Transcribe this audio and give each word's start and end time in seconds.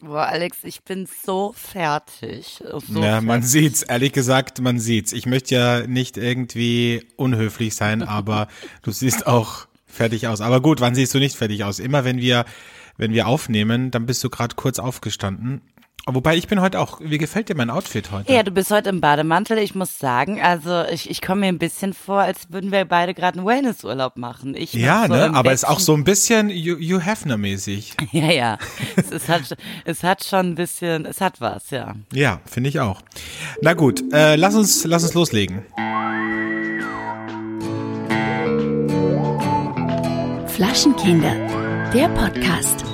Boah, 0.00 0.26
Alex, 0.26 0.58
ich 0.62 0.82
bin 0.84 1.06
so 1.06 1.52
fertig. 1.52 2.62
So 2.64 3.02
ja, 3.02 3.20
man 3.20 3.42
fertig. 3.42 3.48
sieht's. 3.48 3.82
Ehrlich 3.82 4.12
gesagt, 4.12 4.60
man 4.60 4.78
sieht's. 4.78 5.12
Ich 5.12 5.26
möchte 5.26 5.56
ja 5.56 5.86
nicht 5.86 6.16
irgendwie 6.16 7.04
unhöflich 7.16 7.74
sein, 7.74 8.02
aber 8.04 8.46
du 8.82 8.92
siehst 8.92 9.26
auch 9.26 9.66
fertig 9.86 10.28
aus. 10.28 10.40
Aber 10.40 10.60
gut, 10.60 10.80
wann 10.80 10.94
siehst 10.94 11.14
du 11.14 11.18
nicht 11.18 11.34
fertig 11.34 11.64
aus? 11.64 11.80
Immer 11.80 12.04
wenn 12.04 12.18
wir, 12.18 12.44
wenn 12.96 13.12
wir 13.12 13.26
aufnehmen, 13.26 13.90
dann 13.90 14.06
bist 14.06 14.22
du 14.22 14.30
gerade 14.30 14.54
kurz 14.54 14.78
aufgestanden. 14.78 15.62
Wobei 16.14 16.36
ich 16.36 16.48
bin 16.48 16.60
heute 16.60 16.80
auch, 16.80 17.00
wie 17.02 17.18
gefällt 17.18 17.50
dir 17.50 17.54
mein 17.54 17.68
Outfit 17.68 18.10
heute? 18.10 18.32
Ja, 18.32 18.42
du 18.42 18.50
bist 18.50 18.70
heute 18.70 18.88
im 18.88 19.00
Bademantel. 19.00 19.58
Ich 19.58 19.74
muss 19.74 19.98
sagen, 19.98 20.40
also 20.40 20.84
ich, 20.90 21.10
ich 21.10 21.20
komme 21.20 21.42
mir 21.42 21.48
ein 21.48 21.58
bisschen 21.58 21.92
vor, 21.92 22.20
als 22.20 22.50
würden 22.50 22.72
wir 22.72 22.86
beide 22.86 23.12
gerade 23.12 23.38
einen 23.38 23.46
Wellnessurlaub 23.46 24.16
machen. 24.16 24.54
Ich 24.54 24.72
ja, 24.72 25.06
so 25.06 25.12
ne? 25.12 25.34
Aber 25.34 25.52
ist 25.52 25.68
auch 25.68 25.80
so 25.80 25.92
ein 25.92 26.04
bisschen 26.04 26.48
You, 26.48 26.76
you 26.78 26.98
Hefner 27.00 27.36
mäßig. 27.36 27.94
Ja, 28.10 28.30
ja. 28.32 28.58
es, 28.96 29.10
es, 29.10 29.28
hat, 29.28 29.56
es 29.84 30.02
hat 30.02 30.24
schon 30.24 30.50
ein 30.50 30.54
bisschen, 30.54 31.04
es 31.04 31.20
hat 31.20 31.42
was, 31.42 31.70
ja. 31.70 31.94
Ja, 32.12 32.40
finde 32.46 32.70
ich 32.70 32.80
auch. 32.80 33.02
Na 33.60 33.74
gut, 33.74 34.02
äh, 34.12 34.34
lass 34.36 34.54
uns, 34.54 34.84
lass 34.84 35.02
uns 35.04 35.12
loslegen. 35.12 35.62
Flaschenkinder, 40.46 41.34
der 41.92 42.08
Podcast. 42.08 42.87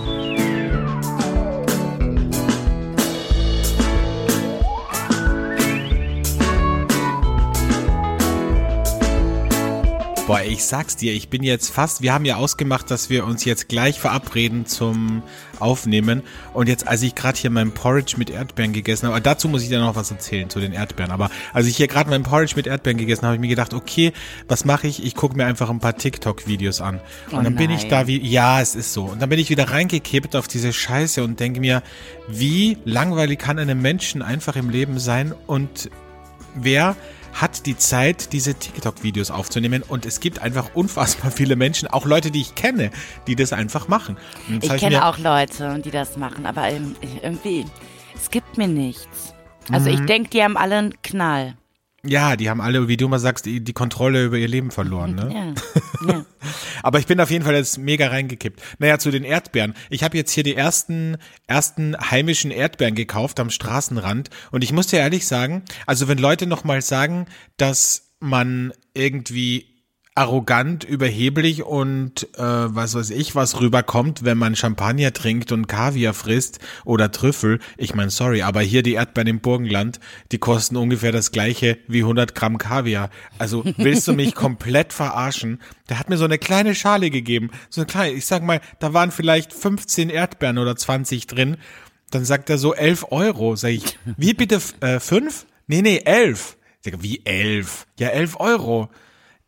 Boah, 10.26 10.40
ich 10.40 10.64
sag's 10.64 10.96
dir, 10.96 11.12
ich 11.12 11.28
bin 11.28 11.42
jetzt 11.42 11.68
fast, 11.68 12.00
wir 12.00 12.14
haben 12.14 12.24
ja 12.24 12.36
ausgemacht, 12.36 12.90
dass 12.90 13.10
wir 13.10 13.26
uns 13.26 13.44
jetzt 13.44 13.68
gleich 13.68 14.00
verabreden 14.00 14.64
zum 14.64 15.22
Aufnehmen. 15.60 16.22
Und 16.54 16.66
jetzt, 16.66 16.88
als 16.88 17.02
ich 17.02 17.14
gerade 17.14 17.36
hier 17.36 17.50
mein 17.50 17.72
Porridge 17.72 18.14
mit 18.16 18.30
Erdbeeren 18.30 18.72
gegessen 18.72 19.06
habe, 19.06 19.20
dazu 19.20 19.50
muss 19.50 19.62
ich 19.62 19.68
dir 19.68 19.80
noch 19.80 19.96
was 19.96 20.10
erzählen 20.10 20.48
zu 20.48 20.60
den 20.60 20.72
Erdbeeren. 20.72 21.12
Aber 21.12 21.30
als 21.52 21.66
ich 21.66 21.76
hier 21.76 21.88
gerade 21.88 22.08
mein 22.08 22.22
Porridge 22.22 22.54
mit 22.56 22.66
Erdbeeren 22.66 22.96
gegessen 22.96 23.20
habe, 23.20 23.28
habe 23.32 23.36
ich 23.36 23.40
mir 23.42 23.48
gedacht, 23.48 23.74
okay, 23.74 24.14
was 24.48 24.64
mache 24.64 24.86
ich? 24.86 25.04
Ich 25.04 25.14
gucke 25.14 25.36
mir 25.36 25.44
einfach 25.44 25.68
ein 25.68 25.78
paar 25.78 25.94
TikTok-Videos 25.94 26.80
an. 26.80 27.00
Und 27.30 27.40
Oh 27.40 27.42
dann 27.42 27.56
bin 27.56 27.70
ich 27.70 27.88
da 27.88 28.06
wie, 28.06 28.18
ja, 28.26 28.62
es 28.62 28.74
ist 28.74 28.94
so. 28.94 29.04
Und 29.04 29.20
dann 29.20 29.28
bin 29.28 29.38
ich 29.38 29.50
wieder 29.50 29.68
reingekippt 29.68 30.36
auf 30.36 30.48
diese 30.48 30.72
Scheiße 30.72 31.22
und 31.22 31.38
denke 31.38 31.60
mir, 31.60 31.82
wie 32.28 32.78
langweilig 32.86 33.40
kann 33.40 33.58
einem 33.58 33.82
Menschen 33.82 34.22
einfach 34.22 34.56
im 34.56 34.70
Leben 34.70 34.98
sein 34.98 35.34
und 35.46 35.90
wer 36.54 36.96
hat 37.34 37.66
die 37.66 37.76
Zeit, 37.76 38.32
diese 38.32 38.54
TikTok-Videos 38.54 39.30
aufzunehmen 39.30 39.82
und 39.82 40.06
es 40.06 40.20
gibt 40.20 40.38
einfach 40.40 40.70
unfassbar 40.74 41.30
viele 41.30 41.56
Menschen, 41.56 41.88
auch 41.88 42.06
Leute, 42.06 42.30
die 42.30 42.40
ich 42.40 42.54
kenne, 42.54 42.90
die 43.26 43.36
das 43.36 43.52
einfach 43.52 43.88
machen. 43.88 44.16
Jetzt 44.48 44.64
Ich 44.64 44.76
kenne 44.80 44.96
mir- 44.96 45.06
auch 45.06 45.18
Leute, 45.18 45.80
die 45.84 45.90
das 45.90 46.16
machen, 46.16 46.46
aber 46.46 46.70
irgendwie, 46.70 47.66
es 48.14 48.30
gibt 48.30 48.56
mir 48.56 48.68
nichts. 48.68 49.34
Also 49.72 49.90
Mhm. 49.90 49.94
ich 49.94 50.00
denke, 50.06 50.30
die 50.30 50.42
haben 50.42 50.56
alle 50.56 50.76
einen 50.76 51.02
Knall. 51.02 51.54
Ja, 52.06 52.36
die 52.36 52.50
haben 52.50 52.60
alle, 52.60 52.88
wie 52.88 52.96
du 52.96 53.08
mal 53.08 53.18
sagst, 53.18 53.46
die, 53.46 53.62
die 53.62 53.72
Kontrolle 53.72 54.24
über 54.24 54.36
ihr 54.36 54.48
Leben 54.48 54.70
verloren. 54.70 55.14
Ne? 55.14 55.54
Ja. 56.06 56.12
ja. 56.12 56.26
Aber 56.82 56.98
ich 56.98 57.06
bin 57.06 57.20
auf 57.20 57.30
jeden 57.30 57.44
Fall 57.44 57.54
jetzt 57.54 57.78
mega 57.78 58.08
reingekippt. 58.08 58.60
Naja, 58.78 58.98
zu 58.98 59.10
den 59.10 59.24
Erdbeeren. 59.24 59.74
Ich 59.90 60.04
habe 60.04 60.16
jetzt 60.16 60.32
hier 60.32 60.44
die 60.44 60.54
ersten, 60.54 61.16
ersten 61.46 61.96
heimischen 61.98 62.50
Erdbeeren 62.50 62.94
gekauft 62.94 63.40
am 63.40 63.50
Straßenrand. 63.50 64.30
Und 64.50 64.62
ich 64.62 64.72
muss 64.72 64.88
dir 64.88 64.98
ehrlich 64.98 65.26
sagen, 65.26 65.62
also 65.86 66.08
wenn 66.08 66.18
Leute 66.18 66.46
nochmal 66.46 66.82
sagen, 66.82 67.26
dass 67.56 68.12
man 68.20 68.72
irgendwie 68.94 69.73
arrogant, 70.16 70.84
überheblich 70.84 71.64
und 71.64 72.28
äh, 72.38 72.42
was 72.42 72.94
weiß 72.94 73.10
ich, 73.10 73.34
was 73.34 73.60
rüberkommt, 73.60 74.24
wenn 74.24 74.38
man 74.38 74.54
Champagner 74.54 75.12
trinkt 75.12 75.50
und 75.50 75.66
Kaviar 75.66 76.14
frisst 76.14 76.60
oder 76.84 77.10
Trüffel. 77.10 77.58
Ich 77.76 77.96
meine, 77.96 78.10
sorry, 78.10 78.42
aber 78.42 78.60
hier 78.60 78.84
die 78.84 78.92
Erdbeeren 78.92 79.26
im 79.26 79.40
Burgenland, 79.40 79.98
die 80.30 80.38
kosten 80.38 80.76
ungefähr 80.76 81.10
das 81.10 81.32
gleiche 81.32 81.78
wie 81.88 82.02
100 82.02 82.34
Gramm 82.36 82.58
Kaviar. 82.58 83.10
Also 83.38 83.64
willst 83.76 84.06
du 84.06 84.12
mich 84.12 84.34
komplett 84.36 84.92
verarschen? 84.92 85.60
Der 85.88 85.98
hat 85.98 86.08
mir 86.08 86.16
so 86.16 86.24
eine 86.24 86.38
kleine 86.38 86.76
Schale 86.76 87.10
gegeben, 87.10 87.50
so 87.68 87.80
eine 87.80 87.86
kleine, 87.86 88.12
ich 88.12 88.26
sag 88.26 88.44
mal, 88.44 88.60
da 88.78 88.92
waren 88.92 89.10
vielleicht 89.10 89.52
15 89.52 90.10
Erdbeeren 90.10 90.58
oder 90.58 90.76
20 90.76 91.26
drin. 91.26 91.56
Dann 92.10 92.24
sagt 92.24 92.48
er 92.50 92.58
so 92.58 92.72
11 92.72 93.06
Euro. 93.10 93.56
Sag 93.56 93.70
ich, 93.70 93.98
wie 94.16 94.34
bitte, 94.34 94.60
äh, 94.78 95.00
fünf? 95.00 95.46
Nee, 95.66 95.82
nee, 95.82 96.02
elf. 96.04 96.56
Ich 96.82 96.92
sag, 96.92 97.02
wie 97.02 97.22
elf? 97.24 97.88
Ja, 97.98 98.08
elf 98.10 98.38
Euro. 98.38 98.90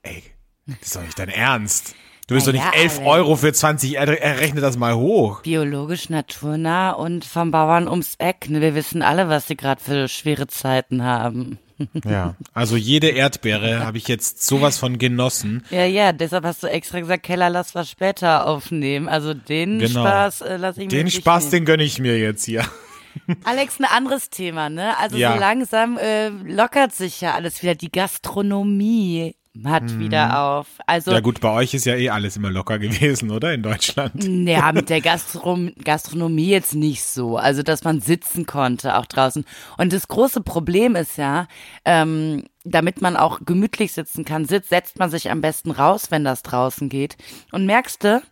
Ey, 0.03 0.25
das 0.67 0.77
ist 0.83 0.97
doch 0.97 1.03
nicht 1.03 1.19
dein 1.19 1.29
Ernst. 1.29 1.95
Du 2.29 2.35
willst 2.35 2.49
Na 2.49 2.53
doch 2.55 2.59
nicht 2.59 2.75
ja, 2.75 2.81
11 2.83 2.97
Alex. 2.99 3.07
Euro 3.09 3.37
für 3.37 3.53
20, 3.53 3.97
er, 3.99 4.09
er 4.21 4.41
rechnet 4.41 4.65
das 4.65 4.77
mal 4.77 4.97
hoch. 4.97 5.43
Biologisch, 5.43 6.09
naturnah 6.11 6.91
und 6.91 7.25
vom 7.25 7.53
Bauern 7.53 7.87
ums 7.87 8.17
Eck. 8.19 8.51
Ne? 8.51 8.61
Wir 8.61 8.75
wissen 8.75 9.01
alle, 9.03 9.29
was 9.29 9.47
sie 9.47 9.57
gerade 9.57 9.81
für 9.81 10.09
schwere 10.09 10.47
Zeiten 10.49 11.03
haben. 11.05 11.59
Ja, 12.07 12.35
also 12.55 12.75
jede 12.75 13.09
Erdbeere 13.09 13.85
habe 13.85 13.99
ich 13.99 14.09
jetzt 14.09 14.43
sowas 14.47 14.79
von 14.79 14.97
genossen. 14.97 15.63
Ja, 15.69 15.85
ja, 15.85 16.13
deshalb 16.13 16.45
hast 16.47 16.63
du 16.63 16.69
extra 16.69 17.01
gesagt, 17.01 17.23
Keller, 17.25 17.51
lass 17.51 17.75
was 17.75 17.91
später 17.91 18.47
aufnehmen. 18.47 19.11
Also 19.11 19.35
den 19.35 19.79
Genau. 19.81 20.01
Spaß 20.01 20.41
äh, 20.41 20.57
lass 20.57 20.79
ich 20.79 20.85
mir 20.85 20.89
Den 20.89 21.11
Spaß, 21.11 21.43
nehmen. 21.45 21.51
den 21.53 21.65
gönne 21.67 21.83
ich 21.85 21.99
mir 21.99 22.19
jetzt 22.19 22.47
hier. 22.47 22.65
Alex, 23.45 23.79
ein 23.79 23.85
anderes 23.85 24.31
Thema, 24.31 24.71
ne? 24.71 24.97
Also 24.99 25.19
Ja. 25.19 25.35
so 25.35 25.39
langsam 25.39 25.99
äh, 25.99 26.29
lockert 26.29 26.95
sich 26.95 27.21
ja 27.21 27.35
alles 27.35 27.63
wieder. 27.63 27.75
Die 27.75 27.93
Gastronomie 27.93 29.35
hat 29.65 29.99
wieder 29.99 30.41
auf. 30.41 30.67
Also 30.87 31.11
Mhm. 31.11 31.15
Ja 31.15 31.21
gut, 31.21 31.41
bei 31.41 31.51
euch 31.51 31.75
ist 31.75 31.87
ja 31.87 31.95
eh 31.97 32.11
alles 32.11 32.37
immer 32.37 32.51
locker 32.51 32.79
gewesen, 32.81 33.31
oder? 33.31 33.55
In 33.55 33.63
Deutschland. 33.63 34.25
Ja, 34.25 34.73
mit 34.75 34.91
der 34.91 35.01
Gastrom 35.01 35.73
Gastronomie 35.83 36.49
jetzt 36.49 36.75
nicht 36.75 37.03
so. 37.05 37.37
Also, 37.37 37.63
dass 37.63 37.85
man 37.85 38.01
sitzen 38.01 38.47
konnte, 38.47 38.97
auch 38.97 39.07
draußen. 39.07 39.45
Und 39.79 39.93
das 39.93 40.09
große 40.09 40.41
Problem 40.43 40.97
ist 40.97 41.17
ja, 41.17 41.49
ähm, 41.85 42.45
damit 42.65 43.01
man 43.01 43.17
auch 43.17 43.41
gemütlich 43.45 43.93
sitzen 43.93 44.25
kann, 44.25 44.45
sitzt, 44.45 44.71
setzt 44.71 44.99
man 44.99 45.11
sich 45.11 45.31
am 45.31 45.41
besten 45.41 45.71
raus, 45.71 46.11
wenn 46.11 46.25
das 46.25 46.43
draußen 46.43 46.89
geht. 46.89 47.17
Und 47.53 47.67
merkst 47.67 48.03
du, 48.05 48.23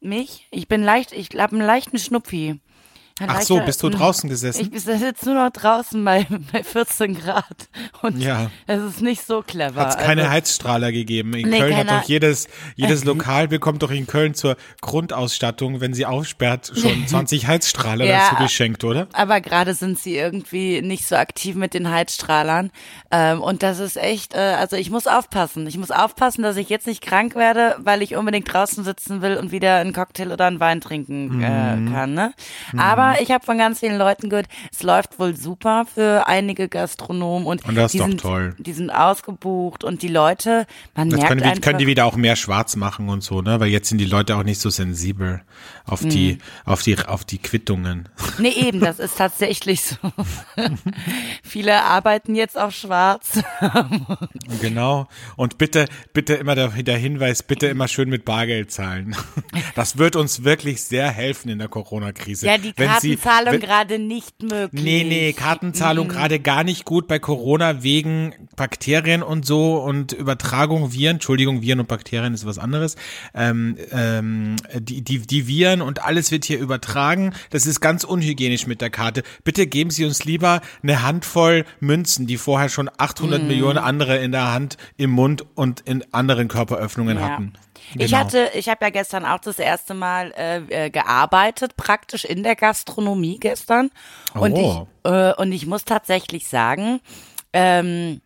mich, 0.00 0.48
ich 0.50 0.68
bin 0.68 0.82
leicht, 0.82 1.12
ich 1.12 1.28
habe 1.38 1.56
einen 1.56 1.66
leichten 1.66 1.98
Schnupfi. 1.98 2.60
Ach 3.28 3.40
so, 3.42 3.60
bist 3.60 3.82
du 3.82 3.88
draußen 3.90 4.28
gesessen? 4.28 4.70
Ich 4.72 4.82
sitze 4.82 5.26
nur 5.32 5.44
noch 5.44 5.50
draußen 5.50 6.04
bei, 6.04 6.26
bei 6.52 6.62
14 6.62 7.14
Grad. 7.18 7.44
Und 8.02 8.18
Ja. 8.20 8.50
es 8.66 8.82
ist 8.82 9.00
nicht 9.02 9.26
so 9.26 9.42
clever. 9.42 9.80
Hat 9.80 9.90
es 9.90 9.96
keine 10.04 10.22
also, 10.22 10.32
Heizstrahler 10.34 10.92
gegeben. 10.92 11.34
In 11.34 11.48
Nee, 11.50 11.58
Köln 11.58 11.76
hat 11.76 11.90
doch 11.90 12.02
jedes, 12.04 12.48
jedes 12.76 13.04
Lokal 13.04 13.48
bekommt 13.48 13.82
doch 13.82 13.90
in 13.90 14.06
Köln 14.06 14.34
zur 14.34 14.56
Grundausstattung, 14.80 15.80
wenn 15.80 15.94
sie 15.94 16.06
aufsperrt, 16.06 16.72
schon 16.74 17.06
20 17.06 17.46
Heizstrahler 17.46 18.04
Ja. 18.04 18.28
dazu 18.30 18.42
geschenkt, 18.42 18.84
oder? 18.84 19.08
Aber 19.12 19.40
gerade 19.40 19.74
sind 19.74 19.98
sie 19.98 20.16
irgendwie 20.16 20.80
nicht 20.82 21.06
so 21.06 21.16
aktiv 21.16 21.54
mit 21.56 21.74
den 21.74 21.90
Heizstrahlern. 21.90 22.70
Ähm, 23.10 23.40
und 23.40 23.62
das 23.62 23.78
ist 23.78 23.96
echt, 23.96 24.34
äh, 24.34 24.38
also 24.38 24.76
ich 24.76 24.90
muss 24.90 25.06
aufpassen. 25.06 25.66
Ich 25.66 25.76
muss 25.78 25.90
aufpassen, 25.90 26.42
dass 26.42 26.56
ich 26.56 26.68
jetzt 26.68 26.86
nicht 26.86 27.02
krank 27.02 27.34
werde, 27.34 27.76
weil 27.80 28.02
ich 28.02 28.14
unbedingt 28.16 28.52
draußen 28.52 28.84
sitzen 28.84 29.22
will 29.22 29.36
und 29.36 29.50
wieder 29.52 29.76
einen 29.78 29.92
Cocktail 29.92 30.30
oder 30.32 30.46
einen 30.46 30.60
Wein 30.60 30.80
trinken 30.80 31.42
äh, 31.42 31.76
Mhm. 31.76 31.92
kann. 31.92 32.14
Ne? 32.14 32.32
Aber 32.76 33.11
ich 33.20 33.30
habe 33.30 33.44
von 33.44 33.58
ganz 33.58 33.80
vielen 33.80 33.98
Leuten 33.98 34.28
gehört, 34.30 34.46
es 34.72 34.82
läuft 34.82 35.18
wohl 35.18 35.36
super 35.36 35.84
für 35.92 36.26
einige 36.26 36.68
Gastronomen 36.68 37.46
und, 37.46 37.64
Und 37.66 37.74
das 37.74 37.86
ist 37.86 37.92
die 37.94 37.98
doch 37.98 38.06
sind, 38.08 38.20
toll. 38.20 38.54
Die 38.58 38.72
sind 38.72 38.90
ausgebucht 38.90 39.84
und 39.84 40.02
die 40.02 40.08
Leute, 40.08 40.66
man 40.94 41.08
Jetzt 41.08 41.16
merkt 41.16 41.28
können, 41.28 41.40
die, 41.42 41.46
einfach, 41.48 41.62
können 41.62 41.78
die 41.78 41.86
wieder 41.86 42.06
auch 42.06 42.16
mehr 42.16 42.36
schwarz 42.36 42.76
machen 42.76 43.08
und 43.08 43.22
so, 43.22 43.42
ne? 43.42 43.60
Weil 43.60 43.68
jetzt 43.68 43.88
sind 43.88 43.98
die 43.98 44.04
Leute 44.04 44.36
auch 44.36 44.42
nicht 44.44 44.60
so 44.60 44.70
sensibel 44.70 45.42
auf 45.84 46.00
die, 46.00 46.34
Mhm. 46.34 46.38
auf 46.64 46.82
die, 46.82 46.98
auf 46.98 47.24
die 47.24 47.38
Quittungen. 47.38 48.08
Nee, 48.38 48.50
eben, 48.50 48.80
das 48.80 48.98
ist 48.98 49.18
tatsächlich 49.18 49.82
so. 49.82 49.96
Viele 51.42 51.82
arbeiten 51.82 52.34
jetzt 52.34 52.58
auch 52.58 52.70
schwarz. 52.72 53.40
Genau. 54.60 55.06
Und 55.36 55.58
bitte, 55.58 55.86
bitte 56.12 56.34
immer 56.34 56.54
der, 56.54 56.68
der 56.68 56.96
Hinweis, 56.98 57.42
bitte 57.42 57.66
immer 57.66 57.88
schön 57.88 58.08
mit 58.08 58.24
Bargeld 58.24 58.70
zahlen. 58.70 59.16
Das 59.74 59.98
wird 59.98 60.16
uns 60.16 60.44
wirklich 60.44 60.82
sehr 60.82 61.10
helfen 61.10 61.48
in 61.48 61.58
der 61.58 61.68
Corona-Krise. 61.68 62.46
Ja, 62.46 62.58
die 62.58 62.72
Wenn 62.76 62.90
Kartenzahlung 63.00 63.60
gerade 63.60 63.98
nicht 63.98 64.42
möglich. 64.42 64.82
Nee, 64.82 65.04
nee, 65.04 65.32
Kartenzahlung 65.32 66.08
gerade 66.08 66.40
gar 66.40 66.64
nicht 66.64 66.84
gut 66.84 67.06
bei 67.08 67.18
Corona 67.18 67.82
wegen 67.82 68.34
Bakterien 68.56 69.22
und 69.22 69.46
so 69.46 69.76
und 69.82 70.12
Übertragung, 70.12 70.92
Viren, 70.92 71.16
Entschuldigung, 71.16 71.62
Viren 71.62 71.80
und 71.80 71.88
Bakterien 71.88 72.34
ist 72.34 72.46
was 72.46 72.58
anderes. 72.58 72.96
Ähm, 73.34 73.76
ähm, 73.90 74.56
die, 74.78 75.02
die, 75.02 75.20
die 75.20 75.46
Viren 75.46 75.82
und 75.82 76.04
alles 76.04 76.30
wird 76.30 76.44
hier 76.44 76.58
übertragen. 76.58 77.32
Das 77.50 77.66
ist 77.66 77.80
ganz 77.80 78.04
unhygienisch 78.04 78.66
mit 78.66 78.80
der 78.80 78.90
Karte. 78.90 79.22
Bitte 79.44 79.66
geben 79.66 79.90
Sie 79.90 80.04
uns 80.04 80.24
lieber 80.24 80.60
eine 80.82 81.02
Handvoll 81.02 81.64
Münzen, 81.80 82.26
die 82.26 82.36
vorher 82.36 82.68
schon 82.68 82.90
800 82.96 83.42
Millionen 83.42 83.78
andere 83.78 84.18
in 84.18 84.32
der 84.32 84.52
Hand, 84.52 84.76
im 84.96 85.10
Mund 85.10 85.44
und 85.54 85.80
in 85.80 86.04
anderen 86.12 86.48
Körperöffnungen 86.48 87.18
Ja. 87.18 87.24
hatten. 87.24 87.52
Ich 87.96 88.10
Genau. 88.10 88.18
hatte, 88.18 88.50
ich 88.54 88.68
habe 88.68 88.84
ja 88.84 88.90
gestern 88.90 89.24
auch 89.24 89.38
das 89.40 89.58
erste 89.58 89.94
Mal 89.94 90.32
äh, 90.36 90.86
äh, 90.86 90.90
gearbeitet, 90.90 91.76
praktisch 91.76 92.24
in 92.24 92.42
der 92.42 92.56
Gastronomie 92.56 93.38
gestern. 93.38 93.90
Und 94.34 94.52
Oh. 94.54 94.86
ich 95.04 95.10
äh, 95.10 95.34
und 95.34 95.52
ich 95.52 95.66
muss 95.66 95.84
tatsächlich 95.84 96.48
sagen, 96.48 97.00
ähm, 97.52 98.20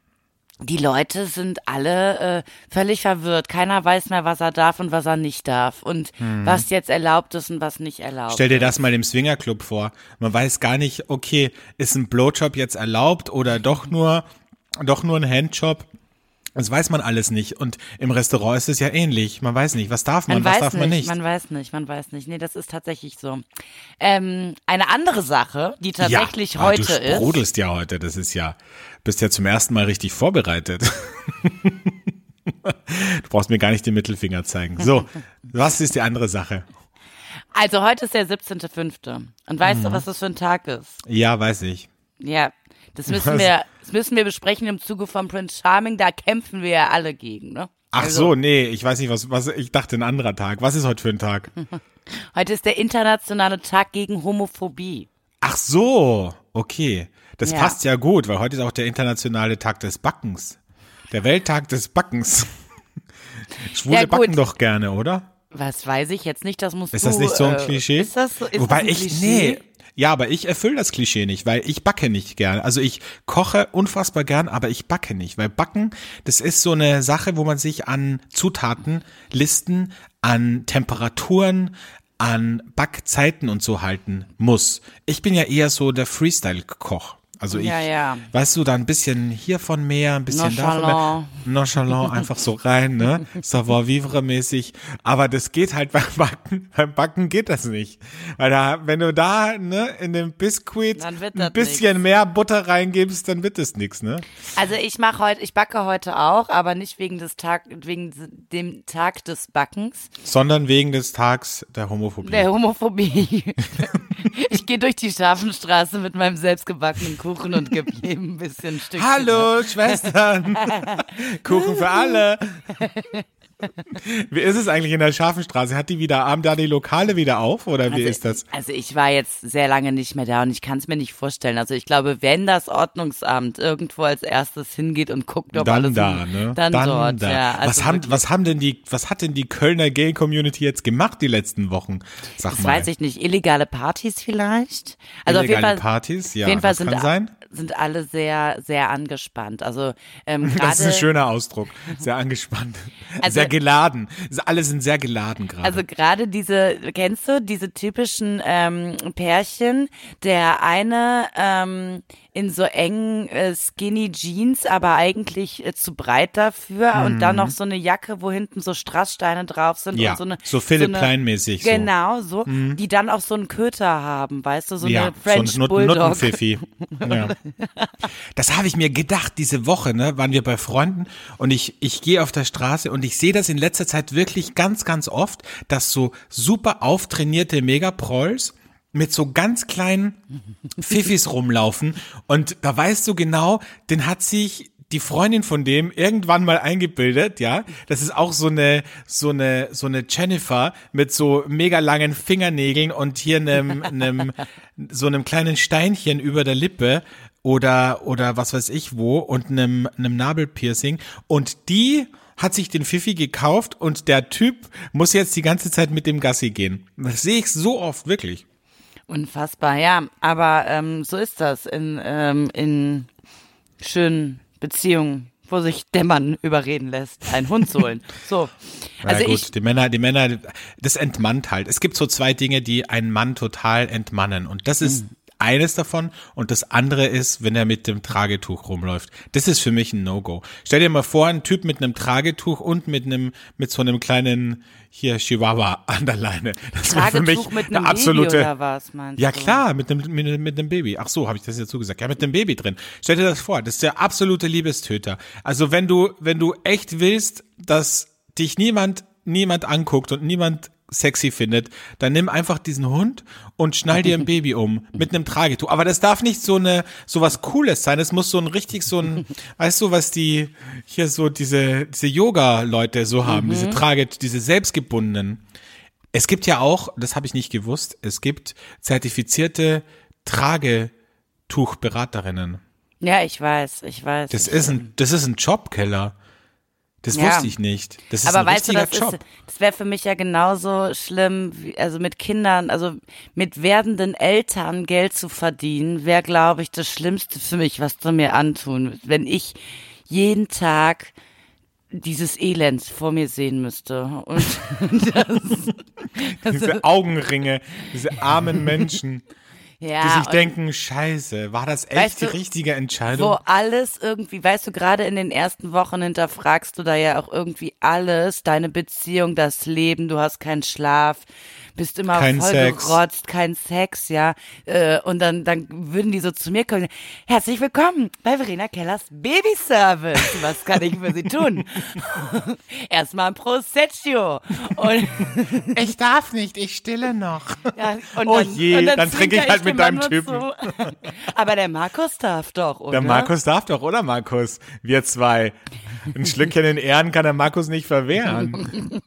die 0.59 0.79
Leute 0.79 1.27
sind 1.27 1.59
alle 1.69 2.19
äh, 2.39 2.43
völlig 2.73 3.03
verwirrt. 3.03 3.49
Keiner 3.49 3.85
weiß 3.85 4.09
mehr, 4.09 4.25
was 4.25 4.41
er 4.41 4.53
darf 4.53 4.81
und 4.81 4.91
was 4.91 5.05
er 5.05 5.17
nicht 5.19 5.47
darf 5.49 5.83
und 5.83 6.13
was 6.19 6.71
jetzt 6.71 6.89
erlaubt 6.89 7.35
ist 7.35 7.51
und 7.51 7.61
was 7.61 7.79
nicht 7.79 8.01
erlaubt. 8.01 8.33
Stell 8.33 8.49
dir 8.49 8.59
das 8.59 8.79
mal 8.79 8.95
im 8.95 9.03
Swingerclub 9.03 9.63
vor. 9.63 9.93
Man 10.19 10.33
weiß 10.33 10.61
gar 10.61 10.79
nicht, 10.79 11.11
okay, 11.11 11.51
ist 11.77 11.95
ein 11.95 12.09
Blowjob 12.09 12.57
jetzt 12.57 12.75
erlaubt 12.75 13.29
oder 13.29 13.59
doch 13.59 13.87
nur, 13.89 14.25
doch 14.83 15.03
nur 15.03 15.19
ein 15.19 15.29
Handjob? 15.29 15.85
Das 16.57 16.71
weiß 16.71 16.91
man 16.91 17.01
alles 17.01 17.31
nicht. 17.31 17.55
Und 17.55 17.77
im 17.99 18.11
Restaurant 18.11 18.57
ist 18.57 18.69
es 18.69 18.79
ja 18.81 18.89
ähnlich. 18.89 19.43
Man 19.43 19.55
weiß 19.55 19.75
nicht, 19.75 19.91
was 19.91 20.05
darf 20.05 20.27
man, 20.27 20.43
Man 20.43 20.53
was 20.53 20.59
darf 20.61 20.73
man 20.75 20.89
nicht. 20.89 21.07
Man 21.07 21.23
weiß 21.23 21.51
nicht, 21.51 21.73
man 21.73 21.87
weiß 21.87 22.13
nicht. 22.13 22.29
Nee, 22.29 22.39
das 22.39 22.57
ist 22.57 22.71
tatsächlich 22.71 23.19
so. 23.19 23.41
Ähm, 24.01 24.55
eine 24.67 24.89
andere 24.89 25.23
Sache, 25.23 25.75
die 25.81 25.93
tatsächlich 25.93 26.55
ja, 26.55 26.61
heute 26.63 26.83
ah, 26.83 26.99
du 26.99 27.05
ist. 27.05 27.17
sprudelst 27.17 27.57
ja 27.59 27.69
heute. 27.71 27.99
Das 27.99 28.17
ist 28.17 28.33
ja, 28.35 28.57
bist 29.05 29.21
ja 29.21 29.29
zum 29.31 29.45
ersten 29.47 29.75
Mal 29.75 29.85
richtig 29.85 30.13
vorbereitet. 30.13 30.83
du 32.45 33.29
brauchst 33.29 33.51
mir 33.51 33.59
gar 33.59 33.71
nicht 33.71 33.85
den 33.87 33.95
Mittelfinger 33.95 34.45
zeigen. 34.45 34.83
So, 34.83 35.09
was 35.43 35.81
ist 35.81 35.95
die 35.95 36.01
andere 36.01 36.29
Sache? 36.29 36.65
Also 37.53 37.83
heute 37.83 38.05
ist 38.07 38.15
der 38.15 38.27
17.05. 38.27 39.27
Und 39.47 39.61
weißt 39.61 39.81
Mhm. 39.81 39.85
du, 39.85 39.93
was 39.93 40.05
das 40.05 40.19
für 40.19 40.27
ein 40.27 40.35
Tag 40.35 40.67
ist? 40.69 40.99
Ja, 41.07 41.39
weiß 41.39 41.63
ich. 41.63 41.89
Ja, 42.19 42.53
das 42.95 43.09
müssen 43.09 43.35
Was? 43.35 43.39
wir, 43.39 43.65
das 43.87 43.93
müssen 43.93 44.17
wir 44.17 44.25
besprechen 44.25 44.67
im 44.67 44.81
Zuge 44.81 45.07
von 45.07 45.29
Prince 45.29 45.61
Charming. 45.63 45.97
Da 45.97 46.11
kämpfen 46.11 46.63
wir 46.63 46.71
ja 46.71 46.89
alle 46.89 47.15
gegen, 47.15 47.53
ne? 47.53 47.69
Ach 47.93 48.03
Also, 48.03 48.29
so, 48.31 48.35
nee, 48.35 48.67
ich 48.67 48.83
weiß 48.85 48.99
nicht, 48.99 49.09
was, 49.09 49.31
was, 49.31 49.47
ich 49.49 49.73
dachte 49.73 49.97
ein 49.97 50.03
anderer 50.03 50.35
Tag. 50.37 50.61
Was 50.61 50.75
ist 50.75 50.85
heute 50.85 51.03
für 51.03 51.09
ein 51.11 51.19
Tag? 51.19 51.51
Heute 52.37 52.53
ist 52.53 52.65
der 52.65 52.77
internationale 52.79 53.61
Tag 53.61 53.91
gegen 53.91 54.23
Homophobie. 54.23 55.09
Ach 55.41 55.57
so, 55.57 56.33
okay. 56.53 57.09
Das 57.37 57.51
Ja. 57.51 57.59
passt 57.59 57.83
ja 57.85 57.97
gut, 57.97 58.29
weil 58.29 58.39
heute 58.39 58.57
ist 58.57 58.63
auch 58.63 58.71
der 58.71 58.87
internationale 58.87 59.59
Tag 59.59 59.81
des 59.81 59.99
Backens. 59.99 60.59
Der 61.11 61.25
Welttag 61.25 61.67
des 61.69 61.89
Backens. 61.89 62.47
Schwule 63.75 63.97
Ja, 64.01 64.07
backen 64.07 64.37
doch 64.37 64.57
gerne, 64.57 64.93
oder? 64.93 65.33
Was 65.51 65.85
weiß 65.87 66.11
ich 66.11 66.25
jetzt 66.25 66.45
nicht, 66.45 66.63
das 66.63 66.75
musst 66.77 66.95
Ist 66.95 67.05
du. 67.05 67.09
das 67.09 67.19
nicht 67.19 67.35
so 67.35 67.45
ein 67.45 67.55
äh, 67.57 67.65
Klischee? 67.65 68.01
Ist 68.01 68.17
das 68.17 68.39
so? 68.39 68.47
Ist 68.47 68.61
Wobei 68.61 68.77
das 68.77 68.83
ein 68.85 68.89
ich, 68.89 68.99
Klischee? 68.99 69.51
nee. 69.51 69.59
Ja, 69.99 70.13
aber 70.13 70.29
ich 70.29 70.47
erfülle 70.47 70.77
das 70.77 70.93
Klischee 70.93 71.25
nicht, 71.25 71.47
weil 71.47 71.63
ich 71.65 71.83
backe 71.83 72.11
nicht 72.11 72.37
gern. 72.37 72.61
Also 72.61 72.83
ich 72.83 73.01
koche 73.25 73.69
unfassbar 73.73 74.25
gern, 74.25 74.47
aber 74.47 74.69
ich 74.69 74.87
backe 74.87 75.15
nicht, 75.15 75.39
weil 75.39 75.49
Backen, 75.49 75.91
das 76.25 76.43
ist 76.43 76.61
so 76.61 76.73
eine 76.73 77.03
Sache, 77.03 77.39
wo 77.39 77.45
man 77.45 77.57
sich 77.57 77.89
an 77.89 78.21
Zutaten, 78.29 79.03
Listen, 79.33 79.93
an 80.21 80.65
Temperaturen, 80.67 81.75
an 82.19 82.63
Backzeiten 82.77 83.49
und 83.49 83.63
so 83.63 83.81
halten 83.81 84.27
muss. 84.37 84.83
Ich 85.07 85.23
bin 85.23 85.33
ja 85.33 85.45
eher 85.45 85.71
so 85.71 85.93
der 85.93 86.07
Freestyle-Koch. 86.07 87.17
Also 87.39 87.59
ich, 87.59 87.67
Ja, 87.67 87.81
ja. 87.81 88.17
weißt 88.33 88.57
du, 88.57 88.65
da 88.65 88.75
ein 88.75 88.87
bisschen 88.87 89.31
hiervon 89.31 89.87
mehr, 89.87 90.17
ein 90.17 90.25
bisschen 90.25 90.55
davon 90.57 90.81
mehr. 90.81 90.93
Nonchalant. 90.93 91.47
Nonchalant 91.47 92.13
einfach 92.17 92.39
so 92.39 92.55
rein, 92.55 92.97
ne? 92.97 93.27
Savoir-vivre 93.43 94.23
mäßig. 94.23 94.73
Aber 95.03 95.29
das 95.29 95.53
geht 95.53 95.75
halt 95.75 95.93
beim 95.93 96.03
Backen. 96.17 96.71
Beim 96.77 96.95
Backen 96.95 97.29
geht 97.29 97.49
das 97.49 97.65
nicht. 97.65 98.01
Weil 98.37 98.51
da, 98.51 98.81
wenn 98.87 99.01
du 99.01 99.13
da, 99.13 99.57
ne, 99.59 99.89
in 100.01 100.13
den 100.13 100.33
Biskuit 100.33 101.03
ein 101.05 101.19
bisschen 101.53 102.03
mehr 102.03 102.27
Butter 102.27 102.67
reingibst, 102.69 103.29
dann 103.29 103.43
wird 103.43 103.59
das 103.59 103.77
nix, 103.77 104.03
ne? 104.03 104.21
Also 104.57 104.75
ich 104.75 104.99
mache 104.99 105.19
heute, 105.23 105.41
ich 105.43 105.55
backe 105.55 105.85
heute 105.85 106.19
auch, 106.19 106.49
aber 106.49 106.75
nicht 106.75 106.99
wegen 106.99 107.19
des 107.19 107.37
Tag, 107.37 107.65
wegen 107.69 108.13
dem 108.53 108.85
Tag 108.87 109.25
des 109.25 109.49
Backens, 109.53 110.09
Sondern 110.25 110.69
wegen 110.69 110.93
des 110.93 111.13
Tags 111.13 111.65
der 111.75 111.91
Homophobie. 111.91 112.31
der 112.31 112.51
Homophobie. 112.51 113.45
ich 114.51 114.67
gehe 114.67 114.79
durch 114.79 114.97
die 114.97 115.11
Schafenstraße 115.11 115.99
mit 115.99 116.15
meinem 116.15 116.37
selbstgebackenen 116.37 117.19
Kuchen 117.19 117.55
und 117.55 117.71
gebe 117.71 117.91
jedem 118.03 118.35
ein 118.35 118.37
bisschen 118.39 118.81
Stück. 118.81 119.01
Hallo, 119.03 119.63
Schwestern. 119.63 120.57
Kuchen 121.43 121.77
für 121.77 121.89
alle. 121.89 122.39
Wie 124.31 124.41
ist 124.41 124.57
es 124.57 124.69
eigentlich 124.69 124.93
in 124.93 125.01
der 125.01 125.13
Schafenstraße? 125.13 125.75
Hat 125.75 125.89
die 125.89 125.99
wieder, 125.99 126.25
haben 126.27 126.43
da 126.43 126.57
die 126.57 126.67
Lokale 126.67 127.17
wieder 127.17 127.39
auf 127.39 127.67
oder 127.67 127.91
wie 127.91 127.95
Also, 127.95 128.09
ist 128.09 128.25
das? 128.25 128.45
Also 128.53 128.73
ich 128.73 128.95
war 128.95 129.11
jetzt 129.11 129.41
sehr 129.41 129.69
lange 129.69 129.93
nicht 129.93 130.15
mehr 130.15 130.27
da 130.27 130.43
und 130.43 130.51
ich 130.51 130.61
kann 130.61 130.79
es 130.79 130.89
mir 130.89 130.97
nicht 130.97 131.13
vorstellen. 131.15 131.59
Also 131.59 131.75
ich 131.75 131.85
glaube, 131.85 132.19
wenn 132.21 132.47
das 132.47 132.69
Ordnungsamt 132.69 133.59
irgendwo 133.59 134.03
als 134.03 134.23
erstes 134.23 134.75
hingeht 134.75 135.11
und 135.11 135.27
guckt, 135.27 135.57
ob 135.57 135.65
Dann 135.65 135.85
alles 135.85 135.95
da, 135.95 136.25
in, 136.25 136.33
ne? 136.33 136.53
dann, 136.55 136.73
dort. 136.73 137.23
da. 137.23 137.31
Ja, 137.31 137.55
also 137.55 137.69
was 137.71 137.85
haben, 137.85 137.95
wirklich. 137.97 138.11
was 138.13 138.29
haben 138.31 138.45
denn 138.45 138.59
die, 138.59 138.83
was 138.91 139.11
hat 139.11 139.23
denn 139.23 139.35
die 139.35 139.49
Kölner 139.49 139.91
Gay 139.91 140.13
Community 140.13 140.65
jetzt 140.65 140.85
gemacht 140.85 141.23
die 141.23 141.29
letzten 141.29 141.71
Wochen? 141.71 142.01
Sag 142.37 142.53
Das 142.53 142.61
mal. 142.63 142.75
weiß 142.75 142.89
ich 142.89 143.01
nicht. 143.01 143.23
Illegale 143.23 143.67
Partys 143.67 144.21
vielleicht? 144.23 144.99
Also 145.25 145.41
auf 145.41 145.45
jeden 145.45 145.55
Illegale 145.55 145.77
Fall, 145.77 145.81
Partys, 145.81 146.35
ja, 146.35 146.47
auf 146.47 146.51
jeden 146.51 146.61
Fall 146.61 146.71
das 146.73 146.79
sind, 146.79 146.91
kann 146.91 147.01
sein. 147.01 147.31
Sind 147.51 147.77
alle 147.79 148.05
sehr, 148.05 148.59
sehr 148.65 148.91
angespannt. 148.91 149.63
Also 149.63 149.93
ähm, 150.27 150.49
gerade, 150.49 150.61
Das 150.61 150.81
ist 150.81 150.87
ein 150.87 150.93
schöner 150.93 151.27
Ausdruck. 151.27 151.69
Sehr 151.99 152.17
angespannt. 152.17 152.77
Also- 153.23 153.35
sehr 153.35 153.49
geladen. 153.49 154.09
Alle 154.45 154.63
sind 154.63 154.83
sehr 154.83 154.99
geladen 154.99 155.49
gerade. 155.49 155.65
Also 155.65 155.83
gerade 155.85 156.29
diese, 156.29 156.77
kennst 156.95 157.27
du 157.29 157.41
diese 157.41 157.73
typischen 157.73 158.43
ähm, 158.45 158.97
Pärchen, 159.15 159.89
der 160.23 160.63
eine 160.63 161.29
ähm, 161.37 162.03
in 162.37 162.51
so 162.51 162.65
engen 162.65 163.29
äh, 163.31 163.55
Skinny 163.57 164.13
Jeans, 164.13 164.67
aber 164.67 164.95
eigentlich 164.95 165.65
äh, 165.65 165.73
zu 165.75 165.95
breit 165.95 166.37
dafür 166.37 167.03
und 167.07 167.19
dann 167.19 167.37
noch 167.37 167.49
so 167.49 167.65
eine 167.65 167.77
Jacke, 167.77 168.21
wo 168.21 168.31
hinten 168.31 168.61
so 168.61 168.75
Strasssteine 168.75 169.47
drauf 169.47 169.79
sind 169.79 169.95
Mhm. 169.97 170.01
ja, 170.03 170.11
und 170.13 170.17
so 170.19 170.25
eine 170.25 170.39
so 170.45 170.61
Philipp 170.61 170.89
eine- 170.91 170.99
Klein-mäßig. 170.99 171.63
so. 171.65 171.71
Genau, 171.71 172.21
so, 172.21 172.45
die 172.47 172.89
dann 172.89 173.09
auch 173.09 173.21
so 173.21 173.35
einen 173.35 173.49
Köter 173.49 173.89
haben, 173.89 174.45
weißt 174.45 174.71
du, 174.71 174.77
so 174.77 174.87
ja, 174.87 175.05
eine 175.05 175.13
French 175.15 175.53
so 175.53 175.63
ein 175.63 175.69
Bulldog. 175.69 176.17
Ja. 177.09 177.29
Das 178.35 178.57
habe 178.57 178.67
ich 178.67 178.77
mir 178.77 178.91
gedacht, 178.91 179.35
diese 179.39 179.65
Woche, 179.67 179.95
ne, 179.95 180.19
waren 180.19 180.33
wir 180.33 180.43
bei 180.43 180.57
Freunden 180.59 181.07
und 181.39 181.51
ich, 181.51 181.75
ich 181.81 182.03
gehe 182.03 182.23
auf 182.23 182.33
der 182.33 182.45
Straße 182.45 182.91
und 182.91 183.05
ich 183.05 183.17
sehe 183.17 183.33
das 183.33 183.49
in 183.49 183.57
letzter 183.59 183.87
Zeit 183.87 184.13
wirklich 184.15 184.55
ganz, 184.55 184.85
ganz 184.85 185.09
oft, 185.09 185.43
dass 185.69 185.91
so 185.91 186.13
super 186.29 186.83
auftrainierte 186.83 187.63
Megaprolls 187.63 188.55
mit 188.97 189.13
so 189.13 189.33
ganz 189.33 189.67
kleinen 189.67 190.15
Pfiffis 190.81 191.31
rumlaufen 191.31 191.95
und 192.27 192.57
da 192.63 192.77
weißt 192.77 193.07
du 193.07 193.15
genau, 193.15 193.61
den 193.91 194.07
hat 194.07 194.23
sich 194.23 194.71
die 194.93 195.01
Freundin 195.01 195.43
von 195.43 195.65
dem 195.65 195.91
irgendwann 195.91 196.45
mal 196.45 196.59
eingebildet, 196.59 197.41
ja. 197.41 197.65
Das 197.89 198.03
ist 198.03 198.15
auch 198.15 198.33
so 198.33 198.47
eine, 198.47 198.85
so 199.07 199.31
eine, 199.31 199.69
so 199.73 199.87
eine 199.87 200.05
Jennifer 200.09 200.75
mit 200.93 201.13
so 201.13 201.45
mega 201.49 201.81
langen 201.81 202.15
Fingernägeln 202.15 202.93
und 202.93 203.19
hier 203.19 203.39
einem, 203.39 203.83
einem, 203.83 204.33
so 204.89 205.07
einem 205.07 205.25
kleinen 205.25 205.57
Steinchen 205.57 206.21
über 206.21 206.45
der 206.45 206.55
Lippe 206.55 207.03
oder, 207.43 208.07
oder 208.07 208.37
was 208.37 208.53
weiß 208.53 208.69
ich 208.69 208.97
wo 208.97 209.19
und 209.19 209.51
einem, 209.51 209.89
einem 209.99 210.17
Nabelpiercing. 210.17 210.99
Und 211.27 211.69
die 211.69 212.07
hat 212.37 212.55
sich 212.55 212.69
den 212.69 212.85
Fifi 212.85 213.15
gekauft 213.15 213.81
und 213.81 214.09
der 214.09 214.29
Typ 214.29 214.57
muss 214.93 215.15
jetzt 215.15 215.35
die 215.35 215.43
ganze 215.43 215.71
Zeit 215.71 215.91
mit 215.91 216.07
dem 216.07 216.21
Gassi 216.21 216.51
gehen. 216.51 216.87
Das 216.97 217.23
sehe 217.23 217.39
ich 217.39 217.51
so 217.51 217.81
oft, 217.81 218.07
wirklich. 218.07 218.47
Unfassbar, 219.07 219.77
ja. 219.77 220.03
Aber 220.21 220.65
ähm, 220.67 221.05
so 221.05 221.17
ist 221.17 221.41
das 221.41 221.67
in, 221.67 222.01
ähm, 222.03 222.51
in 222.53 223.07
schönen 223.81 224.41
Beziehungen, 224.59 225.31
wo 225.49 225.61
sich 225.61 225.85
der 225.95 226.03
Mann 226.05 226.37
überreden 226.43 226.89
lässt, 226.89 227.33
einen 227.33 227.49
Hund 227.49 227.71
zu 227.71 227.81
holen. 227.81 228.03
So. 228.29 228.49
Also 229.05 229.23
ja, 229.23 229.29
gut, 229.29 229.37
ich, 229.37 229.51
die 229.53 229.61
Männer, 229.61 229.89
die 229.89 229.99
Männer, 229.99 230.39
das 230.81 230.97
entmannt 230.97 231.53
halt. 231.53 231.69
Es 231.69 231.79
gibt 231.79 231.97
so 231.97 232.07
zwei 232.07 232.35
Dinge, 232.35 232.63
die 232.63 232.89
einen 232.89 233.13
Mann 233.13 233.37
total 233.37 233.89
entmannen. 233.89 234.47
Und 234.49 234.67
das 234.67 234.83
ist 234.83 235.05
Mhm. 235.05 235.11
eines 235.39 235.75
davon. 235.75 236.11
Und 236.35 236.51
das 236.51 236.69
andere 236.73 237.07
ist, 237.07 237.45
wenn 237.45 237.55
er 237.55 237.67
mit 237.67 237.87
dem 237.87 238.03
Tragetuch 238.03 238.69
rumläuft. 238.69 239.11
Das 239.33 239.47
ist 239.47 239.61
für 239.61 239.71
mich 239.71 239.93
ein 239.93 240.03
No-Go. 240.03 240.43
Stell 240.65 240.81
dir 240.81 240.89
mal 240.89 241.03
vor, 241.03 241.29
ein 241.29 241.45
Typ 241.45 241.63
mit 241.65 241.81
einem 241.81 241.95
Tragetuch 241.95 242.59
und 242.59 242.89
mit 242.89 243.05
einem, 243.07 243.33
mit 243.57 243.71
so 243.71 243.83
einem 243.83 244.01
kleinen, 244.01 244.65
hier, 244.99 245.19
Chihuahua 245.19 245.83
an 245.87 246.07
der 246.07 246.17
Leine. 246.17 246.53
Das 246.73 246.95
wäre 246.95 247.11
für 247.11 247.23
mich 247.23 247.51
mit 247.51 247.67
eine 247.67 247.79
einem 247.79 247.87
absolute, 247.87 248.31
Baby 248.31 248.41
oder 248.41 248.59
was 248.59 248.95
meinst 248.95 249.21
ja 249.21 249.31
du? 249.31 249.41
klar, 249.41 249.75
mit 249.75 249.91
einem 249.91 250.11
mit, 250.11 250.41
mit 250.41 250.59
einem 250.59 250.69
Baby. 250.69 250.97
Ach 250.97 251.09
so, 251.09 251.29
habe 251.29 251.37
ich 251.37 251.45
das 251.45 251.59
jetzt 251.59 251.71
zugesagt. 251.71 252.01
Ja, 252.01 252.09
mit 252.09 252.23
einem 252.23 252.33
Baby 252.33 252.57
drin. 252.57 252.77
Stell 253.03 253.17
dir 253.17 253.25
das 253.25 253.41
vor, 253.41 253.61
das 253.61 253.75
ist 253.75 253.83
der 253.83 254.01
absolute 254.01 254.47
Liebestöter. 254.47 255.19
Also 255.45 255.71
wenn 255.71 255.87
du 255.87 256.15
wenn 256.19 256.39
du 256.39 256.55
echt 256.65 256.99
willst, 256.99 257.45
dass 257.59 258.09
dich 258.39 258.57
niemand 258.57 259.05
niemand 259.25 259.67
anguckt 259.67 260.13
und 260.13 260.23
niemand 260.23 260.71
sexy 260.91 261.31
findet, 261.31 261.71
dann 261.99 262.13
nimm 262.13 262.29
einfach 262.29 262.59
diesen 262.59 262.89
Hund 262.89 263.25
und 263.57 263.77
schnall 263.77 264.03
dir 264.03 264.17
ein 264.17 264.25
Baby 264.25 264.55
um 264.55 264.87
mit 264.93 265.15
einem 265.15 265.25
Tragetuch. 265.25 265.69
Aber 265.69 265.85
das 265.85 266.01
darf 266.01 266.23
nicht 266.23 266.43
so 266.43 266.57
eine 266.57 266.85
so 267.07 267.21
was 267.21 267.43
Cooles 267.43 267.83
sein. 267.83 267.99
Es 267.99 268.13
muss 268.13 268.31
so 268.31 268.39
ein 268.39 268.47
richtig 268.47 268.83
so 268.83 269.01
ein, 269.01 269.27
weißt 269.59 269.81
du, 269.81 269.91
was 269.91 270.11
die 270.11 270.49
hier 270.85 271.09
so 271.09 271.29
diese 271.29 271.87
diese 271.87 272.07
Yoga 272.07 272.63
Leute 272.63 273.07
so 273.07 273.27
haben, 273.27 273.51
diese 273.51 273.71
Trage, 273.71 274.07
diese 274.07 274.41
selbstgebundenen. 274.41 275.47
Es 276.13 276.27
gibt 276.27 276.47
ja 276.47 276.61
auch, 276.61 276.89
das 276.97 277.15
habe 277.15 277.27
ich 277.27 277.35
nicht 277.35 277.53
gewusst, 277.53 277.99
es 278.01 278.23
gibt 278.23 278.55
zertifizierte 278.81 279.83
Tragetuchberaterinnen. 280.25 282.59
Ja, 283.01 283.23
ich 283.23 283.41
weiß, 283.41 283.83
ich 283.83 284.05
weiß. 284.05 284.31
Das 284.31 284.49
ich, 284.49 284.55
ist 284.55 284.69
ein, 284.69 284.93
das 284.97 285.13
ist 285.13 285.27
ein 285.27 285.35
Jobkeller. 285.35 286.17
Das 287.07 287.17
Ja. 287.17 287.25
wusste 287.29 287.47
ich 287.47 287.59
nicht. 287.59 287.99
Das 288.11 288.25
ist 288.25 288.27
aber 288.29 288.41
ein 288.41 288.55
weißt 288.55 288.69
du, 288.69 288.73
das 288.73 288.91
Job. 288.99 289.15
ist, 289.15 289.23
das 289.47 289.61
wäre 289.61 289.73
für 289.73 289.85
mich 289.85 290.05
ja 290.05 290.15
genauso 290.15 290.93
schlimm, 290.93 291.53
wie, 291.55 291.79
also 291.79 291.99
mit 291.99 292.19
Kindern, 292.19 292.69
also 292.69 292.93
mit 293.35 293.63
werdenden 293.63 294.15
Eltern 294.15 294.85
Geld 294.85 295.15
zu 295.15 295.29
verdienen, 295.29 296.05
wäre, 296.05 296.23
glaube 296.23 296.63
ich, 296.63 296.71
das 296.71 296.89
Schlimmste 296.89 297.39
für 297.39 297.57
mich, 297.57 297.81
was 297.81 297.97
du 297.97 298.13
mir 298.13 298.35
antun. 298.35 299.01
Wenn 299.05 299.27
ich 299.27 299.55
jeden 300.09 300.49
Tag 300.49 301.13
dieses 301.91 302.39
Elend 302.41 302.83
vor 302.83 303.13
mir 303.13 303.29
sehen 303.29 303.63
müsste. 303.63 304.03
Und 304.27 304.45
das, 306.43 306.53
Diese 306.53 306.83
Augenringe, 306.85 307.61
diese 307.93 308.21
armen 308.23 308.65
Menschen, 308.65 309.23
ja, 309.79 310.03
die 310.03 310.09
sich 310.21 310.27
denken, 310.29 310.73
scheiße, 310.73 311.53
war 311.53 311.67
das 311.67 311.85
echt 311.85 311.97
Weißt 311.97 312.21
die 312.21 312.27
du, 312.27 312.33
richtige 312.33 312.71
wo 312.73 312.77
Entscheidung? 312.77 313.39
alles 313.45 313.99
irgendwie, 314.01 314.43
weißt 314.43 314.67
du, 314.67 314.73
gerade 314.73 315.05
in 315.05 315.17
den 315.17 315.31
ersten 315.31 315.73
Wochen 315.73 316.03
hinterfragst 316.03 316.79
du 316.79 316.83
da 316.83 316.95
ja 316.95 317.19
auch 317.21 317.33
irgendwie 317.33 317.75
alles, 317.81 318.43
deine 318.43 318.69
Beziehung, 318.69 319.35
das 319.35 319.67
Leben, 319.67 320.09
du 320.09 320.19
hast 320.19 320.39
keinen 320.41 320.63
Schlaf, 320.63 321.25
bist 321.77 321.99
immer 321.99 322.19
Kein 322.19 322.41
voll 322.41 322.51
Sex. 322.51 322.87
gerotzt, 322.87 323.27
kein 323.29 323.55
Sex, 323.55 324.09
ja. 324.09 324.35
Äh, 324.65 324.99
Und 325.03 325.19
dann, 325.21 325.45
dann 325.45 325.67
würden 325.71 326.11
die 326.11 326.21
so 326.21 326.31
zu 326.31 326.51
mir 326.51 326.65
kommen, 326.65 326.89
herzlich 327.27 327.61
willkommen 327.61 328.11
bei 328.23 328.37
Verena 328.39 328.67
Kellers 328.69 329.03
Babyservice. 329.11 330.37
Was 330.43 330.65
kann 330.65 330.83
ich 330.83 330.99
für 330.99 331.13
Sie 331.13 331.23
tun? 331.25 331.65
Erstmal 332.91 333.29
ein 333.29 333.35
Proseccio. 333.35 334.41
Und, 334.77 335.07
Ich 335.79 335.97
darf 335.97 336.33
nicht, 336.33 336.57
ich 336.57 336.75
stille 336.77 337.13
noch. 337.15 337.43
ja, 337.77 337.99
und 338.21 338.27
Oh 338.27 338.41
je, 338.41 338.85
dann 338.85 339.11
trinke 339.11 339.37
ich 339.37 339.49
halt 339.49 339.65
mit 339.65 339.79
deinem 339.79 340.01
Typen. 340.01 340.53
Aber 341.35 341.57
der 341.57 341.69
Markus 341.69 342.17
darf 342.19 342.53
doch, 342.53 342.81
oder? 342.81 342.93
Der 342.93 343.01
Markus 343.03 343.45
darf 343.45 343.67
doch, 343.67 343.83
oder 343.83 344.03
Markus? 344.03 344.59
Wir 344.83 345.05
zwei. 345.05 345.53
Ein 346.15 346.25
Schlückchen 346.25 346.65
in 346.65 346.77
Ehren 346.79 347.13
kann 347.13 347.25
der 347.25 347.33
Markus 347.33 347.69
nicht 347.69 347.87
verwehren. 347.87 349.03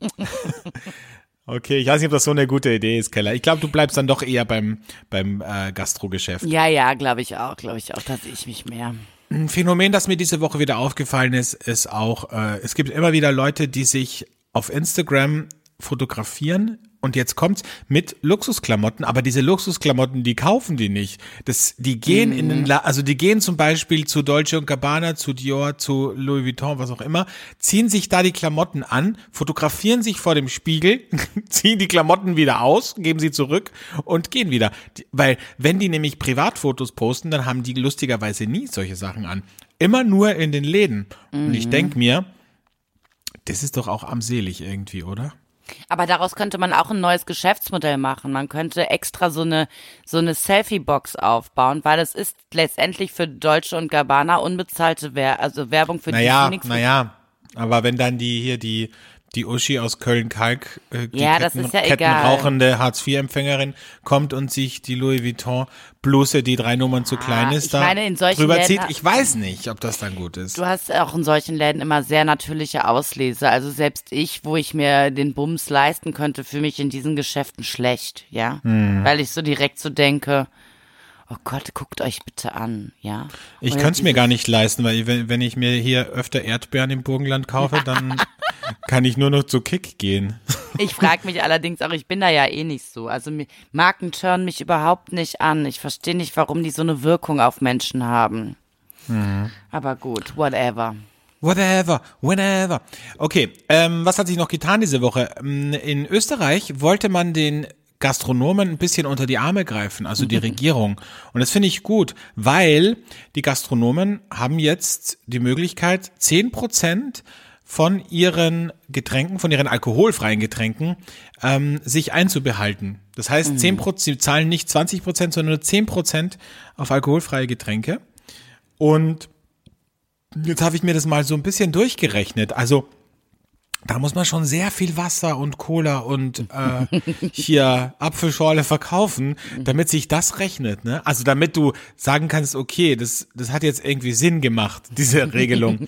Okay, 1.49 1.79
ich 1.79 1.87
weiß 1.87 1.99
nicht, 1.99 2.07
ob 2.07 2.11
das 2.11 2.25
so 2.25 2.31
eine 2.31 2.45
gute 2.45 2.71
Idee 2.71 2.99
ist, 2.99 3.11
Keller. 3.11 3.33
Ich 3.33 3.41
glaube, 3.41 3.59
du 3.59 3.67
bleibst 3.69 3.97
dann 3.97 4.05
doch 4.05 4.21
eher 4.21 4.45
beim, 4.45 4.77
beim 5.09 5.41
äh, 5.41 5.71
Gastrogeschäft. 5.71 6.45
Ja, 6.45 6.67
ja, 6.67 6.93
glaube 6.93 7.21
ich 7.21 7.37
auch, 7.37 7.55
glaube 7.55 7.79
ich 7.79 7.95
auch, 7.95 8.01
da 8.03 8.17
sehe 8.17 8.31
ich 8.31 8.45
mich 8.45 8.65
mehr. 8.65 8.93
Ein 9.31 9.49
Phänomen, 9.49 9.91
das 9.91 10.07
mir 10.07 10.15
diese 10.15 10.41
Woche 10.41 10.59
wieder 10.59 10.77
aufgefallen 10.77 11.33
ist, 11.33 11.55
ist 11.55 11.91
auch, 11.91 12.31
äh, 12.31 12.59
es 12.59 12.75
gibt 12.75 12.91
immer 12.91 13.13
wieder 13.13 13.31
Leute, 13.31 13.67
die 13.67 13.83
sich 13.83 14.27
auf 14.53 14.71
Instagram 14.71 15.49
fotografieren 15.79 16.88
und 17.01 17.15
jetzt 17.15 17.35
kommt's 17.35 17.63
mit 17.87 18.17
Luxusklamotten, 18.21 19.05
aber 19.05 19.21
diese 19.21 19.41
Luxusklamotten, 19.41 20.23
die 20.23 20.35
kaufen 20.35 20.75
die 20.75 20.89
nicht. 20.89 21.21
Das, 21.45 21.75
die 21.77 21.99
gehen 21.99 22.31
in 22.31 22.49
den, 22.49 22.65
La 22.65 22.79
also 22.79 23.01
die 23.01 23.15
gehen 23.15 23.39
zum 23.39 23.55
Beispiel 23.55 24.05
zu 24.05 24.21
Dolce 24.21 24.57
und 24.57 24.67
Gabbana, 24.67 25.15
zu 25.15 25.33
Dior, 25.33 25.77
zu 25.77 26.13
Louis 26.15 26.43
Vuitton, 26.43 26.77
was 26.77 26.91
auch 26.91 27.01
immer, 27.01 27.25
ziehen 27.57 27.89
sich 27.89 28.09
da 28.09 28.21
die 28.21 28.33
Klamotten 28.33 28.83
an, 28.83 29.17
fotografieren 29.31 30.03
sich 30.03 30.19
vor 30.19 30.35
dem 30.35 30.49
Spiegel, 30.49 31.01
ziehen 31.49 31.79
die 31.79 31.87
Klamotten 31.87 32.35
wieder 32.35 32.61
aus, 32.61 32.95
geben 32.95 33.19
sie 33.19 33.31
zurück 33.31 33.71
und 34.03 34.29
gehen 34.31 34.49
wieder. 34.49 34.71
Weil 35.11 35.37
wenn 35.57 35.79
die 35.79 35.89
nämlich 35.89 36.19
Privatfotos 36.19 36.91
posten, 36.91 37.31
dann 37.31 37.45
haben 37.45 37.63
die 37.63 37.73
lustigerweise 37.73 38.45
nie 38.45 38.67
solche 38.67 38.95
Sachen 38.95 39.25
an. 39.25 39.43
Immer 39.77 40.03
nur 40.03 40.35
in 40.35 40.51
den 40.51 40.65
Läden. 40.65 41.07
Und 41.31 41.53
ich 41.53 41.69
denk 41.69 41.95
mir, 41.95 42.25
das 43.45 43.63
ist 43.63 43.77
doch 43.77 43.87
auch 43.87 44.03
armselig 44.03 44.61
irgendwie, 44.61 45.03
oder? 45.03 45.33
Aber 45.87 46.05
daraus 46.05 46.35
könnte 46.35 46.57
man 46.57 46.73
auch 46.73 46.91
ein 46.91 47.01
neues 47.01 47.25
Geschäftsmodell 47.25 47.97
machen. 47.97 48.31
Man 48.31 48.49
könnte 48.49 48.89
extra 48.89 49.29
so 49.29 49.41
eine 49.41 49.67
so 50.05 50.17
eine 50.17 50.33
Selfie-Box 50.33 51.15
aufbauen, 51.15 51.81
weil 51.83 51.99
es 51.99 52.15
ist 52.15 52.35
letztendlich 52.53 53.11
für 53.11 53.27
Deutsche 53.27 53.77
und 53.77 53.91
Gabbana 53.91 54.37
unbezahlte 54.37 55.15
Wer 55.15 55.39
also 55.39 55.71
Werbung 55.71 55.99
für 55.99 56.11
Naja, 56.11 56.45
die 56.45 56.49
nichts 56.51 56.67
naja. 56.67 57.13
Aber 57.55 57.83
wenn 57.83 57.97
dann 57.97 58.17
die 58.17 58.41
hier 58.41 58.57
die 58.57 58.91
die 59.35 59.45
Uschi 59.45 59.79
aus 59.79 59.99
Köln-Kalk, 59.99 60.81
äh, 60.91 61.07
die 61.07 61.19
Ja, 61.19 61.39
das 61.39 61.53
Ketten, 61.53 61.65
ist 61.65 61.73
ja 61.73 61.81
kettenrauchende 61.81 62.79
Hartz-IV-Empfängerin, 62.79 63.73
kommt 64.03 64.33
und 64.33 64.51
sich 64.51 64.81
die 64.81 64.95
Louis 64.95 65.23
Vuitton-Bluse, 65.23 66.43
die 66.43 66.55
drei 66.55 66.75
Nummern 66.75 67.05
zu 67.05 67.17
klein 67.17 67.51
ist, 67.51 67.73
da 67.73 67.81
meine, 67.81 68.11
drüber 68.13 68.55
Läden 68.55 68.65
zieht. 68.65 68.81
Ich 68.89 69.03
weiß 69.03 69.35
nicht, 69.35 69.67
ob 69.69 69.79
das 69.79 69.99
dann 69.99 70.15
gut 70.15 70.37
ist. 70.37 70.57
Du 70.57 70.65
hast 70.65 70.91
auch 70.93 71.15
in 71.15 71.23
solchen 71.23 71.55
Läden 71.55 71.81
immer 71.81 72.03
sehr 72.03 72.25
natürliche 72.25 72.87
Auslese. 72.87 73.49
Also 73.49 73.69
selbst 73.69 74.07
ich, 74.11 74.43
wo 74.43 74.55
ich 74.55 74.73
mir 74.73 75.11
den 75.11 75.33
Bums 75.33 75.69
leisten 75.69 76.13
könnte, 76.13 76.43
fühle 76.43 76.61
mich 76.61 76.79
in 76.79 76.89
diesen 76.89 77.15
Geschäften 77.15 77.63
schlecht, 77.63 78.25
ja. 78.29 78.59
Hm. 78.63 79.03
Weil 79.03 79.19
ich 79.19 79.31
so 79.31 79.41
direkt 79.41 79.79
so 79.79 79.89
denke, 79.89 80.47
oh 81.29 81.37
Gott, 81.43 81.73
guckt 81.73 82.01
euch 82.01 82.19
bitte 82.25 82.55
an, 82.55 82.91
ja. 83.01 83.27
Ich 83.61 83.73
könnte 83.73 83.91
es 83.91 84.01
mir 84.01 84.13
gar 84.13 84.27
nicht 84.27 84.47
leisten, 84.47 84.83
weil 84.83 85.05
wenn, 85.05 85.29
wenn 85.29 85.41
ich 85.41 85.55
mir 85.55 85.71
hier 85.73 86.07
öfter 86.07 86.41
Erdbeeren 86.41 86.89
im 86.89 87.03
Burgenland 87.03 87.47
kaufe, 87.47 87.81
dann 87.85 88.19
kann 88.87 89.05
ich 89.05 89.17
nur 89.17 89.29
noch 89.29 89.43
zu 89.43 89.61
Kick 89.61 89.97
gehen. 89.97 90.39
Ich 90.77 90.93
frage 90.95 91.25
mich 91.25 91.43
allerdings 91.43 91.81
auch, 91.81 91.91
ich 91.91 92.07
bin 92.07 92.19
da 92.19 92.29
ja 92.29 92.45
eh 92.45 92.63
nicht 92.63 92.85
so. 92.85 93.07
Also 93.07 93.31
Marken 93.71 94.11
turnen 94.11 94.45
mich 94.45 94.61
überhaupt 94.61 95.11
nicht 95.11 95.41
an. 95.41 95.65
Ich 95.65 95.79
verstehe 95.79 96.15
nicht, 96.15 96.35
warum 96.37 96.63
die 96.63 96.71
so 96.71 96.81
eine 96.81 97.03
Wirkung 97.03 97.39
auf 97.41 97.61
Menschen 97.61 98.05
haben. 98.05 98.55
Mhm. 99.07 99.49
Aber 99.71 99.95
gut, 99.95 100.37
whatever. 100.37 100.95
Whatever, 101.41 102.01
whenever. 102.21 102.81
Okay, 103.17 103.53
ähm, 103.69 104.03
was 104.05 104.19
hat 104.19 104.27
sich 104.27 104.37
noch 104.37 104.49
getan 104.49 104.81
diese 104.81 105.01
Woche? 105.01 105.29
Ähm, 105.39 105.73
In 105.73 106.05
Österreich 106.05 106.81
wollte 106.81 107.07
man 107.07 107.33
den 107.33 107.65
Gastronomen 107.99 108.69
ein 108.69 108.77
bisschen 108.77 109.05
unter 109.05 109.25
die 109.25 109.37
Arme 109.37 109.65
greifen, 109.65 110.05
also 110.05 110.25
die 110.25 110.37
Regierung. 110.49 110.99
Und 111.33 111.39
das 111.39 111.51
finde 111.51 111.67
ich 111.67 111.83
gut, 111.83 112.13
weil 112.35 112.97
die 113.35 113.41
Gastronomen 113.41 114.19
haben 114.33 114.59
jetzt 114.59 115.17
die 115.27 115.39
Möglichkeit, 115.39 116.11
10 116.19 116.51
Prozent 116.51 117.23
von 117.71 118.01
ihren 118.09 118.73
Getränken, 118.89 119.37
von 119.37 119.51
ihren 119.51 119.67
alkoholfreien 119.67 120.39
Getränken, 120.39 120.97
ähm, 121.43 121.79
sich 121.85 122.13
einzubehalten. 122.13 122.97
Das 123.15 123.29
heißt, 123.29 123.59
10 123.59 123.77
Prozent, 123.77 123.99
sie 124.01 124.17
zahlen 124.17 124.49
nicht 124.49 124.67
20 124.67 125.03
Prozent, 125.03 125.35
sondern 125.35 125.51
nur 125.53 125.61
10 125.61 125.85
Prozent 125.85 126.39
auf 126.77 126.89
alkoholfreie 126.89 127.45
Getränke. 127.45 128.01
Und 128.79 129.29
Jetzt 130.45 130.61
habe 130.61 130.75
ich 130.75 130.83
mir 130.83 130.93
das 130.93 131.07
mal 131.07 131.23
so 131.23 131.33
ein 131.33 131.41
bisschen 131.41 131.71
durchgerechnet. 131.71 132.53
Also 132.53 132.87
da 133.89 133.97
muss 133.97 134.13
man 134.13 134.23
schon 134.23 134.45
sehr 134.45 134.69
viel 134.69 134.97
Wasser 134.97 135.35
und 135.35 135.57
Cola 135.57 135.97
und 135.97 136.45
äh, 136.51 137.01
hier 137.31 137.95
Apfelschorle 137.97 138.63
verkaufen, 138.63 139.35
damit 139.57 139.89
sich 139.89 140.07
das 140.07 140.37
rechnet. 140.37 140.85
Ne? 140.85 141.03
Also 141.07 141.23
damit 141.23 141.57
du 141.57 141.73
sagen 141.95 142.27
kannst, 142.27 142.55
okay, 142.55 142.95
das, 142.95 143.27
das 143.33 143.51
hat 143.51 143.63
jetzt 143.63 143.83
irgendwie 143.83 144.13
Sinn 144.13 144.41
gemacht, 144.41 144.83
diese 144.97 145.33
Regelung. 145.33 145.87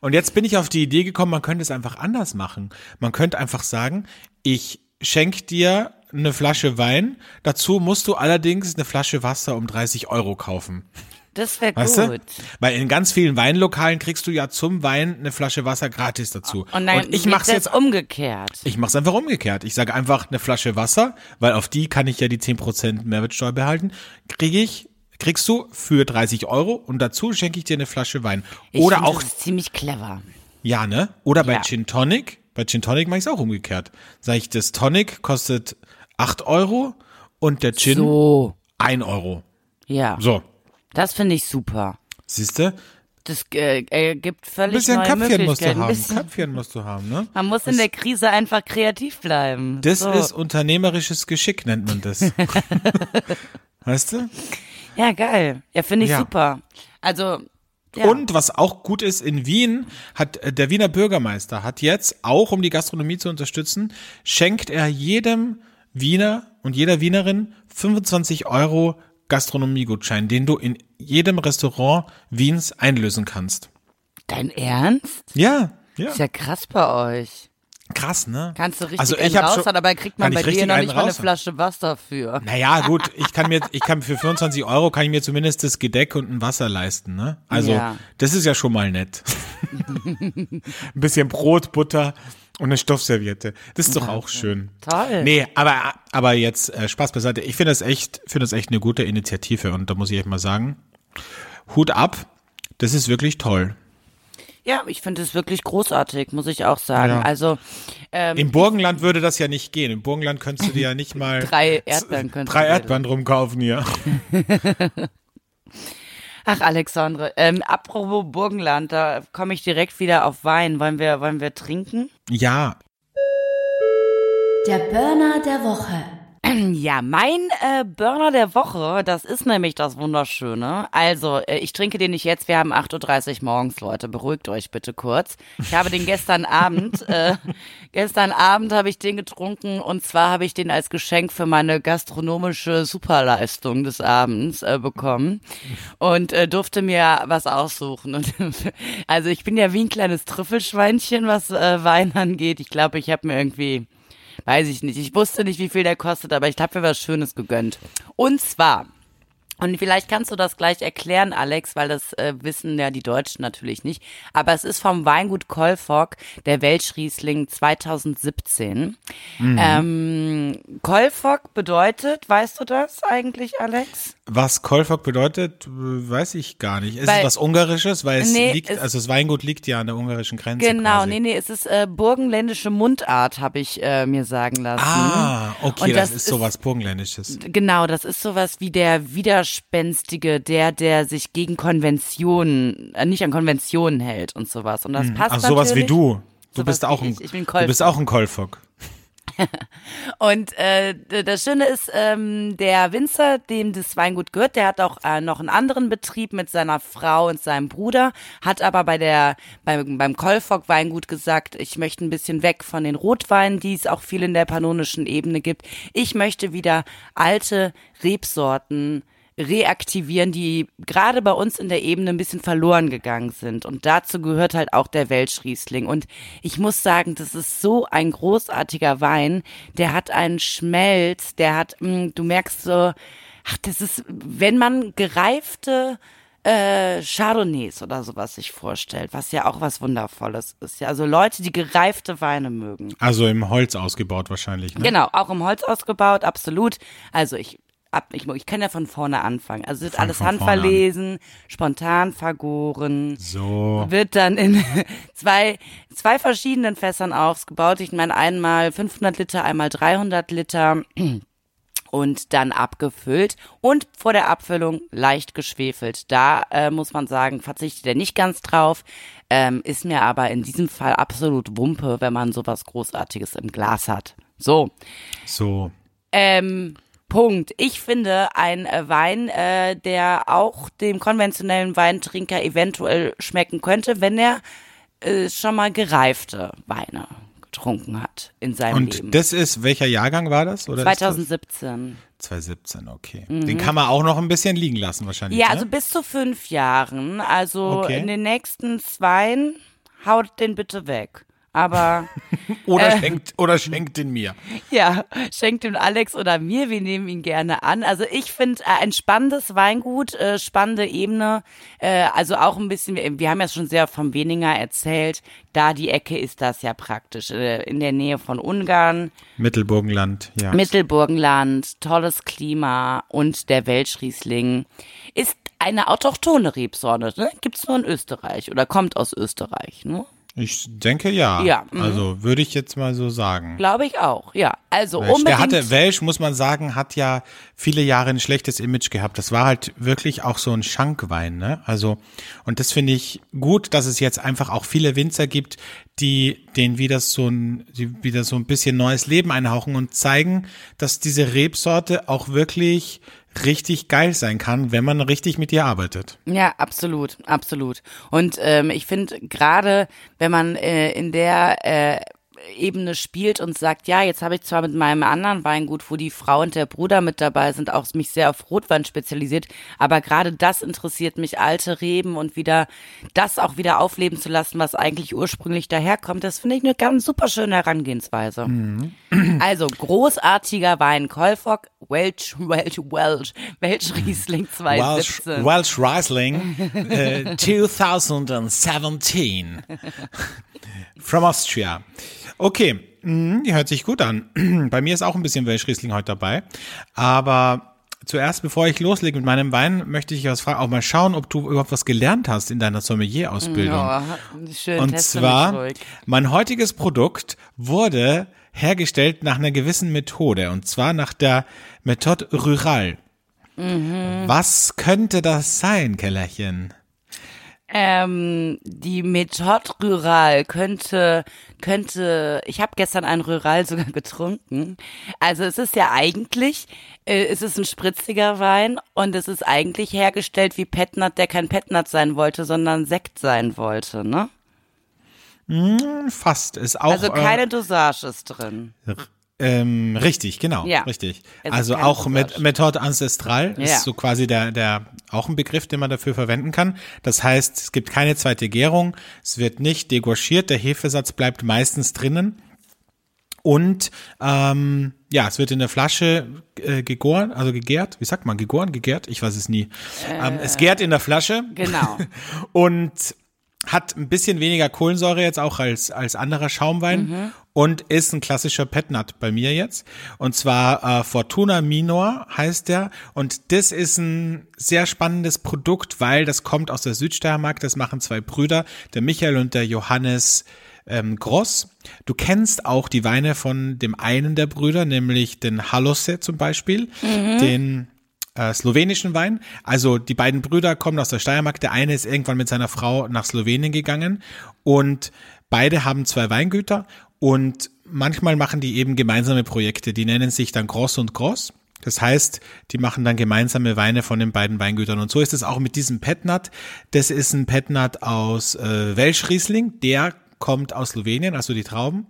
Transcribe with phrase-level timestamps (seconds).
[0.00, 2.70] Und jetzt bin ich auf die Idee gekommen, man könnte es einfach anders machen.
[3.00, 4.04] Man könnte einfach sagen,
[4.44, 10.06] ich schenk dir eine Flasche Wein, dazu musst du allerdings eine Flasche Wasser um 30
[10.06, 10.84] Euro kaufen.
[11.34, 12.08] Das wäre Weißt gut.
[12.20, 12.20] du?
[12.58, 16.66] Weil in ganz vielen Weinlokalen kriegst du ja zum Wein eine Flasche Wasser gratis dazu.
[16.72, 18.50] Und dann ich geht mach's jetzt umgekehrt.
[18.64, 19.62] ich mach's einfach umgekehrt.
[19.64, 23.52] Ich sage einfach eine Flasche Wasser, weil auf die kann ich ja die 10% Mehrwertsteuer
[23.52, 23.92] behalten.
[24.28, 24.88] Kriege ich,
[25.20, 28.42] kriegst du für 30 Euro und dazu schenke ich dir eine Flasche Wein.
[28.72, 30.22] Ich Oder auch, Das ist ziemlich clever.
[30.62, 31.10] ja, ne?
[31.22, 31.62] Oder bei Ja.
[31.62, 32.38] Gin Tonic.
[32.54, 33.92] Bei Gin Tonic mache ich es auch umgekehrt.
[34.20, 35.76] Sag ich, das Tonic kostet
[36.16, 36.94] 8 Euro
[37.38, 38.56] und der Gin So.
[38.78, 39.44] 1 Euro.
[39.86, 40.16] Ja.
[40.20, 40.42] So.
[40.94, 41.98] Das finde ich super.
[42.26, 42.74] Siehste?
[43.24, 46.06] Das äh, äh, gibt Ein völlig bisschen neue Köpfchen musst du haben.
[46.16, 47.26] Köpfchen musst du haben, ne?
[47.34, 49.80] Man muss in der Krise einfach kreativ bleiben.
[49.82, 50.10] Das so.
[50.10, 52.22] ist unternehmerisches Geschick, nennt man das.
[53.84, 54.30] weißt du?
[54.96, 55.62] Ja, geil.
[55.72, 56.18] Ja, finde ich Ja.
[56.18, 56.60] super.
[57.00, 57.38] Also,
[57.94, 58.06] ja.
[58.06, 62.52] Und was auch gut ist, in Wien hat äh, der Wiener Bürgermeister hat jetzt, auch
[62.52, 63.92] um die Gastronomie zu unterstützen,
[64.24, 65.60] schenkt er jedem
[65.92, 68.96] Wiener und jeder Wienerin 25 Euro
[69.30, 73.70] Gastronomiegutschein, den du in jedem Restaurant Wiens einlösen kannst.
[74.26, 75.24] Dein Ernst?
[75.34, 76.10] Ja, ja.
[76.10, 77.49] Ist ja krass bei euch.
[77.94, 78.54] Krass, ne?
[78.56, 80.94] Kannst du richtig Also ich hab schon- raushauen, aber kriegt man bei dir noch nicht
[80.94, 81.12] mal eine.
[81.14, 82.40] Flasche Wasser für.
[82.44, 85.78] Naja, gut, ich kann mir, ich kann für 25 Euro kann ich mir zumindest das
[85.78, 87.38] Gedeck und ein Wasser leisten, ne?
[87.48, 87.96] Also, Ja.
[88.18, 89.22] das ist ja schon mal nett.
[90.04, 90.62] ein
[90.94, 92.14] bisschen Brot, Butter
[92.58, 93.54] und eine Stoffserviette.
[93.74, 94.70] Das ist doch auch schön.
[94.80, 95.24] Toll.
[95.24, 97.40] Nee, aber, aber jetzt, äh, Spaß beiseite.
[97.40, 100.26] Ich finde das echt, finde das echt eine gute Initiative und da muss ich echt
[100.26, 100.76] mal sagen,
[101.74, 102.16] Hut ab.
[102.78, 103.74] Das ist wirklich toll.
[104.70, 107.14] Ja, ich finde es wirklich großartig, muss ich auch sagen.
[107.14, 107.22] Ja.
[107.22, 107.58] Also
[108.12, 109.90] ähm, Im Burgenland würde das ja nicht gehen.
[109.90, 113.84] Im Burgenland könntest du dir ja nicht mal drei Erdbeeren drei Erdbeeren drum kaufen hier.
[116.44, 120.78] Ach, Alexandre, ähm, apropos Burgenland, da komme ich direkt wieder auf Wein.
[120.78, 122.08] Wollen wir, wollen wir trinken?
[122.30, 122.76] Ja,
[124.66, 126.19] Der Burner der Woche.
[126.72, 130.88] Ja, mein äh, Burner der Woche, das ist nämlich das Wunderschöne.
[130.92, 134.08] Also, äh, ich trinke den nicht jetzt, wir haben 8.30 Uhr morgens, Leute.
[134.08, 135.36] Beruhigt euch bitte kurz.
[135.58, 137.36] Ich habe den gestern Abend, äh,
[137.92, 141.80] gestern Abend habe ich den getrunken und zwar habe ich den als Geschenk für meine
[141.80, 145.40] gastronomische Superleistung des Abends äh, bekommen
[145.98, 148.14] und äh, durfte mir was aussuchen.
[148.14, 148.32] Und
[149.06, 152.60] also ich bin ja wie ein kleines Trüffelschweinchen, was äh, Wein angeht.
[152.60, 153.86] Ich glaube, ich habe mir irgendwie
[154.44, 154.98] Weiß ich nicht.
[154.98, 157.78] Ich wusste nicht, wie viel der kostet, aber ich habe mir was Schönes gegönnt.
[158.16, 158.86] Und zwar,
[159.60, 163.42] und vielleicht kannst du das gleich erklären, Alex, weil das äh, wissen ja die Deutschen
[163.42, 164.02] natürlich nicht.
[164.32, 168.96] Aber es ist vom Weingut Kolfog, der Welschriesling 2017.
[169.40, 174.14] Ähm, Kolfog bedeutet, weißt du das eigentlich, Alex?
[174.32, 176.96] was Kolfok bedeutet, äh, weiß ich gar nicht.
[176.98, 178.04] Ist Weil- es was Ungarisches?
[178.04, 180.64] Weil es Nee, liegt, es- also das Weingut liegt ja an der ungarischen Grenze.
[180.68, 181.08] Genau, quasi.
[181.10, 184.84] nee, nee, es ist äh, burgenländische Mundart, habe ich äh, mir sagen lassen.
[184.86, 187.38] Ah, okay, Und das, das ist sowas Burgenländisches.
[187.42, 189.12] Genau, das ist sowas wie der
[189.50, 194.86] Widerspenstige, der, der sich gegen Konventionen, äh, nicht an Konventionen hält und sowas.
[194.86, 196.20] Und das passt Ach, sowas wie du.
[196.54, 197.32] Du bist auch ein, ich.
[197.32, 198.60] Ich du bist auch ein Kolfok.
[200.18, 204.98] Und äh, das Schöne ist, ähm, der Winzer, dem das Weingut gehört, der hat auch
[205.04, 209.36] äh, noch einen anderen Betrieb mit seiner Frau und seinem Bruder, hat aber bei der
[209.64, 213.86] beim, beim Kolfog Weingut gesagt, ich möchte ein bisschen weg von den Rotweinen, die es
[213.86, 215.62] auch viel in der pannonischen Ebene gibt.
[215.92, 219.04] Ich möchte wieder alte Rebsorten
[219.40, 223.64] reaktivieren, die gerade bei uns in der Ebene ein bisschen verloren gegangen sind.
[223.64, 225.86] Und dazu gehört halt auch der Welschriesling.
[225.86, 226.06] Und
[226.42, 229.42] ich muss sagen, das ist so ein großartiger Wein.
[229.76, 232.92] Der hat einen Schmelz, der hat, mh, du merkst so,
[233.44, 235.98] ach, das ist, wenn man gereifte
[236.42, 240.80] äh, Chardonnays oder sowas sich vorstellt, was ja auch was Wundervolles ist.
[240.80, 242.94] Ja, also Leute, die gereifte Weine mögen.
[242.98, 244.74] Also im Holz ausgebaut wahrscheinlich.
[244.74, 244.82] Ne?
[244.82, 246.78] Genau, auch im Holz ausgebaut, absolut.
[247.12, 247.58] Also ich
[247.92, 249.64] ab, ich, ich kann ja von vorne anfangen.
[249.64, 253.86] Also es wird Fang alles handverlesen, spontan vergoren, So.
[253.88, 254.62] wird dann in
[255.14, 255.58] zwei,
[255.94, 257.80] zwei verschiedenen Fässern ausgebaut.
[257.80, 260.82] Ich meine einmal 500 Liter, einmal 300 Liter
[261.90, 266.10] und dann abgefüllt und vor der Abfüllung leicht geschwefelt.
[266.12, 268.84] Da äh, muss man sagen, verzichtet er nicht ganz drauf,
[269.28, 273.88] ähm, ist mir aber in diesem Fall absolut Wumpe, wenn man sowas Großartiges im Glas
[273.88, 274.14] hat.
[274.38, 274.70] So,
[275.26, 275.72] So.
[276.12, 276.74] ähm,
[277.10, 277.52] Punkt.
[277.58, 284.16] Ich finde ein äh, Wein, äh, der auch dem konventionellen Weintrinker eventuell schmecken könnte, wenn
[284.16, 284.40] er
[285.00, 287.06] äh, schon mal gereifte Weine
[287.42, 289.06] getrunken hat in seinem Leben.
[289.06, 290.68] Und das ist, welcher Jahrgang war das?
[290.68, 291.96] Oder ist 2017.
[292.16, 293.26] das 2017, okay.
[293.28, 295.40] Den kann man auch noch ein bisschen liegen lassen wahrscheinlich.
[295.40, 295.54] Ja, ne?
[295.54, 297.20] also bis zu fünf Jahren.
[297.20, 297.98] Also Okay.
[297.98, 299.56] in den nächsten zweien
[300.06, 301.26] haut den bitte weg.
[301.52, 302.08] Aber
[302.66, 304.36] oder, äh, schenkt, oder schenkt den mir.
[304.70, 307.82] Ja, schenkt den Alex oder mir, wir nehmen ihn gerne an.
[307.82, 311.42] Also ich finde äh, ein spannendes Weingut, äh, spannende Ebene,
[311.80, 315.74] äh, also auch ein bisschen, wir, wir haben ja schon sehr vom Weniger erzählt, da
[315.74, 320.52] die Ecke ist das ja praktisch, äh, in der Nähe von Ungarn, Mittelburgenland, ja.
[320.52, 324.66] Mittelburgenland, tolles Klima und der Welschriesling
[325.14, 327.30] ist eine autochthone Rebsorte, ne?
[327.40, 330.06] gibt's nur in Österreich oder kommt aus Österreich, ne?
[330.40, 331.42] Ich denke ja.
[331.42, 331.80] Ja, mhm.
[331.80, 333.56] Also würde ich jetzt mal so sagen.
[333.56, 334.54] Glaube ich auch, ja.
[334.70, 335.08] Also Welsch.
[335.10, 335.28] unbedingt.
[335.28, 337.22] Der hatte, Welsch, muss man sagen, hat ja
[337.56, 339.18] viele Jahre ein schlechtes Image gehabt.
[339.18, 341.60] Das war halt wirklich auch so ein Schankwein, ne?
[341.66, 341.98] Also,
[342.44, 345.56] und das finde ich gut, dass es jetzt einfach auch viele Winzer gibt,
[345.98, 350.46] die denen wieder so ein, die wieder so ein bisschen neues Leben einhauchen und zeigen,
[350.78, 353.00] dass diese Rebsorte auch wirklich
[353.44, 356.18] richtig geil sein kann, wenn man richtig mit ihr arbeitet.
[356.26, 357.82] Ja, absolut, absolut.
[358.10, 359.88] Und ähm, ich finde gerade,
[360.18, 362.00] wenn man äh, in der äh,
[362.56, 366.10] Ebene spielt und sagt, ja, jetzt habe ich zwar mit meinem anderen Weingut, wo die
[366.10, 369.46] Frau und der Bruder mit dabei sind, auch mich sehr auf Rotwein spezialisiert,
[369.78, 372.66] aber gerade das interessiert mich, alte Reben und wieder
[373.14, 377.04] das auch wieder aufleben zu lassen, was eigentlich ursprünglich daherkommt, das finde ich eine ganz
[377.04, 378.46] super schöne Herangehensweise.
[379.40, 385.44] Also großartiger Wein, Kolfog, Welch, Welch, Welch, Welch Riesling Welsh, 2017.
[385.44, 386.56] Welsh Riesling
[386.90, 387.36] äh,
[387.66, 389.62] 2017
[390.98, 391.82] from Austria.
[392.40, 394.30] Okay, mhm, die hört sich gut an.
[394.70, 396.42] Bei mir ist auch ein bisschen Welsh Riesling heute dabei,
[396.94, 397.76] aber
[398.06, 401.28] zuerst, bevor ich loslege mit meinem Wein, möchte ich was fragen, auch mal schauen, ob
[401.28, 403.74] du überhaupt was gelernt hast in deiner Sommelier-Ausbildung.
[403.74, 404.02] Ja,
[404.52, 405.68] schön, Und zwar,
[406.06, 411.44] mein heutiges Produkt wurde hergestellt nach einer gewissen Methode, und zwar nach der
[411.84, 412.98] Methode Rural.
[413.56, 414.24] Mhm.
[414.26, 416.72] Was könnte das sein, Kellerchen?
[417.72, 421.24] Ähm, die Methode Rural könnte,
[421.60, 424.76] könnte, ich habe gestern einen Rural sogar getrunken.
[425.20, 426.66] Also es ist ja eigentlich,
[427.04, 431.48] äh, es ist ein spritziger Wein und es ist eigentlich hergestellt wie Petnat, der kein
[431.48, 434.28] Petnat sein wollte, sondern Sekt sein wollte, ne?
[436.10, 436.56] Fast.
[436.56, 436.92] Ist auch.
[436.92, 438.72] Also keine Dosage ist drin.
[439.40, 440.66] Äh, ähm, richtig, genau.
[440.66, 440.82] Ja.
[440.82, 441.22] Richtig.
[441.44, 442.38] Also auch mit.
[442.38, 443.64] Methode Ancestral Ja.
[443.64, 446.76] ist so quasi der, der, auch ein Begriff, den man dafür verwenden kann.
[447.02, 448.96] Das heißt, es gibt keine zweite Gärung.
[449.22, 450.50] Es wird nicht degorgiert.
[450.50, 452.40] Der Hefesatz bleibt meistens drinnen.
[453.42, 456.26] Und ähm, ja, es wird in der Flasche
[456.62, 457.96] äh, gegoren, also gegärt.
[457.98, 458.36] Wie sagt man?
[458.36, 459.08] Gegoren, gegärt?
[459.08, 459.68] Ich weiß es nie.
[460.10, 461.96] ähm, es gärt in der Flasche Genau.
[462.52, 462.92] und
[463.66, 468.64] hat ein bisschen weniger Kohlensäure jetzt auch als, als anderer Schaumwein und ist ein klassischer
[468.64, 469.86] Petnat bei mir jetzt.
[470.18, 472.90] Und zwar äh, Fortuna Minor heißt der.
[473.12, 477.60] Und das ist ein sehr spannendes Produkt, weil das kommt aus der Südsteiermark.
[477.60, 480.44] Das machen zwei Brüder, der Michael und der Johannes
[480.86, 481.68] ähm, Gross.
[482.06, 486.88] Du kennst auch die Weine von dem einen der Brüder, nämlich den Halose zum Beispiel,
[487.02, 487.88] den
[488.34, 489.40] äh, slowenischen Wein.
[489.64, 491.60] Also die beiden Brüder kommen aus der Steiermark.
[491.60, 494.22] Der eine ist irgendwann mit seiner Frau nach Slowenien gegangen
[494.62, 495.12] und
[495.48, 496.86] beide haben zwei Weingüter
[497.18, 499.92] und manchmal machen die eben gemeinsame Projekte.
[499.92, 501.52] Die nennen sich dann Gross und Gross.
[501.82, 502.40] Das heißt,
[502.72, 504.98] die machen dann gemeinsame Weine von den beiden Weingütern.
[504.98, 506.50] Und so ist es auch mit diesem Petnat.
[506.90, 509.80] Das ist ein Petnat aus äh, Welschriesling.
[509.80, 512.06] Der kommt aus Slowenien, also die Trauben.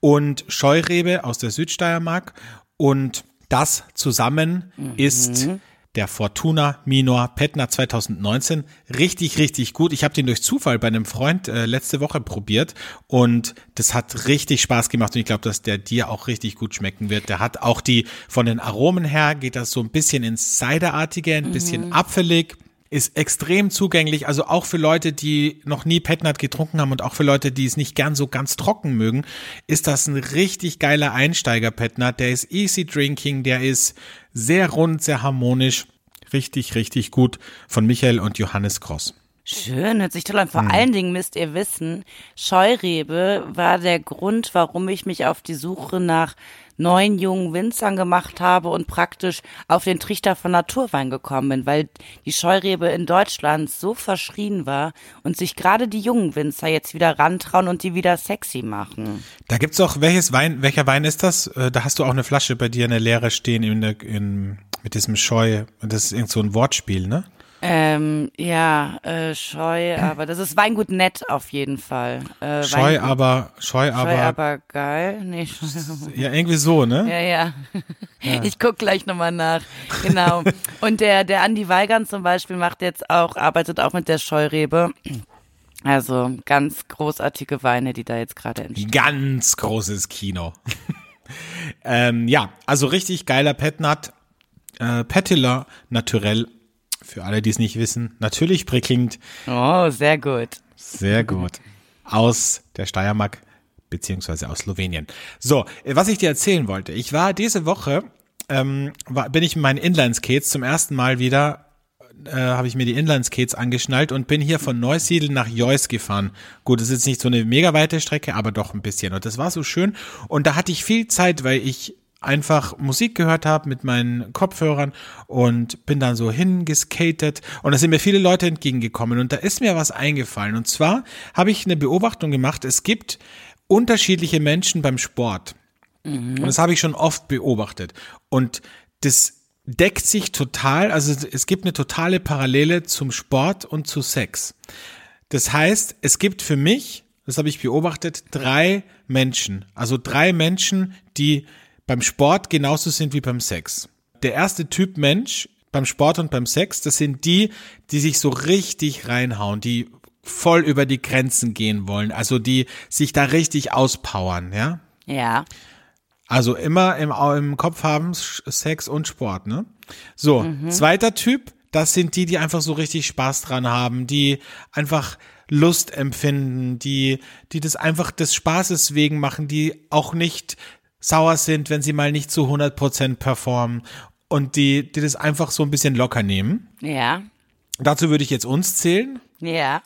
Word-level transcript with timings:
Und 0.00 0.44
Scheurebe 0.48 1.24
aus 1.24 1.38
der 1.38 1.50
Südsteiermark. 1.50 2.34
Und 2.76 3.24
das 3.48 3.84
zusammen 3.94 4.72
ist 4.96 5.48
der 5.94 6.08
Fortuna 6.08 6.80
Minor 6.84 7.28
Petnat 7.36 7.72
2019. 7.72 8.64
Richtig, 8.98 9.38
richtig 9.38 9.72
gut. 9.74 9.92
Ich 9.92 10.02
habe 10.02 10.14
den 10.14 10.26
durch 10.26 10.42
Zufall 10.42 10.78
bei 10.78 10.88
einem 10.88 11.04
Freund 11.04 11.46
äh, 11.46 11.66
letzte 11.66 12.00
Woche 12.00 12.20
probiert 12.20 12.74
und 13.06 13.54
das 13.76 13.94
hat 13.94 14.26
richtig 14.26 14.60
Spaß 14.62 14.88
gemacht 14.88 15.14
und 15.14 15.20
ich 15.20 15.26
glaube, 15.26 15.42
dass 15.42 15.62
der 15.62 15.78
dir 15.78 16.10
auch 16.10 16.26
richtig 16.26 16.56
gut 16.56 16.74
schmecken 16.74 17.10
wird. 17.10 17.28
Der 17.28 17.38
hat 17.38 17.62
auch 17.62 17.80
die, 17.80 18.06
von 18.28 18.46
den 18.46 18.58
Aromen 18.58 19.04
her 19.04 19.34
geht 19.34 19.56
das 19.56 19.70
so 19.70 19.80
ein 19.80 19.90
bisschen 19.90 20.24
ins 20.24 20.58
Ciderartige, 20.58 21.36
ein 21.36 21.52
bisschen 21.52 21.92
apfelig 21.92 22.56
ist 22.94 23.18
extrem 23.18 23.70
zugänglich, 23.70 24.28
also 24.28 24.44
auch 24.46 24.64
für 24.66 24.76
Leute, 24.76 25.12
die 25.12 25.60
noch 25.64 25.84
nie 25.84 25.98
Petnat 25.98 26.38
getrunken 26.38 26.80
haben 26.80 26.92
und 26.92 27.02
auch 27.02 27.12
für 27.14 27.24
Leute, 27.24 27.50
die 27.50 27.66
es 27.66 27.76
nicht 27.76 27.96
gern 27.96 28.14
so 28.14 28.28
ganz 28.28 28.54
trocken 28.54 28.94
mögen, 28.94 29.24
ist 29.66 29.88
das 29.88 30.06
ein 30.06 30.16
richtig 30.16 30.78
geiler 30.78 31.12
Einsteiger 31.12 31.72
Petnat. 31.72 32.20
Der 32.20 32.30
ist 32.30 32.52
easy 32.52 32.86
drinking, 32.86 33.42
der 33.42 33.62
ist 33.62 33.98
sehr 34.32 34.70
rund, 34.70 35.02
sehr 35.02 35.22
harmonisch, 35.22 35.86
richtig, 36.32 36.76
richtig 36.76 37.10
gut 37.10 37.40
von 37.66 37.84
Michael 37.84 38.20
und 38.20 38.38
Johannes 38.38 38.80
Kross. 38.80 39.14
Schön, 39.42 40.00
hört 40.00 40.12
sich 40.12 40.22
toll 40.22 40.38
an. 40.38 40.48
Vor 40.48 40.62
Hm. 40.62 40.70
allen 40.70 40.92
Dingen 40.92 41.12
müsst 41.12 41.34
ihr 41.34 41.52
wissen, 41.52 42.04
Scheurebe 42.36 43.44
war 43.48 43.78
der 43.78 43.98
Grund, 43.98 44.50
warum 44.54 44.88
ich 44.88 45.04
mich 45.04 45.26
auf 45.26 45.42
die 45.42 45.54
Suche 45.54 45.98
nach 45.98 46.34
neuen 46.76 47.18
jungen 47.18 47.52
Winzern 47.52 47.96
gemacht 47.96 48.40
habe 48.40 48.68
und 48.68 48.86
praktisch 48.86 49.40
auf 49.68 49.84
den 49.84 50.00
Trichter 50.00 50.36
von 50.36 50.50
Naturwein 50.50 51.10
gekommen 51.10 51.48
bin, 51.48 51.66
weil 51.66 51.88
die 52.24 52.32
Scheurebe 52.32 52.88
in 52.88 53.06
Deutschland 53.06 53.70
so 53.70 53.94
verschrien 53.94 54.66
war 54.66 54.92
und 55.22 55.36
sich 55.36 55.56
gerade 55.56 55.88
die 55.88 56.00
jungen 56.00 56.34
Winzer 56.34 56.68
jetzt 56.68 56.94
wieder 56.94 57.18
rantrauen 57.18 57.68
und 57.68 57.82
die 57.82 57.94
wieder 57.94 58.16
sexy 58.16 58.62
machen. 58.62 59.22
Da 59.48 59.58
gibt's 59.58 59.80
auch, 59.80 60.00
welches 60.00 60.32
Wein, 60.32 60.62
welcher 60.62 60.86
Wein 60.86 61.04
ist 61.04 61.22
das? 61.22 61.46
Äh, 61.48 61.70
Da 61.70 61.84
hast 61.84 61.98
du 61.98 62.04
auch 62.04 62.10
eine 62.10 62.24
Flasche 62.24 62.56
bei 62.56 62.68
dir, 62.68 62.84
eine 62.84 62.98
leere 62.98 63.30
stehen 63.30 63.62
in 63.62 63.80
der, 63.80 64.00
in, 64.02 64.58
mit 64.82 64.94
diesem 64.94 65.16
Scheu. 65.16 65.64
Das 65.80 66.04
ist 66.04 66.12
irgend 66.12 66.30
so 66.30 66.40
ein 66.40 66.54
Wortspiel, 66.54 67.06
ne? 67.06 67.24
Ähm, 67.66 68.30
ja, 68.36 68.98
äh, 69.02 69.34
Scheu, 69.34 69.96
aber 69.98 70.26
das 70.26 70.38
ist 70.38 70.54
Weingut 70.54 70.90
nett 70.90 71.22
auf 71.30 71.50
jeden 71.50 71.78
Fall. 71.78 72.20
Äh, 72.40 72.62
Scheu, 72.62 72.78
Weingut- 72.78 73.00
aber, 73.00 73.52
Scheu, 73.58 73.90
Scheu, 73.90 73.94
aber, 73.94 74.18
aber 74.18 74.58
geil. 74.68 75.22
Nee, 75.24 75.46
Scheu, 75.46 75.66
ja, 76.14 76.30
irgendwie 76.30 76.56
so, 76.56 76.84
ne? 76.84 77.06
Ja, 77.08 77.20
ja. 77.20 77.52
Ich 78.42 78.58
guck 78.58 78.78
gleich 78.78 79.04
nochmal 79.04 79.32
nach. 79.32 79.60
Genau. 80.02 80.44
Und 80.80 81.00
der, 81.00 81.24
der 81.24 81.42
Andi 81.42 81.68
Weigand 81.68 82.08
zum 82.08 82.22
Beispiel 82.22 82.56
macht 82.56 82.80
jetzt 82.80 83.10
auch, 83.10 83.36
arbeitet 83.36 83.80
auch 83.80 83.92
mit 83.92 84.08
der 84.08 84.16
Scheurebe. 84.16 84.90
Also 85.82 86.30
ganz 86.46 86.88
großartige 86.88 87.62
Weine, 87.62 87.92
die 87.92 88.04
da 88.04 88.16
jetzt 88.16 88.34
gerade 88.34 88.64
entstehen. 88.64 88.90
Ganz 88.90 89.56
großes 89.58 90.08
Kino. 90.08 90.54
ähm, 91.84 92.28
ja, 92.28 92.48
also 92.64 92.86
richtig 92.86 93.26
geiler 93.26 93.52
Petnat. 93.52 94.14
Äh, 94.78 95.04
Petiller 95.04 95.66
Naturell. 95.90 96.46
Für 97.04 97.24
alle, 97.24 97.42
die 97.42 97.50
es 97.50 97.58
nicht 97.58 97.78
wissen. 97.78 98.16
Natürlich 98.18 98.66
prickelnd. 98.66 99.18
Oh, 99.46 99.90
sehr 99.90 100.18
gut. 100.18 100.48
Sehr 100.76 101.24
gut. 101.24 101.52
Aus 102.04 102.62
der 102.76 102.86
Steiermark 102.86 103.40
beziehungsweise 103.90 104.48
aus 104.48 104.60
Slowenien. 104.60 105.06
So, 105.38 105.66
was 105.84 106.08
ich 106.08 106.18
dir 106.18 106.28
erzählen 106.30 106.66
wollte. 106.66 106.92
Ich 106.92 107.12
war 107.12 107.32
diese 107.32 107.64
Woche, 107.64 108.02
ähm, 108.48 108.92
war, 109.06 109.30
bin 109.30 109.44
ich 109.44 109.54
mit 109.54 109.62
meinen 109.62 109.78
Inline-Skates 109.78 110.50
zum 110.50 110.64
ersten 110.64 110.96
Mal 110.96 111.20
wieder, 111.20 111.66
äh, 112.24 112.32
habe 112.32 112.66
ich 112.66 112.74
mir 112.74 112.86
die 112.86 112.94
Inline-Skates 112.94 113.54
angeschnallt 113.54 114.10
und 114.10 114.26
bin 114.26 114.40
hier 114.40 114.58
von 114.58 114.80
Neusiedl 114.80 115.32
nach 115.32 115.46
Jois 115.46 115.88
gefahren. 115.88 116.32
Gut, 116.64 116.80
das 116.80 116.88
ist 116.88 116.94
jetzt 116.94 117.06
nicht 117.06 117.20
so 117.20 117.28
eine 117.28 117.44
mega 117.44 117.72
weite 117.72 118.00
Strecke, 118.00 118.34
aber 118.34 118.50
doch 118.50 118.74
ein 118.74 118.82
bisschen. 118.82 119.12
Und 119.12 119.24
das 119.24 119.38
war 119.38 119.50
so 119.50 119.62
schön. 119.62 119.94
Und 120.26 120.46
da 120.46 120.56
hatte 120.56 120.72
ich 120.72 120.84
viel 120.84 121.06
Zeit, 121.06 121.44
weil 121.44 121.60
ich 121.60 121.94
einfach 122.24 122.78
Musik 122.78 123.14
gehört 123.14 123.46
habe 123.46 123.68
mit 123.68 123.84
meinen 123.84 124.32
Kopfhörern 124.32 124.92
und 125.26 125.86
bin 125.86 126.00
dann 126.00 126.16
so 126.16 126.30
hingeskatet 126.30 127.42
und 127.62 127.72
da 127.72 127.78
sind 127.78 127.90
mir 127.90 128.00
viele 128.00 128.18
Leute 128.18 128.46
entgegengekommen 128.46 129.18
und 129.18 129.32
da 129.32 129.36
ist 129.36 129.60
mir 129.60 129.76
was 129.76 129.90
eingefallen. 129.90 130.56
Und 130.56 130.66
zwar 130.66 131.04
habe 131.34 131.50
ich 131.50 131.64
eine 131.64 131.76
Beobachtung 131.76 132.30
gemacht, 132.30 132.64
es 132.64 132.82
gibt 132.82 133.18
unterschiedliche 133.66 134.40
Menschen 134.40 134.82
beim 134.82 134.98
Sport. 134.98 135.54
Und 136.04 136.42
das 136.42 136.58
habe 136.58 136.74
ich 136.74 136.80
schon 136.80 136.94
oft 136.94 137.28
beobachtet. 137.28 137.94
Und 138.28 138.60
das 139.00 139.44
deckt 139.64 140.04
sich 140.06 140.32
total, 140.32 140.92
also 140.92 141.14
es 141.30 141.46
gibt 141.46 141.64
eine 141.64 141.72
totale 141.72 142.20
Parallele 142.20 142.82
zum 142.82 143.10
Sport 143.10 143.64
und 143.64 143.86
zu 143.86 144.02
Sex. 144.02 144.54
Das 145.30 145.52
heißt, 145.52 145.96
es 146.02 146.18
gibt 146.18 146.42
für 146.42 146.56
mich, 146.56 147.04
das 147.24 147.38
habe 147.38 147.48
ich 147.48 147.62
beobachtet, 147.62 148.24
drei 148.30 148.82
Menschen. 149.06 149.64
Also 149.74 149.96
drei 149.96 150.32
Menschen, 150.32 150.94
die 151.16 151.46
beim 151.86 152.02
Sport 152.02 152.50
genauso 152.50 152.90
sind 152.90 153.12
wie 153.12 153.20
beim 153.20 153.40
Sex. 153.40 153.88
Der 154.22 154.32
erste 154.32 154.68
Typ 154.68 154.96
Mensch 154.96 155.48
beim 155.72 155.84
Sport 155.86 156.18
und 156.18 156.30
beim 156.30 156.46
Sex, 156.46 156.80
das 156.80 156.96
sind 156.96 157.24
die, 157.24 157.50
die 157.90 158.00
sich 158.00 158.18
so 158.18 158.28
richtig 158.28 159.08
reinhauen, 159.08 159.60
die 159.60 159.90
voll 160.22 160.60
über 160.60 160.86
die 160.86 161.02
Grenzen 161.02 161.52
gehen 161.52 161.86
wollen, 161.88 162.12
also 162.12 162.38
die 162.38 162.66
sich 162.88 163.12
da 163.12 163.24
richtig 163.24 163.72
auspowern, 163.72 164.52
ja? 164.52 164.80
Ja. 165.06 165.44
Also 166.28 166.54
immer 166.54 166.96
im, 166.96 167.12
im 167.12 167.56
Kopf 167.56 167.82
haben 167.82 168.12
Sex 168.14 168.88
und 168.88 169.06
Sport, 169.06 169.46
ne? 169.46 169.66
So, 170.16 170.46
zweiter 170.70 171.14
Typ, 171.14 171.52
das 171.72 171.92
sind 171.92 172.16
die, 172.16 172.24
die 172.24 172.38
einfach 172.38 172.62
so 172.62 172.72
richtig 172.72 173.06
Spaß 173.06 173.42
dran 173.42 173.66
haben, 173.66 174.06
die 174.06 174.38
einfach 174.72 175.18
Lust 175.50 175.92
empfinden, 175.92 176.78
die, 176.78 177.18
die 177.52 177.60
das 177.60 177.76
einfach 177.76 178.10
des 178.10 178.34
Spaßes 178.34 178.94
wegen 178.94 179.18
machen, 179.18 179.48
die 179.48 179.86
auch 179.90 180.14
nicht 180.14 180.56
sauer 181.04 181.36
sind, 181.36 181.68
wenn 181.70 181.82
sie 181.82 181.92
mal 181.92 182.12
nicht 182.12 182.30
zu 182.30 182.46
100% 182.46 183.16
performen. 183.16 183.82
und 184.28 184.56
die, 184.56 184.90
die 184.90 185.00
das 185.00 185.16
einfach 185.16 185.50
so 185.50 185.62
ein 185.62 185.70
bisschen 185.70 185.94
locker 185.94 186.22
nehmen. 186.22 186.68
Ja, 186.80 187.22
Dazu 187.78 188.08
würde 188.08 188.24
ich 188.24 188.30
jetzt 188.30 188.46
uns 188.46 188.76
zählen. 188.76 189.20
ja. 189.40 189.82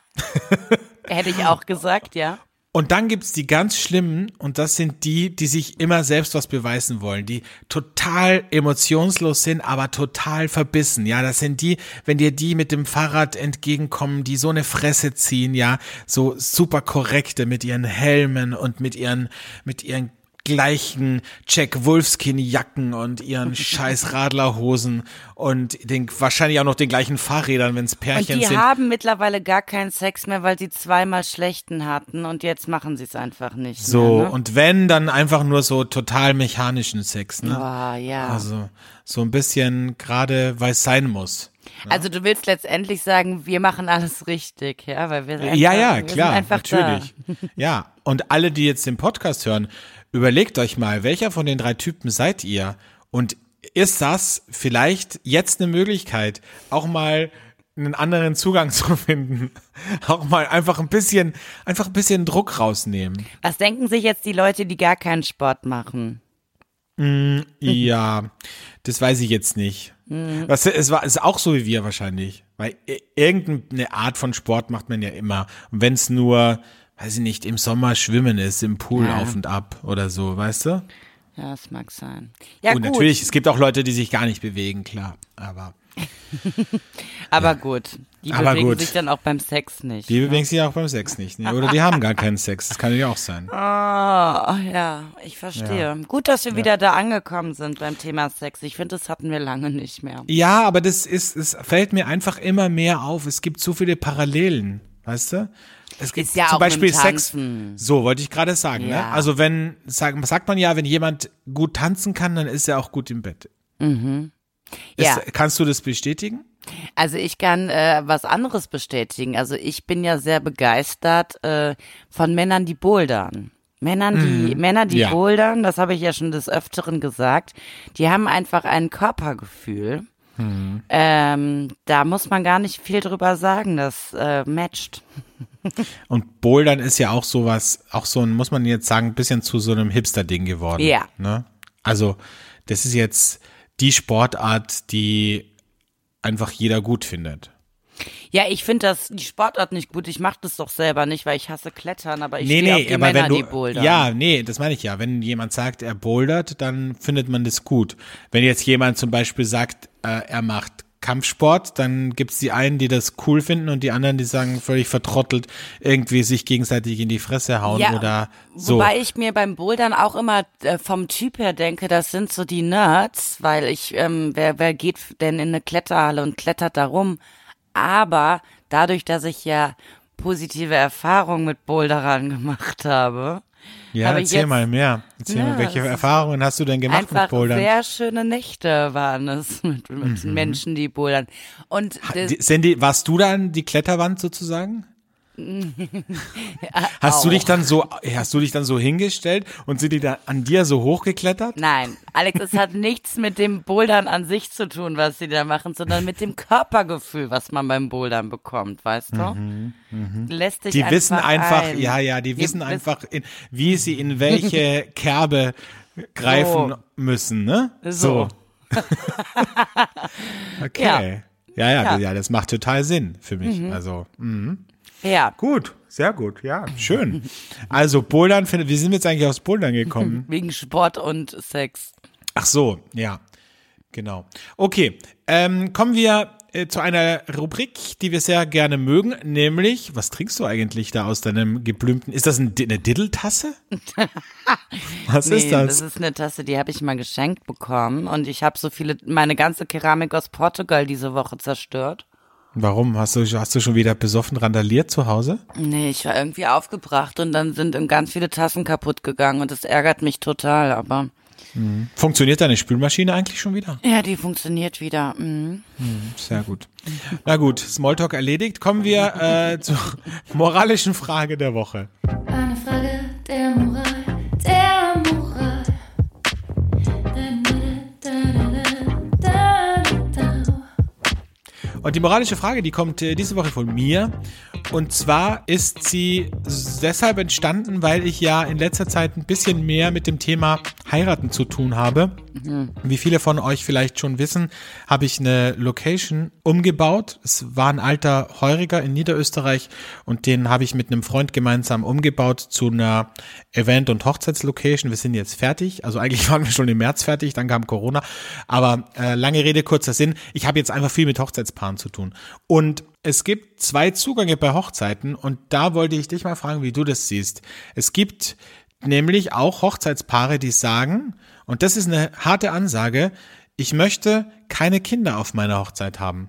Hätte 1.09 1.31
ich 1.31 1.44
auch 1.46 1.64
gesagt, 1.64 2.14
ja. 2.14 2.38
Und 2.70 2.92
dann 2.92 3.09
gibt's 3.09 3.33
die 3.33 3.46
ganz 3.46 3.78
schlimmen, 3.78 4.31
und 4.38 4.59
das 4.59 4.76
sind 4.76 5.04
die, 5.04 5.35
die 5.35 5.46
sich 5.46 5.81
immer 5.81 6.04
selbst 6.04 6.35
was 6.35 6.46
beweisen 6.46 7.00
wollen, 7.00 7.24
die 7.24 7.42
total 7.70 8.44
emotionslos 8.50 9.42
sind, 9.42 9.62
aber 9.62 9.90
total 9.90 10.48
verbissen. 10.48 11.07
Ja, 11.07 11.22
das 11.22 11.38
sind 11.38 11.62
die, 11.62 11.78
wenn 12.04 12.18
dir 12.18 12.31
die 12.31 12.54
mit 12.54 12.70
dem 12.70 12.85
Fahrrad 12.85 13.37
entgegenkommen, 13.37 14.22
die 14.22 14.37
so 14.37 14.50
eine 14.50 14.64
Fresse 14.64 15.14
ziehen, 15.14 15.54
ja, 15.54 15.78
so 16.07 16.35
super 16.37 16.83
korrekte 16.83 17.46
mit 17.46 17.64
ihren 17.64 17.85
Helmen 17.85 18.52
und 18.52 18.81
mit 18.81 18.94
ihren, 18.94 19.31
mit 19.64 19.83
ihren 19.83 20.11
gleichen 20.48 21.22
Jack 21.46 21.84
Wolfskin 21.84 22.38
Jacken 22.38 22.94
und 22.94 23.20
ihren 23.20 23.54
scheiß 23.56 24.12
Radlerhosen 24.12 25.04
und 25.34 25.78
den, 25.88 26.08
wahrscheinlich 26.18 26.58
auch 26.58 26.64
noch 26.64 26.74
den 26.74 26.88
gleichen 26.88 27.18
Fahrrädern, 27.18 27.74
wenn's 27.76 27.92
Und 27.92 28.00
Pärchen 28.00 28.40
die 28.40 28.46
sind. 28.46 28.56
haben 28.58 28.88
mittlerweile 28.88 29.40
gar 29.40 29.62
keinen 29.62 29.90
Sex 29.92 30.26
mehr, 30.26 30.42
weil 30.42 30.58
sie 30.58 30.68
zweimal 30.68 31.22
schlechten 31.24 31.87
hatten 31.87 32.24
und 32.24 32.42
jetzt 32.42 32.66
machen 32.66 32.96
sie 32.96 33.04
es 33.04 33.14
einfach 33.14 33.54
nicht 33.54 33.84
So, 33.84 34.18
mehr. 34.18 34.24
Ne? 34.24 34.30
und 34.30 34.54
wenn, 34.54 34.88
dann 34.88 35.08
einfach 35.08 35.44
nur 35.44 35.62
so 35.62 35.84
total 35.84 36.34
mechanischen 36.34 37.02
Sex, 37.04 37.42
ne? 37.42 37.54
Boah, 37.54 37.94
ja. 37.96 38.28
Also 38.28 38.68
so 39.04 39.20
ein 39.22 39.30
bisschen 39.30 39.96
gerade, 39.98 40.58
weil 40.58 40.72
es 40.72 40.82
sein 40.82 41.06
muss. 41.08 41.52
Also 41.88 42.08
du 42.08 42.24
willst 42.24 42.46
letztendlich 42.46 43.02
sagen, 43.02 43.44
wir 43.46 43.61
machen 43.61 43.88
alles 43.90 44.26
richtig, 44.26 44.87
ja, 44.87 45.11
weil 45.11 45.28
wir 45.28 45.38
einfach, 45.38 45.54
ja, 45.54 45.74
ja, 45.74 46.02
klar, 46.02 46.28
sind 46.28 46.37
einfach 46.37 46.56
natürlich. 46.58 47.14
Ja, 47.56 47.92
und 48.04 48.30
alle, 48.30 48.50
die 48.50 48.64
jetzt 48.66 48.87
den 48.87 48.96
Podcast 48.96 49.44
hören, 49.44 49.68
überlegt 50.12 50.59
euch 50.59 50.79
mal, 50.79 51.03
welcher 51.03 51.31
von 51.31 51.47
den 51.47 51.59
drei 51.59 51.75
Typen 51.75 52.11
seid 52.11 52.44
ihr? 52.44 52.77
Und 53.11 53.37
ist 53.75 54.01
das 54.01 54.44
vielleicht 54.49 55.21
jetzt 55.23 55.61
eine 55.61 55.71
Möglichkeit, 55.71 56.40
auch 56.71 56.87
mal 56.87 57.31
einen 57.77 57.94
anderen 57.94 58.35
Zugang 58.35 58.71
zu 58.73 58.97
finden? 58.97 59.51
Auch 60.07 60.25
mal 60.25 60.47
einfach 60.47 60.79
ein 60.79 60.88
bisschen, 60.88 61.35
einfach 61.64 61.87
ein 61.87 61.92
bisschen 61.92 62.25
Druck 62.25 62.59
rausnehmen. 62.59 63.27
Was 63.42 63.59
denken 63.59 63.88
sich 63.88 64.03
jetzt 64.03 64.25
die 64.25 64.33
Leute, 64.33 64.66
die 64.66 64.77
gar 64.77 64.97
keinen 64.97 65.23
Sport 65.23 65.64
machen? 65.66 66.21
Ja, 67.61 68.31
das 68.83 69.01
weiß 69.01 69.21
ich 69.21 69.31
jetzt 69.31 69.57
nicht. 69.57 69.94
Was, 70.07 70.66
es 70.66 70.90
war, 70.90 71.05
ist 71.05 71.23
auch 71.23 71.38
so 71.38 71.55
wie 71.55 71.66
wir 71.66 71.85
wahrscheinlich. 71.85 72.44
Weil 72.57 72.77
irgendeine 73.14 73.92
Art 73.92 74.18
von 74.18 74.33
Sport 74.33 74.71
macht 74.71 74.88
man 74.88 75.03
ja 75.03 75.11
immer. 75.11 75.47
Und 75.71 75.81
wenn 75.81 75.92
es 75.92 76.11
nur, 76.11 76.61
weiß 76.98 77.14
ich 77.14 77.20
nicht, 77.20 77.44
im 77.44 77.58
Sommer 77.58 77.94
schwimmen 77.94 78.38
ist, 78.38 78.62
im 78.62 78.78
Pool 78.78 79.06
Ja. 79.06 79.18
auf 79.18 79.34
und 79.34 79.46
ab 79.46 79.76
oder 79.82 80.11
so, 80.11 80.37
weißt 80.37 80.66
du? 80.66 80.82
Ja, 81.37 81.50
das 81.50 81.70
mag 81.70 81.90
sein. 81.92 82.30
Ja, 82.62 82.72
und 82.72 82.82
gut, 82.82 82.92
natürlich, 82.92 83.22
es 83.22 83.30
gibt 83.30 83.46
auch 83.46 83.58
Leute, 83.58 83.84
die 83.84 83.92
sich 83.92 84.11
gar 84.11 84.26
nicht 84.26 84.42
bewegen, 84.42 84.82
klar. 84.84 85.16
Aber 85.37 85.74
aber 87.30 87.54
gut. 87.54 87.98
Die 88.22 88.32
Aber 88.32 88.50
bewegen 88.52 88.68
gut. 88.68 88.80
sich 88.80 88.92
dann 88.92 89.08
auch 89.08 89.18
beim 89.18 89.38
Sex 89.38 89.82
nicht. 89.84 90.08
die 90.08 90.20
bewegen 90.20 90.44
sich 90.44 90.61
auch 90.61 90.72
beim 90.72 90.88
Sex 90.88 91.18
nicht. 91.18 91.38
Ne? 91.38 91.54
Oder 91.54 91.68
die 91.68 91.80
haben 91.80 92.00
gar 92.00 92.14
keinen 92.14 92.37
Sex. 92.37 92.68
Das 92.68 92.78
kann 92.78 92.96
ja 92.96 93.08
auch 93.08 93.16
sein. 93.16 93.48
Ah, 93.50 94.58
ja, 94.72 95.04
ich 95.24 95.38
verstehe. 95.38 95.96
Gut, 96.08 96.28
dass 96.28 96.44
wir 96.44 96.56
wieder 96.56 96.76
da 96.76 96.92
angekommen 96.92 97.54
sind 97.54 97.78
beim 97.78 97.96
Thema 97.96 98.30
Sex. 98.30 98.62
Ich 98.62 98.76
finde, 98.76 98.96
das 98.98 99.08
hatten 99.08 99.30
wir 99.30 99.38
lange 99.38 99.70
nicht 99.70 100.02
mehr. 100.02 100.22
Ja, 100.26 100.64
aber 100.64 100.80
das 100.80 101.06
ist, 101.06 101.37
es 101.37 101.56
fällt 101.62 101.92
mir 101.92 102.06
einfach 102.06 102.38
immer 102.38 102.68
mehr 102.68 103.02
auf. 103.02 103.26
Es 103.26 103.40
gibt 103.42 103.61
so 103.61 103.72
viele 103.72 103.96
Parallelen, 103.96 104.80
weißt 105.04 105.32
du? 105.32 105.48
Es 106.00 106.12
gibt 106.12 106.28
Ist 106.28 106.37
ja 106.37 106.48
zum 106.48 106.58
Beispiel 106.58 106.92
Sex. 106.92 107.34
So 107.76 108.04
wollte 108.04 108.22
ich 108.22 108.30
gerade 108.30 108.54
sagen. 108.54 108.84
Ne? 108.84 108.90
Ja. 108.90 109.11
Also 109.11 109.38
wenn 109.38 109.76
sagt, 109.87 110.24
sagt 110.26 110.48
man 110.48 110.58
ja, 110.58 110.76
wenn 110.76 110.84
jemand 110.84 111.30
gut 111.52 111.74
tanzen 111.74 112.14
kann, 112.14 112.34
dann 112.37 112.46
ist 112.46 112.68
er 112.68 112.78
auch 112.78 112.92
gut 112.92 113.11
im 113.11 113.22
Bett. 113.22 113.50
Mhm. 113.78 114.32
Ja. 114.98 115.16
Ist, 115.16 115.32
kannst 115.32 115.58
du 115.58 115.64
das 115.64 115.80
bestätigen? 115.80 116.44
Also 116.94 117.16
ich 117.16 117.38
kann 117.38 117.70
äh, 117.70 118.02
was 118.04 118.24
anderes 118.24 118.68
bestätigen. 118.68 119.37
Also 119.37 119.54
ich 119.54 119.87
bin 119.87 120.04
ja 120.04 120.18
sehr 120.18 120.40
begeistert 120.40 121.42
äh, 121.42 121.74
von 122.11 122.34
Männern, 122.34 122.66
die 122.66 122.74
bouldern. 122.74 123.50
Männern, 123.80 124.46
die 124.48 124.54
Männer, 124.56 124.87
die 124.87 124.96
Mhm. 124.96 125.00
Ja. 125.02 125.11
bouldern, 125.11 125.62
das 125.62 125.78
habe 125.78 125.94
ich 125.94 126.00
ja 126.00 126.12
schon 126.12 126.32
des 126.32 126.48
Öfteren 126.48 127.00
gesagt, 127.00 127.54
die 127.96 128.08
haben 128.08 128.26
einfach 128.26 128.64
ein 128.64 128.90
Körpergefühl. 128.90 130.04
Mhm. 130.38 130.83
Ähm, 130.88 131.68
da 131.85 132.05
muss 132.05 132.31
man 132.31 132.44
gar 132.44 132.59
nicht 132.59 132.81
viel 132.81 133.01
drüber 133.01 133.37
sagen, 133.37 133.77
das 133.77 134.14
äh, 134.14 134.48
matcht. 134.48 135.03
Und 136.09 136.40
Bouldern 136.40 136.79
ist 136.79 136.98
ja 136.98 137.11
auch 137.11 137.24
sowas, 137.24 137.85
auch 137.90 138.07
so 138.07 138.22
ein, 138.22 138.31
muss 138.31 138.51
man 138.51 138.64
jetzt 138.64 138.87
sagen, 138.87 139.09
ein 139.09 139.14
bisschen 139.14 139.42
zu 139.42 139.59
so 139.59 139.72
einem 139.72 139.90
Hipster-Ding 139.90 140.44
geworden. 140.44 140.83
Ja. 140.83 141.09
Ne? 141.18 141.44
Also, 141.83 142.16
das 142.66 142.85
ist 142.85 142.94
jetzt 142.94 143.40
die 143.81 143.92
Sportart, 143.92 144.90
die 144.92 145.53
einfach 146.22 146.51
jeder 146.53 146.81
gut 146.81 147.05
findet. 147.05 147.51
Ja, 148.31 148.45
ich 148.49 148.64
finde 148.64 148.87
das 148.87 149.09
die 149.09 149.25
Sportart 149.25 149.73
nicht 149.73 149.93
gut. 149.93 150.09
Ich 150.09 150.21
mache 150.21 150.38
das 150.41 150.57
doch 150.57 150.69
selber 150.69 151.07
nicht, 151.07 151.27
weil 151.27 151.37
ich 151.37 151.49
hasse 151.49 151.71
Klettern, 151.71 152.23
aber 152.23 152.41
ich 152.41 152.49
nee, 152.49 152.59
stehe 152.59 152.75
auf 152.75 152.81
nee, 152.81 152.87
die 152.87 152.95
aber 152.95 153.07
Männer, 153.07 153.23
wenn 153.25 153.29
du, 153.29 153.37
die 153.37 153.43
bouldern. 153.45 153.85
ja, 153.85 154.11
nee, 154.11 154.43
das 154.43 154.59
meine 154.59 154.75
ich 154.75 154.83
ja. 154.83 154.99
Wenn 154.99 155.23
jemand 155.23 155.53
sagt, 155.53 155.83
er 155.83 155.95
bouldert, 155.95 156.61
dann 156.61 156.95
findet 156.95 157.29
man 157.29 157.45
das 157.45 157.64
gut. 157.64 157.97
Wenn 158.31 158.45
jetzt 158.45 158.64
jemand 158.67 158.99
zum 158.99 159.11
Beispiel 159.11 159.45
sagt, 159.45 159.88
äh, 160.03 160.21
er 160.29 160.43
macht 160.43 160.85
Kampfsport, 161.01 161.79
dann 161.79 162.14
gibt's 162.14 162.38
die 162.38 162.51
einen, 162.51 162.79
die 162.79 162.88
das 162.88 163.14
cool 163.27 163.41
finden 163.41 163.69
und 163.69 163.83
die 163.83 163.93
anderen, 163.93 164.19
die 164.19 164.25
sagen, 164.25 164.61
völlig 164.61 164.88
vertrottelt, 164.88 165.47
irgendwie 165.81 166.23
sich 166.25 166.45
gegenseitig 166.45 166.99
in 166.99 167.09
die 167.09 167.21
Fresse 167.21 167.62
hauen 167.62 167.81
Ja, 167.81 167.95
oder 167.95 168.29
so. 168.57 168.75
Wobei 168.75 168.99
ich 168.99 169.14
mir 169.14 169.33
beim 169.33 169.55
Bouldern 169.55 169.93
auch 169.93 170.17
immer 170.17 170.45
äh, 170.62 170.77
vom 170.77 171.07
Typ 171.07 171.38
her 171.38 171.53
denke, 171.53 171.87
das 171.88 172.11
sind 172.11 172.33
so 172.33 172.45
die 172.45 172.62
Nerds, 172.62 173.37
weil 173.41 173.64
ich, 173.64 173.95
ähm, 173.95 174.33
wer, 174.35 174.59
wer 174.59 174.75
geht 174.75 174.99
denn 175.21 175.38
in 175.38 175.49
eine 175.49 175.61
Kletterhalle 175.61 176.23
und 176.23 176.37
klettert 176.37 176.77
da 176.77 176.87
rum? 176.87 177.19
Aber 177.79 178.43
dadurch, 178.69 179.05
dass 179.05 179.25
ich 179.25 179.45
ja 179.45 179.77
positive 180.17 180.75
Erfahrungen 180.75 181.45
mit 181.45 181.64
Boulderern 181.64 182.29
gemacht 182.29 182.85
habe, 182.85 183.43
ja, 183.93 184.09
habe 184.09 184.21
erzähl 184.21 184.41
jetzt 184.41 184.49
mal 184.49 184.67
mehr. 184.67 185.03
Erzähl 185.19 185.38
Ja, 185.38 185.45
mal, 185.45 185.59
welche 185.59 185.81
Erfahrungen 185.81 186.43
hast 186.43 186.61
du 186.61 186.64
denn 186.64 186.81
gemacht 186.81 187.11
mit 187.12 187.29
Bouldern? 187.29 187.59
sehr 187.59 187.83
schöne 187.83 188.25
Nächte 188.25 188.93
waren 188.95 189.29
es 189.29 189.62
mit, 189.62 189.88
mit 189.91 190.25
Menschen, 190.25 190.75
die 190.75 190.88
bouldern. 190.88 191.27
Und 191.69 192.01
Die, 192.14 192.37
sind 192.41 192.62
die, 192.62 192.81
warst 192.81 193.09
du 193.09 193.19
dann 193.19 193.53
die 193.53 193.64
Kletterwand 193.64 194.21
sozusagen? 194.21 194.87
Hast 197.01 197.24
du 197.24 197.31
dich 197.31 197.44
dann 197.44 197.62
so, 197.62 197.88
hast 198.14 198.35
du 198.35 198.40
dich 198.40 198.51
dann 198.51 198.64
so 198.64 198.79
hingestellt 198.79 199.46
und 199.66 199.79
sind 199.81 199.92
die 199.92 200.01
dann 200.01 200.16
an 200.27 200.42
dir 200.44 200.64
so 200.64 200.83
hochgeklettert? 200.83 201.57
Nein, 201.57 201.96
Alex, 202.12 202.40
es 202.40 202.53
hat 202.55 202.74
nichts 202.74 203.16
mit 203.16 203.38
dem 203.38 203.62
Bouldern 203.62 204.09
an 204.09 204.24
sich 204.24 204.51
zu 204.51 204.68
tun, 204.68 204.96
was 204.96 205.18
sie 205.18 205.29
da 205.29 205.44
machen, 205.44 205.74
sondern 205.74 206.05
mit 206.05 206.20
dem 206.20 206.35
Körpergefühl, 206.35 207.31
was 207.31 207.53
man 207.53 207.68
beim 207.68 207.88
Bouldern 207.88 208.31
bekommt, 208.31 208.85
weißt 208.85 209.12
du? 209.16 209.72
Lässt 210.29 210.64
dich 210.64 210.72
Die 210.72 210.83
einfach 210.83 210.96
wissen 210.96 211.14
einfach, 211.16 211.62
ein. 211.62 211.79
ja, 211.81 211.98
ja, 211.98 212.20
die 212.20 212.35
Die 212.35 212.42
wissen 212.42 212.62
einfach, 212.62 213.05
in, 213.11 213.22
wie 213.51 213.77
sie 213.77 213.94
in 213.98 214.18
welche 214.20 214.83
Kerbe 214.94 215.55
greifen 216.14 216.68
So. 216.70 216.77
müssen, 216.96 217.44
ne? 217.44 217.70
So. 217.85 218.29
Okay. 220.64 220.83
Ja. 220.85 221.01
Ja, 221.57 221.83
Ja. 221.83 221.96
Mhm. 221.96 222.03
ja, 222.03 222.14
das 222.14 222.31
macht 222.31 222.51
total 222.51 222.85
Sinn 222.85 223.16
für 223.20 223.37
mich. 223.37 223.61
Also, 223.72 224.07
mh. 224.18 224.57
Ja, 225.02 225.30
gut, 225.37 225.74
sehr 225.88 226.12
gut, 226.12 226.42
ja, 226.42 226.64
schön. 226.76 227.22
Also, 227.68 228.02
Bouldern, 228.02 228.46
finde- 228.46 228.68
wie 228.68 228.76
sind 228.76 228.90
wir 228.90 228.96
jetzt 228.96 229.06
eigentlich 229.06 229.28
aus 229.28 229.40
Bouldern 229.40 229.72
gekommen? 229.74 230.24
wegen 230.28 230.50
Sport 230.52 230.98
und 230.98 231.30
Sex. 231.42 231.92
Ach 232.34 232.46
so, 232.46 232.80
ja, 232.94 233.20
genau. 233.92 234.26
Okay, 234.56 234.98
ähm, 235.26 235.72
kommen 235.72 235.94
wir 235.94 236.30
äh, 236.52 236.66
zu 236.66 236.80
einer 236.80 237.22
Rubrik, 237.37 237.98
die 238.00 238.11
wir 238.12 238.20
sehr 238.20 238.46
gerne 238.46 238.78
mögen, 238.78 239.14
nämlich, 239.22 239.94
was 239.94 240.11
trinkst 240.11 240.38
du 240.40 240.44
eigentlich 240.46 240.90
da 240.92 241.04
aus 241.06 241.20
deinem 241.20 241.62
geblümten, 241.64 242.12
ist 242.12 242.26
das 242.26 242.38
ein, 242.38 242.54
eine 242.58 242.78
Diddeltasse? 242.78 243.54
was 245.08 245.26
Nee, 245.28 245.37
ist 245.37 245.52
das? 245.52 245.66
das 245.78 245.80
ist 245.82 245.96
eine 245.98 246.12
Tasse, 246.14 246.44
die 246.44 246.58
habe 246.58 246.70
ich 246.70 246.80
mal 246.80 246.96
geschenkt 246.96 247.44
bekommen 247.46 248.06
und 248.06 248.26
ich 248.28 248.42
habe 248.42 248.58
so 248.58 248.70
viele, 248.70 248.96
meine 249.04 249.37
ganze 249.37 249.66
Keramik 249.66 250.14
aus 250.14 250.28
Portugal 250.28 250.87
diese 250.87 251.12
Woche 251.14 251.37
zerstört. 251.38 252.06
Warum? 252.61 252.99
Hast 252.99 253.16
du, 253.16 253.25
hast 253.25 253.55
du 253.55 253.61
schon 253.61 253.75
wieder 253.75 253.94
besoffen 253.94 254.37
randaliert 254.37 254.90
zu 254.90 255.07
Hause? 255.07 255.38
Nee, 255.57 255.90
ich 255.90 256.05
war 256.05 256.16
irgendwie 256.16 256.47
aufgebracht 256.47 257.21
und 257.21 257.33
dann 257.33 257.55
sind 257.55 257.77
ganz 257.88 258.12
viele 258.12 258.31
Tassen 258.31 258.64
kaputt 258.64 259.03
gegangen 259.03 259.40
und 259.40 259.51
das 259.51 259.64
ärgert 259.64 260.03
mich 260.03 260.18
total, 260.21 260.73
aber 260.73 261.09
Funktioniert 261.94 262.40
deine 262.40 262.57
Spülmaschine 262.57 263.14
eigentlich 263.14 263.40
schon 263.40 263.55
wieder? 263.55 263.79
ja, 263.85 264.03
die 264.03 264.16
funktioniert 264.16 264.81
wieder. 264.81 265.14
Mhm. 265.18 265.62
Sehr 266.16 266.42
gut. 266.42 266.68
Na 267.25 267.37
gut, 267.37 267.59
Smalltalk 267.59 268.14
erledigt. 268.14 268.61
Kommen 268.61 268.85
wir 268.85 269.14
äh, 269.21 269.61
zur 269.61 269.79
moralischen 270.35 270.94
Frage 270.94 271.37
der 271.37 271.55
Woche. 271.55 271.88
Eine 272.27 272.57
Frage 272.57 273.01
der 273.27 273.51
Moral, 273.51 273.88
Und 281.88 281.96
die 281.96 282.01
moralische 282.01 282.37
Frage, 282.37 282.61
die 282.61 282.70
kommt 282.70 283.01
äh, 283.01 283.14
diese 283.14 283.35
Woche 283.35 283.48
von 283.48 283.74
mir. 283.74 284.12
Und 284.72 284.92
zwar 284.92 285.44
ist 285.46 285.88
sie 285.88 286.31
deshalb 286.83 287.16
entstanden, 287.16 287.81
weil 287.81 288.07
ich 288.07 288.20
ja 288.20 288.42
in 288.42 288.59
letzter 288.59 288.87
Zeit 288.87 289.16
ein 289.16 289.24
bisschen 289.24 289.64
mehr 289.64 289.90
mit 289.90 290.07
dem 290.07 290.18
Thema 290.18 290.61
Heiraten 290.92 291.31
zu 291.31 291.46
tun 291.46 291.77
habe. 291.77 292.11
Wie 292.83 292.96
viele 292.96 293.20
von 293.20 293.38
euch 293.38 293.64
vielleicht 293.64 293.98
schon 293.98 294.18
wissen, 294.18 294.51
habe 294.87 295.05
ich 295.05 295.20
eine 295.20 295.53
Location 295.53 296.33
umgebaut. 296.42 297.20
Es 297.22 297.44
war 297.57 297.68
ein 297.68 297.81
alter 297.81 298.29
Heuriger 298.40 298.83
in 298.83 298.92
Niederösterreich 298.92 299.68
und 300.05 300.27
den 300.27 300.48
habe 300.48 300.64
ich 300.64 300.74
mit 300.74 300.90
einem 300.90 301.03
Freund 301.03 301.33
gemeinsam 301.33 301.85
umgebaut 301.85 302.40
zu 302.40 302.68
einer 302.68 303.11
Event- 303.53 303.90
und 303.90 304.05
Hochzeitslocation. 304.05 304.90
Wir 304.90 304.96
sind 304.96 305.14
jetzt 305.14 305.35
fertig. 305.35 305.85
Also 305.85 305.98
eigentlich 305.98 306.29
waren 306.31 306.44
wir 306.44 306.53
schon 306.53 306.68
im 306.68 306.79
März 306.79 307.03
fertig, 307.03 307.35
dann 307.35 307.48
kam 307.48 307.66
Corona. 307.66 308.03
Aber 308.46 308.88
äh, 308.96 309.14
lange 309.14 309.44
Rede, 309.44 309.62
kurzer 309.62 309.92
Sinn. 309.92 310.14
Ich 310.35 310.46
habe 310.46 310.59
jetzt 310.59 310.70
einfach 310.70 310.90
viel 310.90 311.07
mit 311.07 311.18
Hochzeitspaaren 311.18 311.77
zu 311.77 311.88
tun. 311.88 312.14
Und 312.46 312.85
es 313.03 313.24
gibt 313.24 313.61
zwei 313.61 313.90
Zugänge 313.92 314.37
bei 314.37 314.53
Hochzeiten 314.53 315.14
und 315.14 315.38
da 315.51 315.74
wollte 315.74 315.96
ich 315.96 316.09
dich 316.09 316.24
mal 316.24 316.35
fragen, 316.35 316.62
wie 316.62 316.72
du 316.72 316.85
das 316.85 317.09
siehst. 317.09 317.42
Es 317.74 317.92
gibt 317.92 318.37
nämlich 318.85 319.33
auch 319.33 319.62
Hochzeitspaare, 319.62 320.38
die 320.38 320.51
sagen, 320.51 321.14
und 321.48 321.62
das 321.62 321.76
ist 321.76 321.88
eine 321.88 322.12
harte 322.16 322.52
Ansage, 322.52 323.11
ich 323.56 323.72
möchte 323.72 324.30
keine 324.48 324.80
Kinder 324.80 325.16
auf 325.18 325.34
meiner 325.34 325.58
Hochzeit 325.58 325.98
haben. 325.98 326.28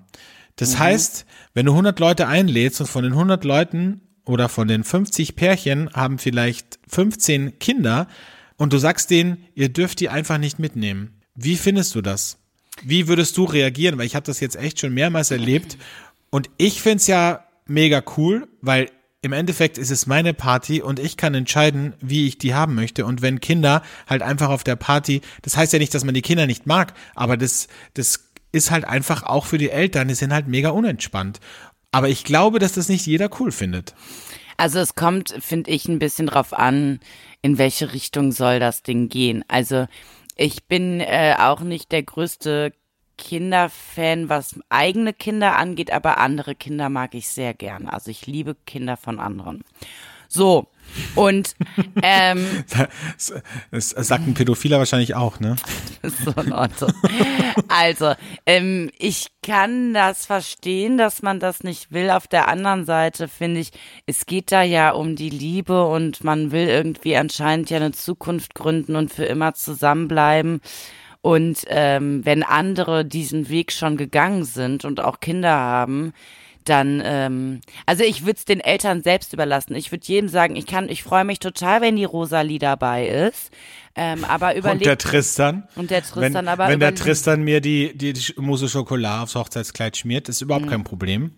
Das 0.56 0.78
heißt, 0.78 1.26
wenn 1.54 1.66
du 1.66 1.72
100 1.72 1.98
Leute 2.00 2.26
einlädst 2.26 2.80
und 2.80 2.86
von 2.86 3.04
den 3.04 3.12
100 3.12 3.44
Leuten 3.44 4.00
oder 4.24 4.48
von 4.48 4.66
den 4.66 4.82
50 4.82 5.36
Pärchen 5.36 5.90
haben 5.92 6.18
vielleicht 6.18 6.80
15 6.88 7.58
Kinder 7.58 8.08
und 8.56 8.72
du 8.72 8.78
sagst 8.78 9.10
denen, 9.10 9.44
ihr 9.54 9.68
dürft 9.68 10.00
die 10.00 10.08
einfach 10.08 10.38
nicht 10.38 10.58
mitnehmen. 10.58 11.20
Wie 11.34 11.56
findest 11.56 11.94
du 11.94 12.00
das? 12.02 12.38
Wie 12.82 13.06
würdest 13.06 13.36
du 13.36 13.44
reagieren? 13.44 13.98
Weil 13.98 14.06
ich 14.06 14.16
habe 14.16 14.26
das 14.26 14.40
jetzt 14.40 14.56
echt 14.56 14.80
schon 14.80 14.94
mehrmals 14.94 15.30
erlebt 15.30 15.78
und 16.30 16.50
ich 16.56 16.80
find's 16.80 17.06
ja 17.06 17.44
mega 17.66 18.02
cool, 18.16 18.48
weil 18.62 18.90
im 19.22 19.32
Endeffekt 19.32 19.76
ist 19.76 19.90
es 19.90 20.06
meine 20.06 20.32
Party 20.32 20.80
und 20.80 20.98
ich 20.98 21.16
kann 21.16 21.34
entscheiden, 21.34 21.92
wie 22.00 22.26
ich 22.26 22.38
die 22.38 22.54
haben 22.54 22.74
möchte. 22.74 23.04
Und 23.04 23.20
wenn 23.20 23.40
Kinder 23.40 23.82
halt 24.08 24.22
einfach 24.22 24.48
auf 24.48 24.64
der 24.64 24.76
Party, 24.76 25.20
das 25.42 25.56
heißt 25.56 25.72
ja 25.72 25.78
nicht, 25.78 25.94
dass 25.94 26.04
man 26.04 26.14
die 26.14 26.22
Kinder 26.22 26.46
nicht 26.46 26.66
mag, 26.66 26.94
aber 27.14 27.36
das, 27.36 27.68
das 27.94 28.30
ist 28.52 28.70
halt 28.70 28.84
einfach 28.84 29.22
auch 29.22 29.44
für 29.44 29.58
die 29.58 29.70
Eltern, 29.70 30.08
die 30.08 30.14
sind 30.14 30.32
halt 30.32 30.48
mega 30.48 30.70
unentspannt. 30.70 31.38
Aber 31.92 32.08
ich 32.08 32.24
glaube, 32.24 32.58
dass 32.58 32.72
das 32.72 32.88
nicht 32.88 33.06
jeder 33.06 33.28
cool 33.40 33.52
findet. 33.52 33.94
Also 34.56 34.78
es 34.78 34.94
kommt, 34.94 35.34
finde 35.40 35.70
ich, 35.70 35.86
ein 35.86 35.98
bisschen 35.98 36.26
drauf 36.26 36.52
an, 36.52 37.00
in 37.42 37.58
welche 37.58 37.92
Richtung 37.92 38.32
soll 38.32 38.58
das 38.58 38.82
Ding 38.82 39.08
gehen. 39.08 39.44
Also 39.48 39.86
ich 40.36 40.64
bin 40.64 41.00
äh, 41.00 41.34
auch 41.38 41.60
nicht 41.60 41.92
der 41.92 42.02
größte 42.02 42.72
Kinderfan, 43.20 44.30
was 44.30 44.58
eigene 44.70 45.12
Kinder 45.12 45.56
angeht, 45.56 45.92
aber 45.92 46.18
andere 46.18 46.54
Kinder 46.54 46.88
mag 46.88 47.14
ich 47.14 47.28
sehr 47.28 47.52
gern. 47.52 47.86
Also 47.86 48.10
ich 48.10 48.26
liebe 48.26 48.56
Kinder 48.66 48.96
von 48.96 49.20
anderen. 49.20 49.62
So. 50.26 50.68
Und 51.14 51.54
ähm, 52.02 52.64
Das, 53.70 53.90
sagt 53.90 54.26
ein 54.26 54.34
Pädophiler 54.34 54.78
wahrscheinlich 54.78 55.14
auch, 55.14 55.38
ne? 55.38 55.56
so 56.02 56.32
in 56.40 56.52
Ordnung. 56.52 56.92
Also, 57.68 58.14
ähm, 58.46 58.90
ich 58.98 59.26
kann 59.42 59.92
das 59.92 60.26
verstehen, 60.26 60.98
dass 60.98 61.22
man 61.22 61.40
das 61.40 61.62
nicht 61.62 61.92
will. 61.92 62.10
Auf 62.10 62.26
der 62.26 62.48
anderen 62.48 62.86
Seite 62.86 63.28
finde 63.28 63.60
ich, 63.60 63.70
es 64.06 64.26
geht 64.26 64.50
da 64.50 64.62
ja 64.62 64.92
um 64.92 65.14
die 65.14 65.30
Liebe 65.30 65.84
und 65.84 66.24
man 66.24 66.52
will 66.52 66.68
irgendwie 66.68 67.16
anscheinend 67.16 67.70
ja 67.70 67.76
eine 67.76 67.92
Zukunft 67.92 68.54
gründen 68.54 68.96
und 68.96 69.12
für 69.12 69.24
immer 69.24 69.54
zusammenbleiben. 69.54 70.60
Und 71.22 71.64
ähm, 71.68 72.24
wenn 72.24 72.42
andere 72.42 73.04
diesen 73.04 73.48
Weg 73.48 73.72
schon 73.72 73.96
gegangen 73.96 74.44
sind 74.44 74.84
und 74.84 75.00
auch 75.00 75.20
Kinder 75.20 75.52
haben, 75.52 76.12
dann, 76.64 77.02
ähm, 77.04 77.60
also 77.86 78.04
ich 78.04 78.22
würde 78.22 78.36
es 78.38 78.44
den 78.44 78.60
Eltern 78.60 79.02
selbst 79.02 79.32
überlassen. 79.32 79.74
Ich 79.74 79.92
würde 79.92 80.06
jedem 80.06 80.28
sagen, 80.28 80.56
ich 80.56 80.66
kann, 80.66 80.88
ich 80.88 81.02
freue 81.02 81.24
mich 81.24 81.38
total, 81.38 81.80
wenn 81.80 81.96
die 81.96 82.04
Rosalie 82.04 82.58
dabei 82.58 83.06
ist. 83.06 83.50
Ähm, 83.96 84.24
aber 84.24 84.50
Und 84.50 84.56
überlegt 84.58 84.86
der 84.86 84.98
Tristan. 84.98 85.68
Und 85.74 85.90
der 85.90 86.02
Tristan, 86.02 86.34
wenn, 86.34 86.48
aber 86.48 86.68
Wenn 86.68 86.80
der 86.80 86.94
Tristan 86.94 87.42
mir 87.42 87.60
die, 87.60 87.96
die, 87.96 88.12
die 88.12 88.34
Mousse 88.36 88.68
Schokolade 88.68 89.22
aufs 89.22 89.34
Hochzeitskleid 89.34 89.96
schmiert, 89.96 90.28
ist 90.28 90.42
überhaupt 90.42 90.66
Mhm. 90.66 90.70
kein 90.70 90.84
Problem. 90.84 91.32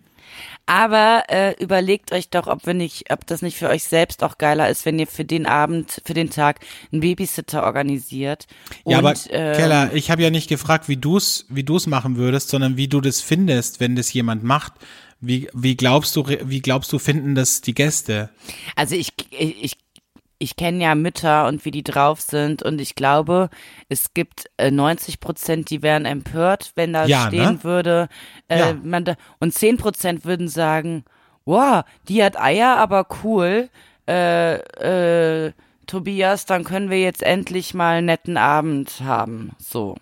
Aber 0.65 1.23
äh, 1.27 1.61
überlegt 1.61 2.13
euch 2.13 2.29
doch, 2.29 2.47
ob 2.47 2.65
wir 2.65 2.73
nicht, 2.73 3.11
ob 3.11 3.27
das 3.27 3.41
nicht 3.41 3.57
für 3.57 3.69
euch 3.69 3.83
selbst 3.83 4.23
auch 4.23 4.37
geiler 4.37 4.69
ist, 4.69 4.85
wenn 4.85 4.97
ihr 4.97 5.07
für 5.07 5.25
den 5.25 5.45
Abend, 5.45 6.01
für 6.05 6.13
den 6.13 6.29
Tag 6.29 6.61
einen 6.91 7.01
Babysitter 7.01 7.63
organisiert. 7.63 8.47
Ja, 8.85 8.99
und, 8.99 9.05
aber 9.05 9.11
äh, 9.29 9.55
Keller, 9.55 9.93
ich 9.93 10.09
habe 10.09 10.23
ja 10.23 10.29
nicht 10.29 10.47
gefragt, 10.47 10.87
wie 10.87 10.95
du's, 10.95 11.45
wie 11.49 11.63
du's 11.63 11.85
machen 11.85 12.15
würdest, 12.15 12.49
sondern 12.49 12.77
wie 12.77 12.87
du 12.87 13.01
das 13.01 13.19
findest, 13.19 13.81
wenn 13.81 13.95
das 13.97 14.13
jemand 14.13 14.43
macht. 14.43 14.73
Wie, 15.19 15.49
wie 15.53 15.75
glaubst 15.75 16.15
du, 16.15 16.25
wie 16.27 16.61
glaubst 16.61 16.91
du 16.93 16.99
finden 16.99 17.35
das 17.35 17.61
die 17.61 17.73
Gäste? 17.73 18.29
Also 18.75 18.95
ich, 18.95 19.13
ich, 19.31 19.63
ich 19.63 19.77
kenne 20.55 20.83
ja 20.83 20.95
Mütter 20.95 21.47
und 21.47 21.65
wie 21.65 21.71
die 21.71 21.83
drauf 21.83 22.21
sind 22.21 22.61
und 22.63 22.79
ich 22.81 22.95
glaube, 22.95 23.49
es 23.89 24.13
gibt 24.13 24.45
äh, 24.57 24.71
90 24.71 25.19
Prozent, 25.19 25.69
die 25.69 25.81
wären 25.81 26.05
empört, 26.05 26.71
wenn 26.75 26.93
da 26.93 27.05
Ja, 27.05 27.27
stehen 27.27 27.53
ne? 27.53 27.63
würde, 27.63 28.07
äh, 28.49 28.59
Ja. 28.59 28.73
man 28.83 29.05
da, 29.05 29.15
und 29.39 29.53
10 29.53 29.77
Prozent 29.77 30.25
würden 30.25 30.47
sagen, 30.47 31.03
wow, 31.45 31.83
die 32.07 32.23
hat 32.23 32.39
Eier, 32.39 32.77
aber 32.77 33.07
cool, 33.23 33.69
äh, 34.07 34.55
äh, 35.47 35.51
Tobias, 35.87 36.45
dann 36.45 36.63
können 36.63 36.89
wir 36.89 36.99
jetzt 37.01 37.23
endlich 37.23 37.73
mal 37.73 37.97
einen 37.97 38.05
netten 38.07 38.37
Abend 38.37 39.01
haben, 39.01 39.51
so. 39.59 39.95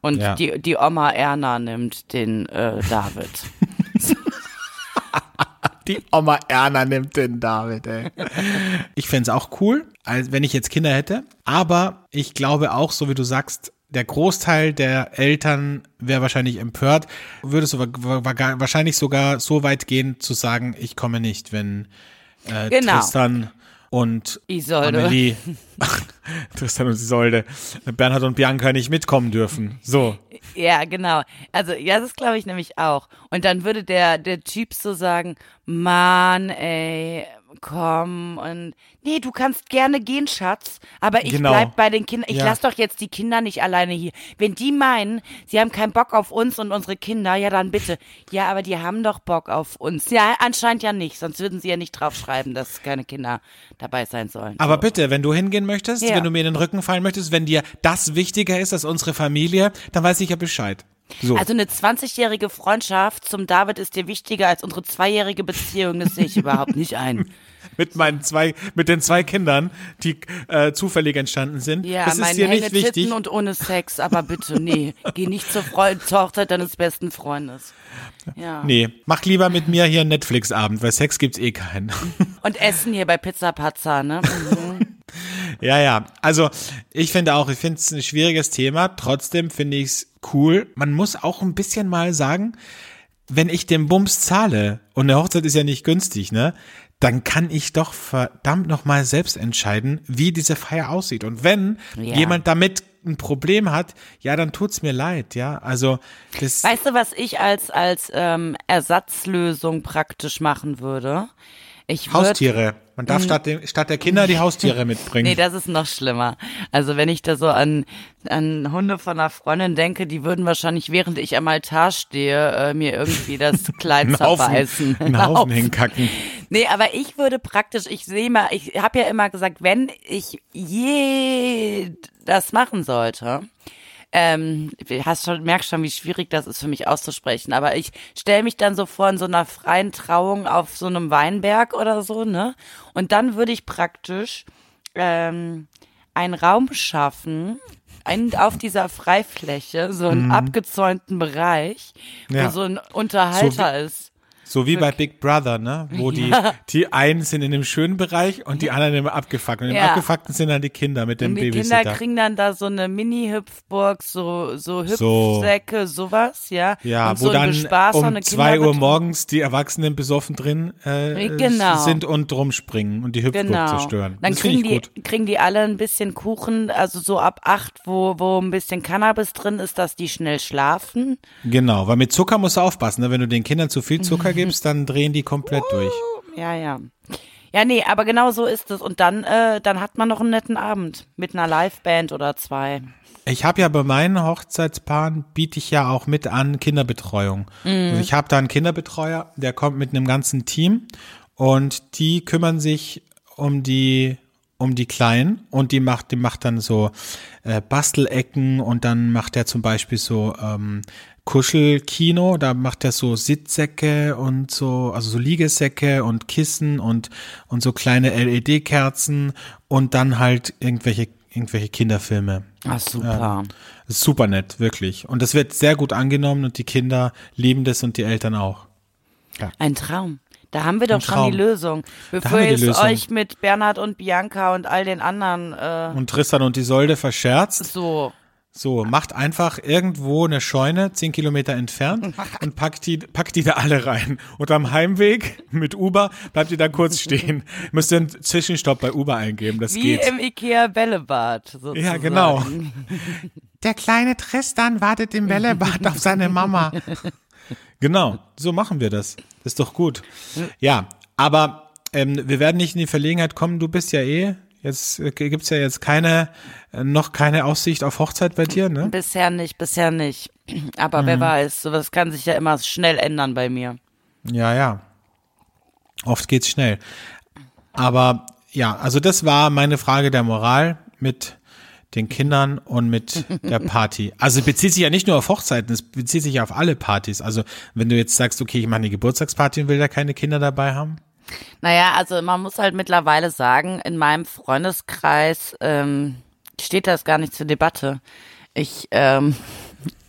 Und 0.00 0.18
Ja. 0.18 0.34
die, 0.34 0.60
die 0.60 0.76
Oma 0.76 1.10
Erna 1.10 1.58
nimmt 1.58 2.12
den 2.12 2.46
äh, 2.46 2.80
David. 2.88 3.28
Die 5.88 6.02
Oma 6.12 6.38
Erna 6.48 6.84
nimmt 6.84 7.16
den 7.16 7.40
David, 7.40 7.86
ey. 7.86 8.10
Ich 8.94 9.08
fänd's 9.08 9.28
auch 9.28 9.60
cool, 9.60 9.86
als 10.04 10.30
wenn 10.32 10.44
ich 10.44 10.52
jetzt 10.52 10.70
Kinder 10.70 10.90
hätte. 10.94 11.24
Aber 11.44 12.04
ich 12.10 12.34
glaube 12.34 12.72
auch, 12.74 12.92
so 12.92 13.08
wie 13.08 13.14
du 13.14 13.22
sagst, 13.24 13.72
der 13.88 14.04
Großteil 14.04 14.74
der 14.74 15.18
Eltern 15.18 15.82
wäre 15.98 16.20
wahrscheinlich 16.20 16.58
empört, 16.58 17.06
würde 17.42 17.66
wa- 17.72 18.22
wahrscheinlich 18.60 18.98
sogar 18.98 19.40
so 19.40 19.62
weit 19.62 19.86
gehen 19.86 20.20
zu 20.20 20.34
sagen, 20.34 20.76
ich 20.78 20.94
komme 20.94 21.20
nicht, 21.20 21.52
wenn 21.52 21.88
äh, 22.46 22.68
Genau. 22.68 22.98
Tristan 22.98 23.50
und 23.90 24.40
Isolde. 24.46 25.04
Amelie, 25.06 25.36
Tristan 26.56 26.88
und 26.88 26.94
Isolde, 26.94 27.44
Bernhard 27.84 28.22
und 28.22 28.36
Bianca 28.36 28.72
nicht 28.72 28.90
mitkommen 28.90 29.30
dürfen. 29.30 29.78
So. 29.82 30.18
Ja, 30.54 30.84
genau. 30.84 31.22
Also, 31.52 31.72
ja, 31.72 32.00
das 32.00 32.14
glaube 32.14 32.38
ich 32.38 32.46
nämlich 32.46 32.78
auch. 32.78 33.08
Und 33.30 33.44
dann 33.44 33.64
würde 33.64 33.84
der, 33.84 34.18
der 34.18 34.40
Typ 34.40 34.74
so 34.74 34.94
sagen, 34.94 35.36
Mann, 35.64 36.50
ey, 36.50 37.26
komm 37.60 38.38
und, 38.38 38.74
nee, 39.02 39.20
du 39.20 39.30
kannst 39.30 39.68
gerne 39.70 40.00
gehen, 40.00 40.26
Schatz, 40.26 40.80
aber 41.00 41.24
ich 41.24 41.32
Genau. 41.32 41.50
bleib 41.50 41.76
bei 41.76 41.90
den 41.90 42.04
Kindern. 42.06 42.28
Ich 42.30 42.36
Ja. 42.38 42.44
lass 42.44 42.60
doch 42.60 42.72
jetzt 42.74 43.00
die 43.00 43.08
Kinder 43.08 43.40
nicht 43.40 43.62
alleine 43.62 43.94
hier. 43.94 44.12
Wenn 44.36 44.54
die 44.54 44.72
meinen, 44.72 45.20
sie 45.46 45.58
haben 45.58 45.72
keinen 45.72 45.92
Bock 45.92 46.12
auf 46.12 46.30
uns 46.30 46.58
und 46.58 46.72
unsere 46.72 46.96
Kinder, 46.96 47.34
ja, 47.36 47.50
dann 47.50 47.70
bitte. 47.70 47.98
Ja, 48.30 48.48
aber 48.50 48.62
die 48.62 48.76
haben 48.78 49.02
doch 49.02 49.18
Bock 49.18 49.48
auf 49.48 49.76
uns. 49.76 50.10
Ja, 50.10 50.34
anscheinend 50.40 50.82
ja 50.82 50.92
nicht, 50.92 51.18
sonst 51.18 51.38
würden 51.40 51.60
sie 51.60 51.68
ja 51.68 51.76
nicht 51.76 51.92
draufschreiben, 51.92 52.54
dass 52.54 52.82
keine 52.82 53.04
Kinder 53.04 53.40
dabei 53.78 54.04
sein 54.04 54.28
sollen. 54.28 54.54
Aber 54.58 54.78
bitte, 54.78 55.10
wenn 55.10 55.22
du 55.22 55.32
hingehen 55.32 55.64
möchtest, 55.66 56.02
Ja. 56.02 56.16
wenn 56.16 56.24
du 56.24 56.30
mir 56.30 56.40
in 56.40 56.44
den 56.46 56.56
Rücken 56.56 56.82
fallen 56.82 57.02
möchtest, 57.02 57.32
wenn 57.32 57.46
dir 57.46 57.62
das 57.82 58.14
wichtiger 58.14 58.58
ist 58.60 58.72
als 58.72 58.84
unsere 58.84 59.14
Familie, 59.14 59.72
dann 59.92 60.02
weiß 60.04 60.20
ich 60.20 60.30
ja 60.30 60.36
Bescheid. 60.36 60.84
So. 61.22 61.36
Also 61.36 61.52
eine 61.52 61.64
20-jährige 61.64 62.48
Freundschaft 62.48 63.28
zum 63.28 63.46
David 63.46 63.78
ist 63.78 63.96
dir 63.96 64.06
wichtiger 64.06 64.48
als 64.48 64.62
unsere 64.62 64.82
zweijährige 64.82 65.44
Beziehung. 65.44 66.00
Das 66.00 66.14
sehe 66.14 66.26
ich 66.26 66.36
überhaupt 66.36 66.76
nicht 66.76 66.96
ein. 66.96 67.30
mit 67.76 67.96
meinen 67.96 68.22
zwei, 68.22 68.54
mit 68.74 68.88
den 68.88 69.00
zwei 69.00 69.22
Kindern, 69.22 69.70
die 70.02 70.18
äh, 70.48 70.72
zufällig 70.72 71.16
entstanden 71.16 71.60
sind. 71.60 71.86
Ja, 71.86 72.04
das 72.04 72.18
ist 72.18 72.36
dir 72.36 72.48
nicht 72.48 72.72
wichtig. 72.72 73.12
und 73.12 73.30
ohne 73.30 73.54
Sex, 73.54 74.00
aber 74.00 74.22
bitte, 74.22 74.60
nee, 74.60 74.94
geh 75.14 75.26
nicht 75.26 75.50
zur, 75.50 75.62
Freund 75.62 76.02
zur 76.06 76.22
Hochzeit 76.22 76.50
deines 76.50 76.76
besten 76.76 77.10
Freundes. 77.10 77.72
Ja. 78.36 78.62
Nee, 78.64 78.88
mach 79.06 79.22
lieber 79.24 79.48
mit 79.48 79.68
mir 79.68 79.84
hier 79.84 80.02
einen 80.02 80.10
Netflix-Abend, 80.10 80.82
weil 80.82 80.92
Sex 80.92 81.18
gibt's 81.18 81.38
eh 81.38 81.52
keinen. 81.52 81.92
Und 82.42 82.60
Essen 82.60 82.92
hier 82.92 83.06
bei 83.06 83.16
Pizza 83.16 83.52
Pazza, 83.52 84.02
ne? 84.02 84.20
Mhm. 84.22 84.86
ja, 85.60 85.78
ja. 85.80 86.06
Also 86.20 86.50
ich 86.92 87.12
finde 87.12 87.34
auch, 87.34 87.48
ich 87.48 87.58
finde 87.58 87.78
es 87.78 87.90
ein 87.92 88.02
schwieriges 88.02 88.50
Thema. 88.50 88.88
Trotzdem 88.88 89.50
finde 89.50 89.76
ich 89.78 89.86
es 89.86 90.07
cool. 90.32 90.66
Man 90.74 90.92
muss 90.92 91.16
auch 91.16 91.42
ein 91.42 91.54
bisschen 91.54 91.88
mal 91.88 92.12
sagen, 92.14 92.52
wenn 93.28 93.48
ich 93.48 93.66
den 93.66 93.86
Bums 93.86 94.20
zahle 94.20 94.80
und 94.94 95.10
eine 95.10 95.18
Hochzeit 95.20 95.44
ist 95.44 95.54
ja 95.54 95.64
nicht 95.64 95.84
günstig, 95.84 96.32
ne? 96.32 96.54
Dann 97.00 97.22
kann 97.22 97.50
ich 97.50 97.72
doch 97.72 97.92
verdammt 97.92 98.66
nochmal 98.66 99.04
selbst 99.04 99.36
entscheiden, 99.36 100.00
wie 100.06 100.32
diese 100.32 100.56
Feier 100.56 100.88
aussieht. 100.90 101.22
Und 101.22 101.44
wenn 101.44 101.78
Ja. 101.96 102.16
jemand 102.16 102.48
damit 102.48 102.82
ein 103.06 103.16
Problem 103.16 103.70
hat, 103.70 103.94
ja, 104.20 104.34
dann 104.34 104.50
tut's 104.50 104.82
mir 104.82 104.92
leid, 104.92 105.34
ja. 105.36 105.58
Also 105.58 106.00
das 106.40 106.64
Weißt 106.64 106.86
du, 106.86 106.94
was 106.94 107.12
ich 107.12 107.38
als, 107.38 107.70
als 107.70 108.10
ähm, 108.12 108.56
Ersatzlösung 108.66 109.82
praktisch 109.82 110.40
machen 110.40 110.80
würde? 110.80 111.28
Ich 111.86 112.12
würde 112.12 112.30
Haustiere. 112.30 112.74
Man 112.98 113.06
darf 113.06 113.22
statt, 113.22 113.46
dem, 113.46 113.64
statt 113.64 113.90
der 113.90 113.98
Kinder 113.98 114.26
die 114.26 114.40
Haustiere 114.40 114.84
mitbringen. 114.84 115.28
Nee, 115.28 115.36
das 115.36 115.54
ist 115.54 115.68
noch 115.68 115.86
schlimmer. 115.86 116.36
Also 116.72 116.96
wenn 116.96 117.08
ich 117.08 117.22
da 117.22 117.36
so 117.36 117.46
an, 117.46 117.84
an 118.28 118.72
Hunde 118.72 118.98
von 118.98 119.20
einer 119.20 119.30
Freundin 119.30 119.76
denke, 119.76 120.08
die 120.08 120.24
würden 120.24 120.44
wahrscheinlich, 120.44 120.90
während 120.90 121.16
ich 121.16 121.36
am 121.36 121.46
Altar 121.46 121.92
stehe, 121.92 122.50
äh, 122.56 122.74
mir 122.74 122.94
irgendwie 122.94 123.38
das 123.38 123.70
Kleid 123.78 124.08
einen 124.08 124.18
Haufen, 124.18 124.46
zerbeißen. 124.46 124.96
einen 124.98 125.24
Haufen 125.24 125.52
hinkacken. 125.52 126.08
Nee, 126.50 126.66
aber 126.66 126.92
ich 126.92 127.16
würde 127.16 127.38
praktisch, 127.38 127.84
ich 127.88 128.04
sehe 128.04 128.30
mal, 128.30 128.48
ich 128.50 128.72
habe 128.76 128.98
ja 128.98 129.04
immer 129.06 129.30
gesagt, 129.30 129.62
wenn 129.62 129.92
ich 130.04 130.42
je 130.52 131.92
das 132.24 132.52
machen 132.52 132.82
sollte, 132.82 133.42
ähm, 134.12 134.70
hast 135.04 135.24
schon, 135.24 135.42
merkst 135.42 135.68
schon, 135.68 135.82
wie 135.82 135.90
schwierig 135.90 136.30
das 136.30 136.46
ist 136.46 136.60
für 136.60 136.68
mich 136.68 136.88
auszusprechen, 136.88 137.52
aber 137.52 137.76
ich 137.76 137.90
stelle 138.18 138.42
mich 138.42 138.56
dann 138.56 138.74
so 138.74 138.86
vor 138.86 139.08
in 139.10 139.18
so 139.18 139.26
einer 139.26 139.44
freien 139.44 139.92
Trauung 139.92 140.46
auf 140.46 140.76
so 140.76 140.86
einem 140.86 141.10
Weinberg 141.10 141.74
oder 141.74 142.02
so, 142.02 142.24
ne? 142.24 142.54
Und 142.94 143.12
dann 143.12 143.36
würde 143.36 143.52
ich 143.52 143.66
praktisch 143.66 144.46
ähm, 144.94 145.68
einen 146.14 146.34
Raum 146.34 146.72
schaffen, 146.72 147.60
einen 148.04 148.34
auf 148.34 148.56
dieser 148.56 148.88
Freifläche, 148.88 149.92
so 149.92 150.08
einen 150.08 150.30
abgezäunten 150.30 151.18
Bereich, 151.18 151.92
wo 152.28 152.34
Mhm. 152.34 152.40
Ja. 152.40 152.50
so 152.50 152.62
ein 152.62 152.80
Unterhalter 152.92 153.78
ist. 153.78 154.07
So 154.48 154.66
wie 154.66 154.76
bei 154.76 154.90
Big 154.92 155.20
Brother, 155.20 155.58
ne? 155.58 155.88
Wo 155.92 156.10
die, 156.10 156.32
die 156.70 156.92
einen 156.92 157.22
sind 157.22 157.42
in 157.42 157.50
dem 157.50 157.64
schönen 157.64 157.96
Bereich 157.96 158.46
und 158.46 158.62
die 158.62 158.70
anderen 158.70 158.94
im 158.94 159.06
abgefuckten. 159.06 159.66
Und 159.68 159.70
im 159.72 159.76
Ja. 159.76 159.88
abgefuckten 159.90 160.34
sind 160.34 160.48
dann 160.48 160.62
die 160.62 160.70
Kinder 160.70 161.04
mit 161.06 161.20
dem 161.20 161.32
Und 161.32 161.36
die 161.36 161.50
Babysitter. 161.50 161.76
Kinder 161.82 161.94
kriegen 161.94 162.16
dann 162.16 162.36
da 162.36 162.52
so 162.54 162.66
eine 162.66 162.88
Mini-Hüpfburg, 162.88 164.02
so, 164.02 164.56
so 164.56 164.84
So. 164.86 165.36
Hüpfsäcke, 165.42 165.86
sowas, 165.86 166.50
ja. 166.50 166.76
ja, 166.82 167.10
und 167.10 167.20
wo 167.20 167.26
so 167.26 167.32
dann 167.32 167.50
um 167.50 168.22
zwei 168.22 168.58
Uhr 168.60 168.74
morgens 168.74 169.26
die 169.26 169.40
Erwachsenen 169.40 169.94
besoffen 169.96 170.36
drin 170.36 170.72
äh, 170.84 171.28
Genau. 171.36 171.76
sind 171.78 172.04
und 172.04 172.32
rumspringen 172.32 173.04
und 173.04 173.14
die 173.16 173.22
Hüpfburg 173.22 173.46
Genau. 173.46 173.66
zerstören. 173.68 174.18
Dann 174.22 174.32
das 174.32 174.40
kriegen 174.40 174.62
die, 174.62 174.68
gut. 174.74 174.90
kriegen 175.04 175.26
die 175.26 175.38
alle 175.38 175.60
ein 175.60 175.76
bisschen 175.76 176.14
Kuchen, 176.14 176.70
also 176.70 177.00
so 177.00 177.18
ab 177.18 177.40
acht, 177.44 177.80
wo, 177.84 178.14
wo 178.18 178.40
ein 178.40 178.50
bisschen 178.50 178.82
Cannabis 178.82 179.32
drin 179.32 179.58
ist, 179.58 179.78
dass 179.78 179.94
die 179.96 180.08
schnell 180.08 180.38
schlafen. 180.40 181.18
Genau, 181.44 181.86
weil 181.86 181.96
mit 181.96 182.12
Zucker 182.12 182.38
musst 182.38 182.56
du 182.56 182.60
aufpassen. 182.60 183.02
Ne? 183.02 183.10
Wenn 183.10 183.20
du 183.20 183.28
den 183.28 183.44
Kindern 183.44 183.68
zu 183.70 183.82
viel 183.82 183.98
Mhm. 183.98 184.02
Zucker 184.04 184.32
gibst, 184.44 184.64
dann 184.64 184.86
drehen 184.86 185.12
die 185.12 185.22
komplett 185.22 185.64
durch. 185.70 185.92
Ja, 186.36 186.54
ja. 186.54 186.80
Ja, 187.52 187.64
nee, 187.64 187.82
aber 187.86 188.04
genau 188.04 188.30
so 188.30 188.44
ist 188.44 188.70
es. 188.70 188.80
Und 188.80 189.00
dann, 189.00 189.24
äh, 189.24 189.60
dann 189.60 189.80
hat 189.80 189.96
man 189.96 190.08
noch 190.08 190.20
einen 190.20 190.30
netten 190.30 190.56
Abend 190.56 191.06
mit 191.16 191.34
einer 191.34 191.48
Liveband 191.48 192.12
oder 192.12 192.36
zwei. 192.36 192.82
Ich 193.24 193.44
habe 193.44 193.60
ja 193.60 193.68
bei 193.68 193.82
meinen 193.82 194.22
Hochzeitspaaren 194.22 195.24
biete 195.34 195.58
ich 195.58 195.70
ja 195.70 195.90
auch 195.90 196.06
mit 196.06 196.26
an 196.26 196.60
Kinderbetreuung. 196.60 197.50
Also 197.64 198.00
ich 198.00 198.12
habe 198.12 198.28
da 198.28 198.38
einen 198.38 198.48
Kinderbetreuer, 198.48 199.32
der 199.36 199.52
kommt 199.52 199.76
mit 199.76 199.90
einem 199.90 200.06
ganzen 200.06 200.46
Team 200.46 200.88
und 201.34 201.98
die 201.98 202.24
kümmern 202.24 202.60
sich 202.60 203.02
um 203.36 203.62
die 203.62 204.18
um 204.60 204.74
die 204.74 204.86
Kleinen 204.86 205.46
und 205.50 205.70
die 205.70 205.78
macht, 205.78 206.10
die 206.10 206.16
macht 206.16 206.44
dann 206.44 206.60
so 206.60 206.90
äh, 207.44 207.60
Bastelecken 207.60 208.58
und 208.58 208.84
dann 208.84 209.12
macht 209.12 209.36
er 209.36 209.46
zum 209.46 209.62
Beispiel 209.62 209.98
so 209.98 210.34
ähm, 210.42 210.82
Kuschelkino, 211.28 212.38
da 212.38 212.54
macht 212.54 212.86
er 212.86 212.92
so 212.92 213.14
Sitzsäcke 213.14 214.16
und 214.16 214.50
so, 214.50 214.92
also 214.94 215.10
so 215.10 215.18
Liegesäcke 215.18 216.02
und 216.02 216.26
Kissen 216.26 216.80
und, 216.80 217.10
und 217.48 217.62
so 217.62 217.74
kleine 217.74 218.08
LED-Kerzen 218.16 219.34
und 219.68 219.92
dann 219.92 220.18
halt 220.18 220.54
irgendwelche, 220.58 221.08
irgendwelche 221.28 221.68
Kinderfilme. 221.68 222.44
Ach, 222.66 222.80
super. 222.80 223.42
Ist 223.88 224.00
super 224.00 224.26
nett, 224.26 224.58
wirklich. 224.58 225.06
Und 225.06 225.20
das 225.20 225.34
wird 225.34 225.52
sehr 225.52 225.76
gut 225.76 225.92
angenommen 225.92 226.46
und 226.46 226.56
die 226.56 226.64
Kinder 226.64 227.12
lieben 227.34 227.64
das 227.64 227.82
und 227.82 227.98
die 227.98 228.04
Eltern 228.04 228.34
auch. 228.34 228.66
Ein 229.58 229.74
Traum. 229.74 230.20
Da 230.50 230.64
haben 230.64 230.80
wir 230.80 230.86
doch 230.86 231.02
schon 231.02 231.30
die 231.30 231.36
Lösung. 231.36 231.84
Bevor 232.10 232.40
haben 232.40 232.58
wir 232.58 232.58
ihr 232.58 232.78
euch 232.78 233.10
mit 233.10 233.42
Bernhard 233.42 233.78
und 233.78 233.98
Bianca 233.98 234.54
und 234.54 234.66
all 234.66 234.86
den 234.86 235.02
anderen 235.02 235.52
äh, 235.52 235.92
Und 235.94 236.08
Tristan 236.08 236.40
und 236.40 236.56
Isolde 236.56 236.96
verscherzt. 236.96 237.66
so. 237.66 238.14
So, 238.58 238.84
macht 238.84 239.14
einfach 239.14 239.60
irgendwo 239.62 240.26
eine 240.26 240.40
Scheune, 240.40 240.92
zehn 240.92 241.12
Kilometer 241.12 241.52
entfernt 241.52 242.12
und 242.42 242.56
packt 242.56 242.86
die, 242.86 242.96
packt 242.98 243.36
die 243.36 243.44
da 243.44 243.52
alle 243.52 243.86
rein. 243.86 244.18
Und 244.36 244.50
am 244.50 244.72
Heimweg 244.72 245.44
mit 245.52 245.76
Uber 245.76 246.10
bleibt 246.32 246.50
ihr 246.50 246.56
da 246.56 246.66
kurz 246.68 246.98
stehen. 247.00 247.44
Müsst 247.70 247.92
ihr 247.92 247.98
einen 247.98 248.08
Zwischenstopp 248.08 248.80
bei 248.80 248.92
Uber 248.92 249.14
eingeben, 249.14 249.60
das 249.60 249.76
Wie 249.76 249.82
geht. 249.82 250.08
im 250.08 250.18
Ikea 250.18 250.66
Bällebad. 250.66 251.50
Sozusagen. 251.50 251.80
Ja, 251.80 251.98
genau. 251.98 252.44
Der 253.62 253.74
kleine 253.74 254.16
Tristan 254.16 254.80
wartet 254.80 255.14
im 255.14 255.28
Bällebad 255.28 255.86
auf 255.86 256.00
seine 256.00 256.28
Mama. 256.28 256.72
Genau, 257.78 258.18
so 258.36 258.52
machen 258.52 258.80
wir 258.80 258.90
das. 258.90 259.14
Das 259.44 259.52
ist 259.52 259.60
doch 259.60 259.72
gut. 259.72 260.02
Ja, 260.58 260.88
aber 261.16 261.70
ähm, 261.92 262.28
wir 262.28 262.40
werden 262.40 262.56
nicht 262.56 262.74
in 262.74 262.80
die 262.80 262.86
Verlegenheit 262.88 263.36
kommen. 263.36 263.60
Du 263.60 263.68
bist 263.68 263.92
ja 263.92 264.00
eh, 264.00 264.34
jetzt 264.62 264.98
äh, 265.00 265.10
gibt's 265.10 265.50
ja 265.50 265.56
jetzt 265.58 265.80
keine, 265.80 266.28
äh, 266.72 266.84
noch 266.84 267.12
keine 267.12 267.44
Aussicht 267.44 267.84
auf 267.84 267.98
Hochzeit 267.98 268.34
bei 268.34 268.44
dir, 268.44 268.68
ne? 268.68 268.88
Bisher 268.88 269.30
nicht, 269.30 269.58
bisher 269.58 269.90
nicht. 269.90 270.30
Aber 270.76 271.02
Mhm. 271.02 271.06
wer 271.06 271.20
weiß, 271.20 271.62
sowas 271.62 271.90
kann 271.90 272.10
sich 272.12 272.26
ja 272.26 272.34
immer 272.34 272.58
schnell 272.58 272.98
ändern 272.98 273.34
bei 273.34 273.48
mir. 273.48 273.76
Ja, 274.30 274.54
ja. 274.54 274.80
Oft 276.04 276.28
geht's 276.28 276.48
schnell. 276.48 276.78
Aber 277.72 278.26
ja, 278.50 278.76
also 278.76 279.00
das 279.00 279.24
war 279.24 279.50
meine 279.50 279.78
Frage 279.78 280.10
der 280.10 280.22
Moral 280.22 280.78
mit 280.98 281.36
den 281.94 282.08
Kindern 282.08 282.58
und 282.58 282.90
mit 282.90 283.24
der 283.42 283.58
Party. 283.60 284.12
Also 284.18 284.42
bezieht 284.42 284.74
sich 284.74 284.82
ja 284.82 284.90
nicht 284.90 285.06
nur 285.06 285.16
auf 285.16 285.28
Hochzeiten, 285.28 285.72
es 285.72 285.82
bezieht 285.82 286.22
sich 286.22 286.34
ja 286.34 286.42
auf 286.42 286.54
alle 286.54 286.76
Partys. 286.76 287.20
Also 287.22 287.42
wenn 287.74 287.88
du 287.88 287.96
jetzt 287.96 288.16
sagst, 288.16 288.42
okay, 288.42 288.58
ich 288.60 288.66
mache 288.66 288.76
eine 288.78 288.90
Geburtstagsparty 288.90 289.62
und 289.62 289.68
will 289.68 289.78
da 289.78 289.88
keine 289.88 290.14
Kinder 290.14 290.38
dabei 290.38 290.74
haben. 290.74 290.96
Naja, 291.60 291.92
also 291.96 292.20
man 292.22 292.42
muss 292.42 292.58
halt 292.58 292.74
mittlerweile 292.74 293.30
sagen, 293.30 293.80
in 293.84 293.96
meinem 293.96 294.24
Freundeskreis 294.24 295.56
ähm, 295.60 296.16
steht 296.60 296.86
das 296.86 297.04
gar 297.04 297.18
nicht 297.18 297.34
zur 297.34 297.46
Debatte. 297.46 298.00
Ich, 298.54 298.88
ähm, 298.90 299.36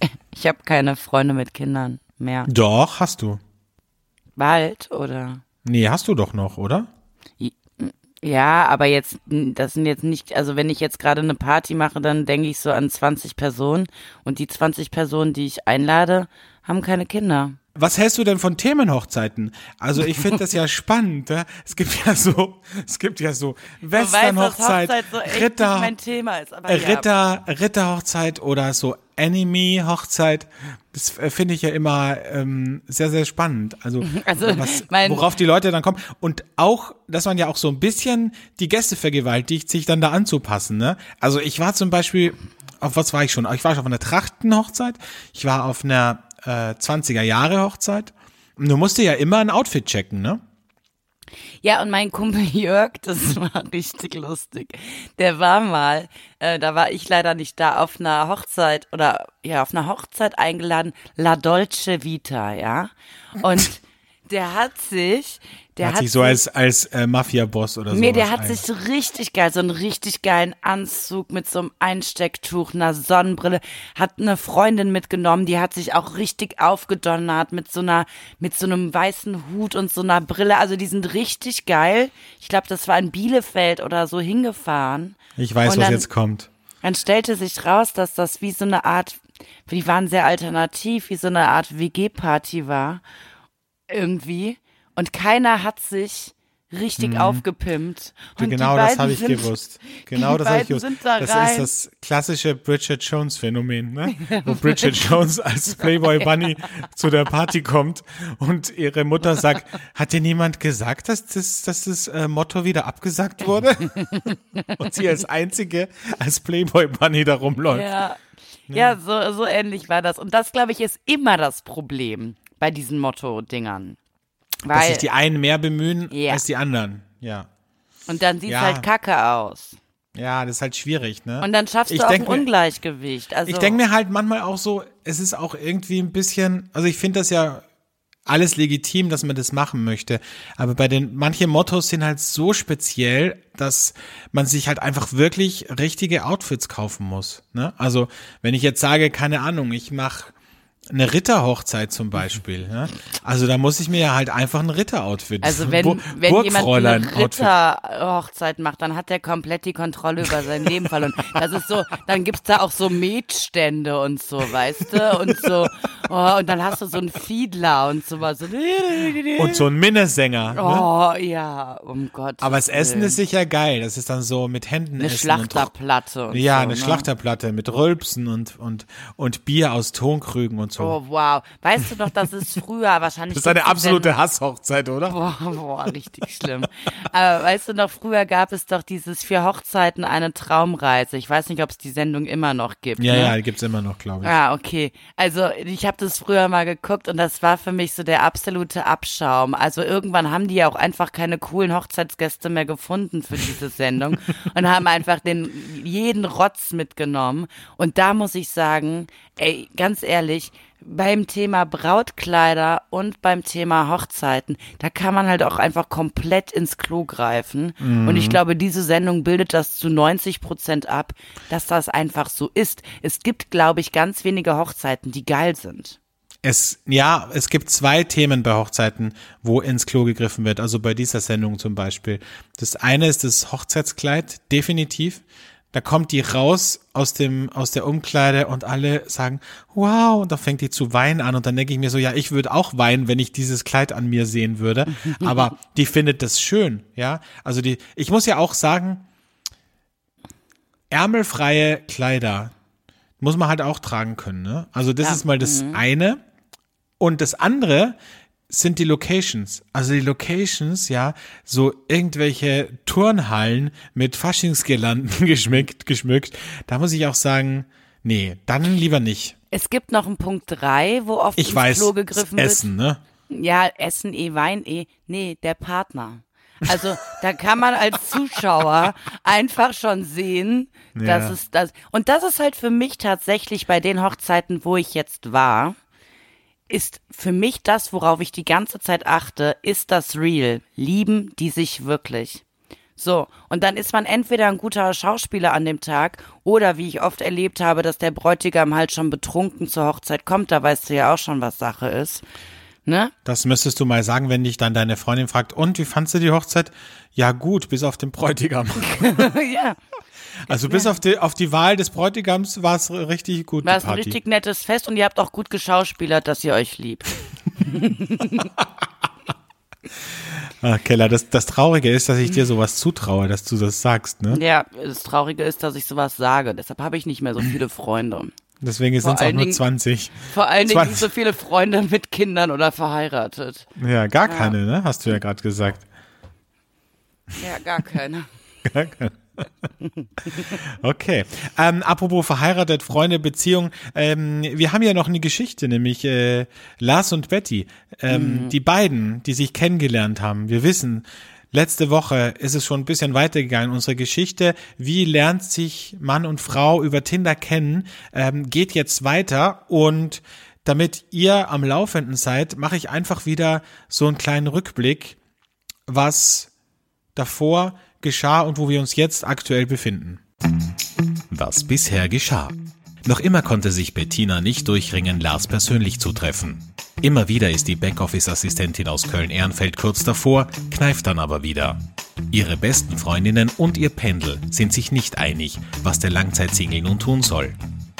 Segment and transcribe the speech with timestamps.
[0.35, 2.45] ich habe keine Freunde mit Kindern mehr.
[2.47, 3.39] Doch, hast du.
[4.35, 5.41] Bald, oder?
[5.63, 6.87] Nee, hast du doch noch, oder?
[8.21, 12.01] Ja, aber jetzt, das sind jetzt nicht, also wenn ich jetzt gerade eine Party mache,
[12.01, 13.85] dann denke ich so an 20 Personen
[14.25, 16.27] und die 20 Personen, die ich einlade,
[16.63, 17.51] haben keine Kinder.
[17.79, 19.51] Was hältst du denn von Themenhochzeiten?
[19.79, 21.29] Also ich finde das ja spannend.
[21.29, 21.45] Ja?
[21.65, 22.55] Es gibt ja so,
[22.87, 26.87] es gibt ja so Westernhochzeit, Hochzeit so Ritter, ist, Äh, ja.
[26.87, 30.47] Ritter, Ritterhochzeit oder so Anime-Hochzeit,
[30.93, 33.75] das äh, finde ich ja immer ähm, sehr, sehr spannend.
[33.83, 35.97] Also, Also, was, mein- worauf die Leute dann kommen.
[36.19, 40.11] Und auch, dass man ja auch so ein bisschen die Gäste vergewaltigt, sich dann da
[40.11, 40.77] anzupassen.
[40.77, 40.97] Ne?
[41.19, 42.33] Also ich war zum Beispiel,
[42.79, 43.45] auf was war ich schon?
[43.53, 44.95] Ich war schon auf einer Trachtenhochzeit,
[45.33, 48.13] ich war auf einer äh, 20er-Jahre-Hochzeit.
[48.55, 50.41] Und du musst dir ja immer ein Outfit checken, ne?
[51.61, 54.69] Ja, und mein Kumpel Jörg, das war richtig lustig.
[55.17, 56.09] Der war mal,
[56.39, 60.37] äh, da war ich leider nicht da, auf einer Hochzeit oder ja, auf einer Hochzeit
[60.39, 62.89] eingeladen, La Dolce Vita, ja.
[63.41, 63.81] Und
[64.31, 65.39] der hat sich,
[65.79, 67.97] der hat hat sich so als, als äh, Mafia-Boss oder so.
[67.97, 71.71] Nee, der hat sich so richtig geil, so einen richtig geilen Anzug mit so einem
[71.79, 73.59] Einstecktuch, einer Sonnenbrille,
[73.95, 78.05] hat eine Freundin mitgenommen, die hat sich auch richtig aufgedonnert mit so einer,
[78.39, 80.57] mit so einem weißen Hut und so einer Brille.
[80.57, 82.11] Also die sind richtig geil.
[82.39, 85.15] Ich glaube, das war in Bielefeld oder so hingefahren.
[85.37, 86.49] Ich weiß, Und was dann- jetzt kommt.
[86.81, 89.15] Dann stellte sich raus, dass das wie so eine Art,
[89.69, 93.01] die waren sehr alternativ, wie so eine Art WG-Party war.
[93.91, 94.57] Irgendwie.
[94.99, 96.33] Und keiner hat sich
[96.73, 98.13] richtig aufgepimpt.
[98.35, 99.79] Du, Und die genau das habe ich sind, gewusst.
[100.07, 100.87] Genau das habe ich gewusst.
[101.03, 101.49] da das rein.
[101.51, 104.13] ist das klassische Bridget Jones Phänomen, ne?
[104.45, 106.57] Wo Bridget Jones als Playboy Bunny
[106.97, 108.03] zu der Party kommt
[108.39, 112.85] und ihre Mutter sagt, hat dir niemand gesagt, dass das, dass das äh, Motto wieder
[112.85, 113.77] abgesagt wurde?
[114.79, 115.87] und sie als einzige
[116.19, 117.83] als Playboy Bunny da rumläuft.
[117.83, 118.17] Ja,
[118.67, 120.19] ja so, so ähnlich war das.
[120.19, 123.95] Und das, glaube ich, ist immer das Problem bei diesen Motto-Dingern.
[124.65, 126.33] Dass Weil, sich die einen mehr bemühen Ja.
[126.33, 127.01] als die anderen.
[127.21, 127.47] Ja.
[128.07, 128.61] und dann sieht's Ja.
[128.61, 129.75] halt kacke aus.
[130.15, 131.41] Ja, das ist halt schwierig, ne?
[131.43, 133.35] Und dann schaffst Ich du auch ein mir- Ungleichgewicht.
[133.35, 136.87] Also, Ich denke mir halt manchmal auch so, es ist auch irgendwie ein bisschen, also
[136.87, 137.61] ich finde das ja
[138.25, 140.19] alles legitim, dass man das machen möchte.
[140.57, 143.93] Aber bei den, manche Mottos sind halt so speziell, dass
[144.31, 147.43] man sich halt einfach wirklich richtige Outfits kaufen muss.
[147.53, 147.73] Ne?
[147.77, 148.07] Also
[148.41, 150.33] wenn ich jetzt sage, keine Ahnung, ich mache
[150.89, 152.67] eine Ritterhochzeit zum Beispiel.
[152.67, 152.87] Ne?
[153.23, 155.43] Also da muss ich mir ja halt einfach ein Ritteroutfit.
[155.43, 157.15] Also wenn, Bu- wenn jemand eine.
[157.17, 161.13] Ritterhochzeit macht, dann hat er komplett die Kontrolle über sein Leben verloren.
[161.33, 165.19] Das ist so, dann gibt's da auch so Metstände und so, weißt du?
[165.19, 165.67] Und so,
[166.09, 168.39] oh, und dann hast du so einen Fiedler und sowas.
[168.41, 170.53] Und so ein Minnesänger.
[170.53, 170.63] Ne?
[170.63, 172.35] Oh, ja, um Gott.
[172.41, 173.81] Aber das Essen ist sicher geil.
[173.81, 175.13] Das ist dann so mit Händen eine essen.
[175.15, 176.27] und Schlachterplatte.
[176.29, 176.77] Und Ja, so, eine ne?
[176.77, 178.85] Schlachterplatte mit Rülpsen und, und,
[179.15, 180.78] und Bier aus Tonkrügen und so.
[180.83, 181.43] Oh, wow.
[181.61, 183.35] Weißt du doch, das ist früher wahrscheinlich.
[183.35, 185.09] das ist eine absolute Hasshochzeit, oder?
[185.09, 186.65] Boah, boah, richtig schlimm.
[187.11, 191.17] Aber weißt du noch, früher gab es doch dieses vier Hochzeiten eine Traumreise.
[191.17, 193.03] Ich weiß nicht, ob es die Sendung immer noch gibt.
[193.03, 193.21] Ja, ne?
[193.21, 194.29] ja, die gibt's immer noch, glaube ich.
[194.29, 194.91] Ah, okay.
[195.15, 198.85] Also ich habe das früher mal geguckt und das war für mich so der absolute
[198.85, 199.53] Abschaum.
[199.53, 204.17] Also irgendwann haben die ja auch einfach keine coolen Hochzeitsgäste mehr gefunden für diese Sendung
[204.55, 205.51] und haben einfach den
[205.83, 207.47] jeden Rotz mitgenommen.
[207.77, 209.07] Und da muss ich sagen,
[209.37, 210.51] ey, ganz ehrlich,
[210.81, 216.77] beim Thema Brautkleider und beim Thema Hochzeiten, da kann man halt auch einfach komplett ins
[216.77, 217.73] Klo greifen.
[217.79, 221.13] Und ich glaube, diese Sendung bildet das zu 90 Prozent ab,
[221.49, 222.81] dass das einfach so ist.
[223.01, 225.99] Es gibt, glaube ich, ganz wenige Hochzeiten, die geil sind.
[226.41, 229.13] Es, ja, es gibt zwei Themen bei Hochzeiten,
[229.43, 230.61] wo ins Klo gegriffen wird.
[230.61, 232.19] Also bei dieser Sendung zum Beispiel.
[232.57, 235.21] Das eine ist das Hochzeitskleid, definitiv.
[235.71, 239.39] Da kommt die raus aus dem, aus der Umkleide und alle sagen,
[239.75, 242.13] wow, und da fängt die zu weinen an und dann denke ich mir so, ja,
[242.13, 244.87] ich würde auch weinen, wenn ich dieses Kleid an mir sehen würde.
[245.23, 247.21] Aber die findet das schön, ja.
[247.43, 249.01] Also die, ich muss ja auch sagen,
[250.89, 252.51] ärmelfreie Kleider
[253.19, 254.67] muss man halt auch tragen können, ne?
[254.71, 255.13] Also das Ja.
[255.13, 256.17] ist mal das eine.
[256.97, 257.95] Und das andere
[258.49, 259.61] sind die Locations.
[259.73, 266.37] Also die Locations, ja, so irgendwelche Turnhallen mit Faschingsgirlanden geschmückt, geschmückt.
[266.67, 267.65] Da muss ich auch sagen,
[268.03, 269.37] nee, dann lieber nicht.
[269.51, 272.75] Es gibt noch einen Punkt drei, wo oft Ich ins weiß, Klo gegriffen das Essen,
[272.75, 272.97] ne?
[273.29, 273.45] wird.
[273.45, 274.85] Ja, Essen eh, Wein eh.
[275.07, 276.23] Nee, der Partner.
[276.67, 278.93] Also da kann man als Zuschauer
[279.23, 281.29] einfach schon sehen, dass Ja.
[281.31, 281.71] es das.
[281.91, 285.75] Und das ist halt für mich tatsächlich bei den Hochzeiten, wo ich jetzt war,
[286.69, 290.61] ist für mich das, worauf ich die ganze Zeit achte, ist das real.
[290.75, 292.45] Lieben die sich wirklich.
[292.95, 297.01] So, und dann ist man entweder ein guter Schauspieler an dem Tag oder wie ich
[297.01, 300.95] oft erlebt habe, dass der Bräutigam halt schon betrunken zur Hochzeit kommt, da weißt du
[300.95, 302.23] ja auch schon, was Sache ist.
[302.85, 303.11] Ne?
[303.23, 306.19] Das müsstest du mal sagen, wenn dich dann deine Freundin fragt, und wie fandst du
[306.19, 306.71] die Hochzeit?
[307.13, 308.67] Ja, gut, bis auf den Bräutigam.
[309.53, 309.75] ja.
[310.47, 313.65] Also bis auf die, auf die Wahl des Bräutigams war es richtig gut.
[313.65, 316.77] War es ein richtig nettes Fest und ihr habt auch gut geschauspielert, dass ihr euch
[316.77, 317.05] liebt.
[320.61, 324.21] Ah, Keller, das, das Traurige ist, dass ich dir sowas zutraue, dass du das sagst,
[324.21, 324.37] ne?
[324.41, 326.53] Ja, das Traurige ist, dass ich sowas sage.
[326.53, 328.27] Deshalb habe ich nicht mehr so viele Freunde.
[328.61, 330.11] Deswegen sind es auch nur Dingen- 20.
[330.33, 330.89] Vor allen Dingen 20.
[330.91, 333.67] nicht so viele Freunde mit Kindern oder verheiratet.
[333.85, 334.83] Ja, gar keine, ne?
[334.83, 335.81] Hast du ja gerade gesagt.
[337.43, 338.25] Ja, gar keine.
[338.73, 339.11] Gar keine.
[340.81, 341.23] Okay.
[341.57, 343.71] Ähm, apropos verheiratet, Freunde, Beziehung.
[343.95, 346.45] Ähm, wir haben ja noch eine Geschichte, nämlich äh,
[346.79, 347.67] Lars und Betty.
[348.01, 350.49] Ähm, Die beiden, die sich kennengelernt haben.
[350.49, 351.05] Wir wissen,
[351.51, 353.71] letzte Woche ist es schon ein bisschen weitergegangen.
[353.71, 359.65] Unsere Geschichte, wie lernt sich Mann und Frau über Tinder kennen, ähm, geht jetzt weiter
[359.69, 360.21] und
[360.63, 365.17] damit ihr am Laufenden seid, mache ich einfach wieder so einen kleinen Rückblick,
[365.87, 366.51] was
[367.15, 370.19] davor geschah und wo wir uns jetzt aktuell befinden.
[371.31, 372.49] Was bisher geschah.
[373.05, 376.61] Noch immer konnte sich Bettina nicht durchringen, Lars persönlich zu treffen.
[377.01, 381.79] Immer wieder ist die Backoffice-Assistentin aus Köln-Ehrenfeld kurz davor, kneift dann aber wieder.
[382.29, 387.21] Ihre besten Freundinnen und ihr Pendel sind sich nicht einig, was der Langzeitsingle nun tun
[387.21, 387.53] soll.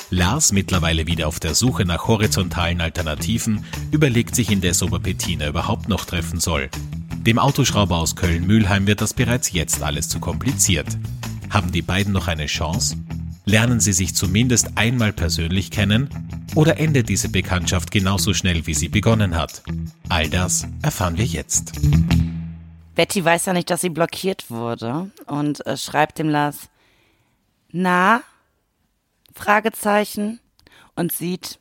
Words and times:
Lars, 0.09 0.51
mittlerweile 0.51 1.07
wieder 1.07 1.29
auf 1.29 1.39
der 1.39 1.55
Suche 1.55 1.85
nach 1.85 2.07
horizontalen 2.07 2.81
Alternativen, 2.81 3.63
überlegt 3.91 4.35
sich 4.35 4.51
indes, 4.51 4.83
ob 4.83 4.91
er 4.91 4.99
Bettina 4.99 5.47
überhaupt 5.47 5.87
noch 5.87 6.03
treffen 6.03 6.41
soll. 6.41 6.69
Dem 7.25 7.39
Autoschrauber 7.39 7.95
aus 7.97 8.17
Köln-Mühlheim 8.17 8.85
wird 8.85 8.99
das 8.99 9.13
bereits 9.13 9.53
jetzt 9.53 9.81
alles 9.81 10.09
zu 10.09 10.19
kompliziert. 10.19 10.87
Haben 11.49 11.71
die 11.71 11.81
beiden 11.81 12.11
noch 12.11 12.27
eine 12.27 12.47
Chance? 12.47 12.97
Lernen 13.49 13.79
sie 13.79 13.93
sich 13.93 14.13
zumindest 14.13 14.77
einmal 14.77 15.11
persönlich 15.11 15.71
kennen? 15.71 16.07
Oder 16.53 16.77
endet 16.77 17.09
diese 17.09 17.29
Bekanntschaft 17.29 17.89
genauso 17.89 18.35
schnell, 18.35 18.67
wie 18.67 18.75
sie 18.75 18.89
begonnen 18.89 19.35
hat? 19.35 19.63
All 20.07 20.29
das 20.29 20.67
erfahren 20.83 21.17
wir 21.17 21.25
jetzt. 21.25 21.71
Betty 22.93 23.25
weiß 23.25 23.47
ja 23.47 23.53
nicht, 23.53 23.71
dass 23.71 23.81
sie 23.81 23.89
blockiert 23.89 24.51
wurde 24.51 25.09
und 25.25 25.65
äh, 25.65 25.77
schreibt 25.77 26.19
dem 26.19 26.29
Lars, 26.29 26.69
na, 27.71 28.21
Fragezeichen, 29.33 30.39
und 30.95 31.11
sieht, 31.11 31.57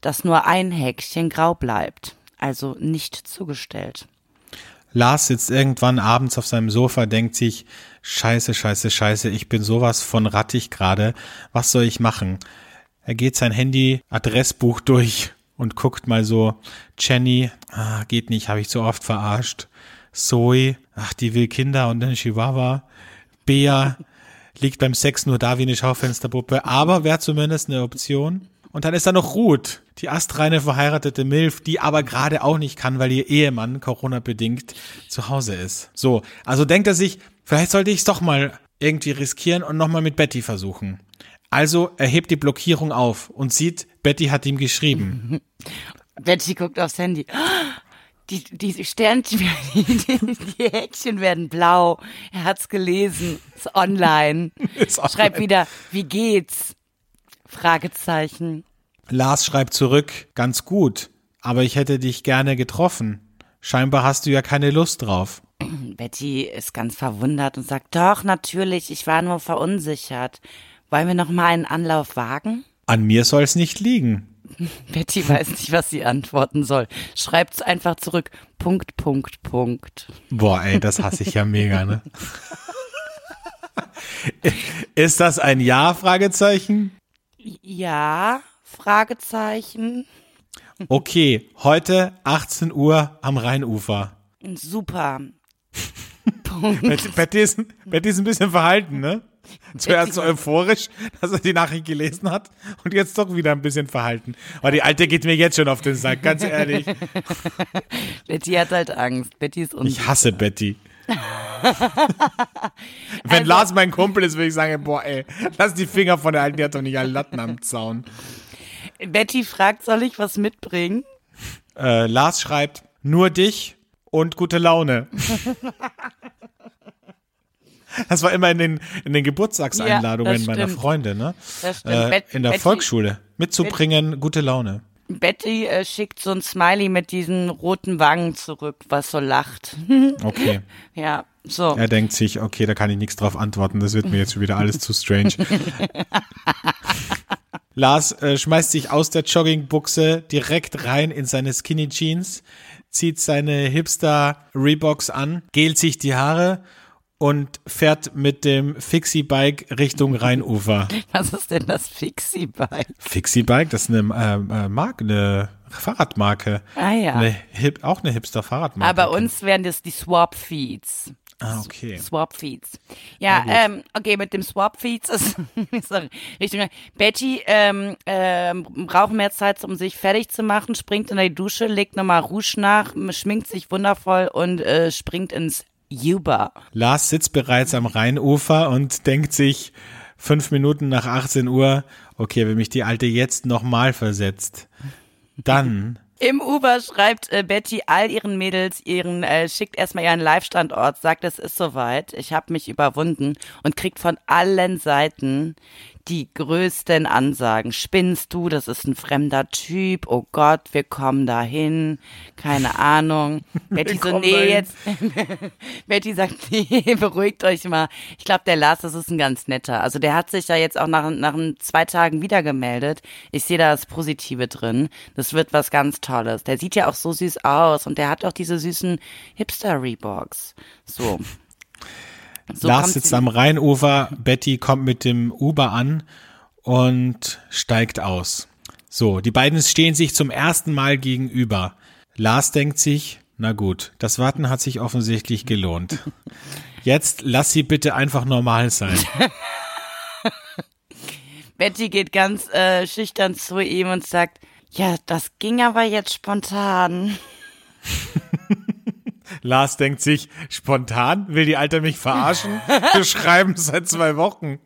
dass 0.00 0.24
nur 0.24 0.44
ein 0.48 0.72
Häkchen 0.72 1.28
grau 1.28 1.54
bleibt, 1.54 2.16
also 2.36 2.74
nicht 2.80 3.14
zugestellt. 3.14 4.08
Lars 4.92 5.28
sitzt 5.28 5.50
irgendwann 5.50 6.00
abends 6.00 6.36
auf 6.36 6.46
seinem 6.46 6.68
Sofa, 6.68 7.06
denkt 7.06 7.36
sich, 7.36 7.64
scheiße, 8.02 8.52
scheiße, 8.52 8.90
scheiße, 8.90 9.28
ich 9.30 9.48
bin 9.48 9.62
sowas 9.62 10.02
von 10.02 10.26
rattig 10.26 10.70
gerade, 10.70 11.14
was 11.52 11.72
soll 11.72 11.84
ich 11.84 12.00
machen? 12.00 12.38
Er 13.04 13.14
geht 13.14 13.36
sein 13.36 13.52
Handy-Adressbuch 13.52 14.80
durch 14.80 15.32
und 15.56 15.76
guckt 15.76 16.06
mal 16.06 16.24
so, 16.24 16.54
Jenny, 16.98 17.50
ah, 17.70 18.04
geht 18.04 18.30
nicht, 18.30 18.48
habe 18.48 18.60
ich 18.60 18.68
so 18.68 18.82
oft 18.82 19.02
verarscht. 19.02 19.68
Zoe, 20.12 20.76
ach, 20.94 21.14
die 21.14 21.34
will 21.34 21.48
Kinder 21.48 21.88
und 21.88 22.00
dann 22.00 22.14
Chihuahua. 22.14 22.84
Bea 23.46 23.96
liegt 24.58 24.78
beim 24.78 24.94
Sex 24.94 25.26
nur 25.26 25.38
da 25.38 25.58
wie 25.58 25.62
eine 25.62 25.74
Schaufensterpuppe, 25.74 26.64
aber 26.64 27.04
wäre 27.04 27.18
zumindest 27.18 27.68
eine 27.68 27.82
Option. 27.82 28.48
Und 28.72 28.84
dann 28.84 28.94
ist 28.94 29.06
da 29.06 29.12
noch 29.12 29.34
Ruth, 29.34 29.82
die 29.98 30.08
astreine 30.08 30.60
verheiratete 30.60 31.24
Milf, 31.24 31.60
die 31.60 31.80
aber 31.80 32.02
gerade 32.02 32.42
auch 32.42 32.58
nicht 32.58 32.76
kann, 32.76 32.98
weil 32.98 33.12
ihr 33.12 33.28
Ehemann 33.28 33.80
Corona-bedingt 33.80 34.74
zu 35.08 35.28
Hause 35.28 35.54
ist. 35.54 35.90
So, 35.94 36.22
also 36.44 36.64
denkt 36.64 36.86
er 36.86 36.94
sich, 36.94 37.18
vielleicht 37.52 37.72
sollte 37.72 37.90
ich 37.90 37.98
es 37.98 38.04
doch 38.04 38.22
mal 38.22 38.58
irgendwie 38.78 39.10
riskieren 39.10 39.62
und 39.62 39.76
nochmal 39.76 40.00
mit 40.00 40.16
Betty 40.16 40.40
versuchen. 40.40 41.00
Also 41.50 41.90
er 41.98 42.06
hebt 42.06 42.30
die 42.30 42.36
Blockierung 42.36 42.92
auf 42.92 43.28
und 43.28 43.52
sieht, 43.52 43.86
Betty 44.02 44.28
hat 44.28 44.46
ihm 44.46 44.56
geschrieben. 44.56 45.38
Betty 46.22 46.54
guckt 46.54 46.80
aufs 46.80 46.96
Handy. 46.96 47.26
Die, 48.30 48.44
die 48.44 48.84
Sternchen, 48.84 49.40
die, 49.74 49.84
die 50.58 50.70
Häkchen 50.70 51.20
werden 51.20 51.50
blau. 51.50 52.00
Er 52.32 52.44
hat's 52.44 52.70
gelesen. 52.70 53.40
Ist 53.54 53.74
online. 53.74 54.52
Ist 54.76 54.98
online. 54.98 55.12
Schreibt 55.12 55.38
wieder, 55.38 55.66
wie 55.90 56.04
geht's? 56.04 56.74
Fragezeichen. 57.44 58.64
Lars 59.10 59.44
schreibt 59.44 59.74
zurück, 59.74 60.28
ganz 60.34 60.64
gut, 60.64 61.10
aber 61.42 61.62
ich 61.64 61.76
hätte 61.76 61.98
dich 61.98 62.22
gerne 62.22 62.56
getroffen. 62.56 63.36
Scheinbar 63.60 64.04
hast 64.04 64.24
du 64.24 64.30
ja 64.30 64.40
keine 64.40 64.70
Lust 64.70 65.02
drauf. 65.02 65.42
Betty 66.02 66.42
ist 66.42 66.74
ganz 66.74 66.96
verwundert 66.96 67.58
und 67.58 67.64
sagt, 67.64 67.94
doch, 67.94 68.24
natürlich, 68.24 68.90
ich 68.90 69.06
war 69.06 69.22
nur 69.22 69.38
verunsichert. 69.38 70.40
Wollen 70.90 71.06
wir 71.06 71.14
noch 71.14 71.28
mal 71.28 71.46
einen 71.46 71.64
Anlauf 71.64 72.16
wagen? 72.16 72.64
An 72.86 73.04
mir 73.04 73.24
soll's 73.24 73.54
nicht 73.54 73.78
liegen. 73.78 74.26
Betty 74.92 75.28
weiß 75.28 75.50
nicht, 75.50 75.70
was 75.70 75.90
sie 75.90 76.04
antworten 76.04 76.64
soll. 76.64 76.88
Schreibt's 77.14 77.62
einfach 77.62 77.94
zurück. 77.94 78.32
Punkt, 78.58 78.96
Punkt, 78.96 79.44
Punkt. 79.44 80.08
Boah, 80.30 80.64
ey, 80.64 80.80
das 80.80 80.98
hasse 80.98 81.22
ich 81.22 81.34
ja 81.34 81.44
mega, 81.44 81.84
ne? 81.84 82.02
Ist 84.96 85.20
das 85.20 85.38
ein 85.38 85.60
Ja? 85.60 85.94
Fragezeichen? 85.94 86.90
Ja, 87.38 88.40
Fragezeichen. 88.64 90.06
Okay, 90.88 91.48
heute 91.62 92.12
18 92.24 92.72
Uhr 92.72 93.20
am 93.22 93.36
Rheinufer. 93.36 94.16
Super. 94.56 95.20
Betty, 96.82 97.08
Betty, 97.08 97.40
ist, 97.40 97.58
Betty 97.84 98.08
ist 98.10 98.18
ein 98.18 98.24
bisschen 98.24 98.50
verhalten, 98.50 99.00
ne? 99.00 99.22
Zuerst 99.76 100.14
so 100.14 100.22
euphorisch, 100.22 100.88
dass 101.20 101.32
er 101.32 101.40
die 101.40 101.52
Nachricht 101.52 101.84
gelesen 101.86 102.30
hat 102.30 102.48
und 102.84 102.94
jetzt 102.94 103.18
doch 103.18 103.34
wieder 103.34 103.50
ein 103.52 103.60
bisschen 103.62 103.88
verhalten. 103.88 104.34
Aber 104.58 104.70
die 104.70 104.82
Alte 104.82 105.08
geht 105.08 105.24
mir 105.24 105.34
jetzt 105.34 105.56
schon 105.56 105.66
auf 105.68 105.80
den 105.80 105.94
Sack, 105.96 106.22
ganz 106.22 106.44
ehrlich. 106.44 106.86
Betty 108.28 108.52
hat 108.52 108.70
halt 108.70 108.90
Angst. 108.92 109.36
Betty 109.40 109.62
ist 109.62 109.72
Ich 109.74 109.78
unsicher. 109.80 110.06
hasse 110.06 110.32
Betty. 110.32 110.76
Wenn 113.24 113.38
Also- 113.40 113.44
Lars 113.48 113.74
mein 113.74 113.90
Kumpel 113.90 114.22
ist, 114.24 114.34
würde 114.36 114.46
ich 114.48 114.54
sagen, 114.54 114.84
boah, 114.84 115.02
ey, 115.04 115.24
lass 115.58 115.74
die 115.74 115.86
Finger 115.86 116.18
von 116.18 116.32
der 116.32 116.42
Alten, 116.42 116.56
die 116.56 116.64
hat 116.64 116.74
doch 116.74 116.82
nicht 116.82 116.96
alle 116.98 117.10
Latten 117.10 117.40
am 117.40 117.60
Zaun. 117.62 118.04
Betty 119.04 119.42
fragt, 119.44 119.84
soll 119.84 120.02
ich 120.04 120.18
was 120.18 120.36
mitbringen? 120.38 121.04
Äh, 121.76 122.06
Lars 122.06 122.40
schreibt, 122.40 122.84
nur 123.02 123.30
dich 123.30 123.76
und 124.12 124.36
gute 124.36 124.58
Laune. 124.58 125.08
Das 128.08 128.22
war 128.22 128.32
immer 128.32 128.50
in 128.50 128.58
den, 128.58 128.80
in 129.04 129.12
den 129.12 129.24
Geburtstagseinladungen 129.24 130.40
Ja, 130.40 130.46
meiner. 130.46 130.68
Freunde, 130.68 131.14
ne? 131.14 131.34
Äh, 131.84 132.22
in 132.30 132.42
der 132.44 132.50
Betty- 132.52 132.62
Volksschule. 132.62 133.18
Mitzubringen, 133.36 134.20
gute 134.20 134.40
Laune. 134.40 134.82
Betty 135.08 135.66
äh, 135.66 135.84
schickt 135.84 136.20
so 136.20 136.30
ein 136.30 136.40
Smiley 136.40 136.88
mit 136.88 137.10
diesen 137.12 137.50
roten 137.50 137.98
Wangen 137.98 138.34
zurück, 138.34 138.76
was 138.88 139.10
so 139.10 139.18
lacht. 139.18 139.76
Okay. 140.24 140.60
ja, 140.94 141.24
so. 141.44 141.74
Er 141.76 141.88
denkt 141.88 142.12
sich, 142.12 142.40
okay, 142.40 142.64
da 142.64 142.74
kann 142.74 142.88
ich 142.90 142.96
nichts 142.96 143.16
drauf 143.16 143.36
antworten, 143.36 143.80
das 143.80 143.92
wird 143.94 144.06
mir 144.08 144.18
jetzt 144.18 144.32
schon 144.34 144.42
wieder 144.42 144.56
alles 144.56 144.78
zu 144.78 144.92
strange. 144.94 145.32
Lars 147.74 148.12
äh, 148.22 148.36
schmeißt 148.38 148.70
sich 148.70 148.90
aus 148.90 149.10
der 149.10 149.22
Joggingbuchse 149.22 150.22
direkt 150.22 150.84
rein 150.84 151.10
in 151.10 151.24
seine 151.24 151.52
Skinny 151.54 151.88
Jeans, 151.88 152.42
zieht 152.92 153.18
seine 153.18 153.68
Hipster 153.68 154.36
Reeboks 154.54 155.10
an, 155.10 155.42
gelt 155.52 155.78
sich 155.78 155.98
die 155.98 156.14
Haare 156.14 156.62
und 157.18 157.60
fährt 157.66 158.14
mit 158.14 158.44
dem 158.44 158.74
Fixie-Bike 158.80 159.78
Richtung 159.78 160.14
Rheinufer. 160.14 160.88
Was 161.12 161.32
ist 161.32 161.50
denn 161.50 161.66
das 161.66 161.88
Fixie-Bike? 161.88 162.88
Fixie-Bike, 162.98 163.70
das 163.70 163.88
ist 163.88 163.90
eine 163.90 164.12
äh, 164.12 164.64
äh, 164.64 164.68
Marke, 164.68 165.04
eine 165.04 165.48
Fahrradmarke. 165.70 166.62
Ah 166.74 166.92
ja. 166.92 167.14
Eine 167.14 167.36
auch 167.82 168.02
eine 168.02 168.12
Hipster-Fahrradmarke. 168.12 168.90
Aber 168.90 169.10
bei 169.10 169.18
uns 169.18 169.42
wären 169.42 169.62
das 169.62 169.82
die 169.82 169.90
Swap-Feeds. 169.90 171.12
Ah, 171.42 171.60
okay. 171.64 171.98
Swap 171.98 172.36
Feeds. 172.36 172.78
Ja, 173.18 173.44
ähm, 173.46 173.82
okay, 173.94 174.16
mit 174.16 174.32
dem 174.32 174.42
Swap 174.42 174.80
Feeds 174.80 175.08
ist 175.08 175.36
sorry, 175.88 176.08
Richtung. 176.40 176.68
Betty 176.96 177.42
ähm, 177.46 177.96
ähm, 178.06 178.64
braucht 178.86 179.12
mehr 179.12 179.30
Zeit, 179.30 179.62
um 179.64 179.76
sich 179.76 179.96
fertig 179.96 180.28
zu 180.28 180.42
machen, 180.42 180.74
springt 180.74 181.10
in 181.10 181.16
die 181.16 181.34
Dusche, 181.34 181.66
legt 181.66 181.96
nochmal 181.96 182.20
Rouge 182.20 182.54
nach, 182.58 182.94
schminkt 183.10 183.48
sich 183.48 183.70
wundervoll 183.70 184.28
und 184.32 184.60
äh, 184.60 184.90
springt 184.90 185.32
ins 185.32 185.64
Uber. 185.90 186.52
Lars 186.72 187.08
sitzt 187.08 187.32
bereits 187.32 187.74
am 187.74 187.86
Rheinufer 187.86 188.70
und 188.70 189.06
denkt 189.06 189.32
sich 189.32 189.72
fünf 190.16 190.50
Minuten 190.50 190.88
nach 190.88 191.06
18 191.06 191.48
Uhr, 191.48 191.84
okay, 192.16 192.46
wenn 192.46 192.56
mich 192.56 192.68
die 192.68 192.84
Alte 192.84 193.06
jetzt 193.06 193.44
nochmal 193.46 193.92
versetzt, 193.92 194.68
dann, 195.36 195.98
Im 196.22 196.40
Uber 196.40 196.80
schreibt 196.80 197.32
äh, 197.32 197.42
Betty 197.42 197.82
all 197.86 198.08
ihren 198.08 198.38
Mädels 198.38 198.80
ihren, 198.86 199.24
äh, 199.24 199.48
schickt 199.48 199.76
erstmal 199.76 200.04
ihren 200.04 200.20
Live-Standort, 200.20 200.98
sagt, 200.98 201.24
es 201.24 201.40
ist 201.40 201.56
soweit, 201.56 202.12
ich 202.12 202.32
habe 202.32 202.52
mich 202.52 202.68
überwunden 202.68 203.32
und 203.64 203.74
kriegt 203.74 203.98
von 203.98 204.16
allen 204.26 204.78
Seiten 204.78 205.56
die 206.08 206.28
größten 206.34 207.06
Ansagen. 207.06 207.72
Spinnst 207.72 208.32
du, 208.34 208.48
das 208.48 208.68
ist 208.68 208.84
ein 208.86 208.94
fremder 208.94 209.48
Typ, 209.48 210.06
oh 210.08 210.26
Gott, 210.32 210.60
wir 210.72 210.84
kommen 210.84 211.26
dahin, 211.26 211.98
keine 212.36 212.78
Ahnung. 212.78 213.42
Betty 213.70 213.98
so, 214.02 214.18
nee, 214.18 214.32
dahin. 214.32 214.48
jetzt, 214.48 214.74
Betty 215.86 216.14
sagt, 216.14 216.36
nee, 216.50 216.96
beruhigt 216.98 217.44
euch 217.44 217.64
mal. 217.64 217.88
Ich 218.18 218.24
glaube, 218.24 218.42
der 218.46 218.56
Lars, 218.56 218.80
das 218.80 218.94
ist 218.94 219.10
ein 219.10 219.18
ganz 219.18 219.46
netter. 219.48 219.82
Also 219.82 219.98
der 219.98 220.14
hat 220.14 220.30
sich 220.30 220.48
ja 220.48 220.56
jetzt 220.56 220.78
auch 220.78 220.86
nach, 220.86 221.10
nach 221.10 221.36
zwei 221.58 221.84
Tagen 221.84 222.22
wieder 222.22 222.42
gemeldet. 222.42 223.02
Ich 223.30 223.44
sehe 223.44 223.58
da 223.58 223.70
das 223.70 223.86
Positive 223.86 224.48
drin. 224.48 224.88
Das 225.14 225.32
wird 225.32 225.52
was 225.52 225.70
ganz 225.70 226.00
Tolles. 226.00 226.44
Der 226.44 226.58
sieht 226.58 226.74
ja 226.74 226.88
auch 226.88 226.94
so 226.94 227.12
süß 227.12 227.44
aus 227.44 227.86
und 227.86 227.98
der 227.98 228.08
hat 228.10 228.24
auch 228.24 228.32
diese 228.32 228.58
süßen 228.58 228.98
Hipster-Reeboks. 229.34 230.54
So. 230.84 231.18
So 232.54 232.68
Lars 232.68 232.94
sitzt 232.94 233.14
am 233.14 233.28
Rheinufer, 233.28 234.10
Betty 234.18 234.58
kommt 234.58 234.84
mit 234.84 235.04
dem 235.04 235.32
Uber 235.32 235.72
an 235.72 236.02
und 236.62 237.40
steigt 237.50 238.00
aus. 238.00 238.48
So, 238.88 239.20
die 239.20 239.30
beiden 239.30 239.60
stehen 239.62 239.94
sich 239.94 240.14
zum 240.14 240.30
ersten 240.30 240.72
Mal 240.74 240.98
gegenüber. 240.98 241.76
Lars 242.16 242.52
denkt 242.52 242.78
sich, 242.78 243.20
na 243.38 243.52
gut, 243.52 243.92
das 243.98 244.18
Warten 244.18 244.48
hat 244.50 244.60
sich 244.60 244.80
offensichtlich 244.80 245.46
gelohnt. 245.46 245.98
Jetzt 246.84 247.22
lass 247.22 247.52
sie 247.52 247.62
bitte 247.62 247.94
einfach 247.94 248.24
normal 248.24 248.70
sein. 248.70 248.98
Betty 251.56 251.90
geht 251.90 252.12
ganz 252.12 252.48
äh, 252.48 252.86
schüchtern 252.88 253.34
zu 253.36 253.60
ihm 253.60 253.88
und 253.88 254.04
sagt, 254.06 254.40
ja, 254.70 254.96
das 255.06 255.30
ging 255.38 255.62
aber 255.62 255.82
jetzt 255.82 256.14
spontan. 256.14 257.16
Lars 259.42 259.76
denkt 259.76 260.00
sich, 260.00 260.28
spontan 260.48 261.26
will 261.28 261.44
die 261.44 261.56
Alte 261.56 261.80
mich 261.80 261.98
verarschen? 261.98 262.60
Wir 262.94 263.04
schreiben 263.04 263.54
seit 263.56 263.88
zwei 263.88 264.16
Wochen. 264.16 264.58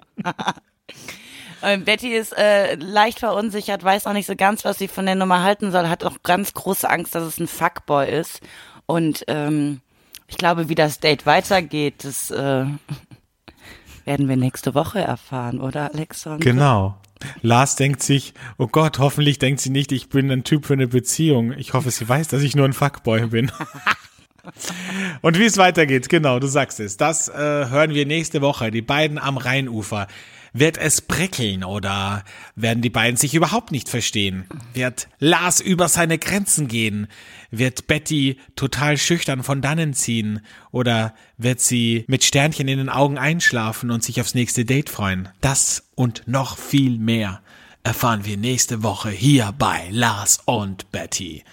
Ähm, 1.62 1.84
Betty 1.84 2.14
ist 2.14 2.36
äh, 2.36 2.74
leicht 2.76 3.20
verunsichert, 3.20 3.82
weiß 3.82 4.04
noch 4.04 4.12
nicht 4.12 4.26
so 4.26 4.36
ganz, 4.36 4.64
was 4.64 4.78
sie 4.78 4.88
von 4.88 5.06
der 5.06 5.14
Nummer 5.14 5.42
halten 5.42 5.72
soll, 5.72 5.88
hat 5.88 6.04
auch 6.04 6.22
ganz 6.22 6.52
große 6.52 6.88
Angst, 6.88 7.14
dass 7.14 7.24
es 7.24 7.40
ein 7.40 7.48
Fuckboy 7.48 8.08
ist. 8.08 8.40
Und 8.84 9.24
ähm, 9.26 9.80
ich 10.28 10.36
glaube, 10.36 10.68
wie 10.68 10.74
das 10.74 11.00
Date 11.00 11.26
weitergeht, 11.26 12.04
das 12.04 12.30
äh, 12.30 12.66
werden 14.04 14.28
wir 14.28 14.36
nächste 14.36 14.74
Woche 14.74 15.00
erfahren, 15.00 15.60
oder 15.60 15.92
Alexander? 15.94 16.44
Genau. 16.44 16.98
Lars 17.40 17.76
denkt 17.76 18.02
sich, 18.02 18.34
oh 18.58 18.66
Gott, 18.66 18.98
hoffentlich 18.98 19.38
denkt 19.38 19.60
sie 19.60 19.70
nicht, 19.70 19.90
ich 19.90 20.10
bin 20.10 20.30
ein 20.30 20.44
Typ 20.44 20.66
für 20.66 20.74
eine 20.74 20.86
Beziehung. 20.86 21.52
Ich 21.52 21.72
hoffe, 21.72 21.90
sie 21.90 22.06
weiß, 22.06 22.28
dass 22.28 22.42
ich 22.42 22.54
nur 22.54 22.66
ein 22.66 22.74
Fuckboy 22.74 23.28
bin. 23.28 23.50
Und 25.22 25.38
wie 25.38 25.44
es 25.44 25.58
weitergeht, 25.58 26.08
genau, 26.08 26.38
du 26.38 26.46
sagst 26.46 26.80
es. 26.80 26.96
Das 26.96 27.28
äh, 27.28 27.34
hören 27.34 27.94
wir 27.94 28.06
nächste 28.06 28.40
Woche. 28.40 28.70
Die 28.70 28.82
beiden 28.82 29.18
am 29.18 29.36
Rheinufer. 29.36 30.06
Wird 30.58 30.78
es 30.78 31.02
prickeln 31.02 31.64
oder 31.64 32.24
werden 32.54 32.80
die 32.80 32.88
beiden 32.88 33.18
sich 33.18 33.34
überhaupt 33.34 33.72
nicht 33.72 33.90
verstehen? 33.90 34.46
Wird 34.72 35.06
Lars 35.18 35.60
über 35.60 35.86
seine 35.88 36.16
Grenzen 36.16 36.66
gehen? 36.66 37.08
Wird 37.50 37.86
Betty 37.88 38.38
total 38.54 38.96
schüchtern 38.96 39.42
von 39.42 39.60
dannen 39.60 39.92
ziehen? 39.92 40.40
Oder 40.70 41.14
wird 41.36 41.60
sie 41.60 42.06
mit 42.08 42.24
Sternchen 42.24 42.68
in 42.68 42.78
den 42.78 42.88
Augen 42.88 43.18
einschlafen 43.18 43.90
und 43.90 44.02
sich 44.02 44.18
aufs 44.18 44.34
nächste 44.34 44.64
Date 44.64 44.88
freuen? 44.88 45.28
Das 45.42 45.90
und 45.94 46.22
noch 46.26 46.56
viel 46.56 46.98
mehr 46.98 47.42
erfahren 47.86 48.24
wir 48.24 48.36
nächste 48.36 48.82
Woche 48.82 49.10
hier 49.10 49.54
bei 49.56 49.86
Lars 49.92 50.40
und 50.44 50.90
Betty. 50.90 51.44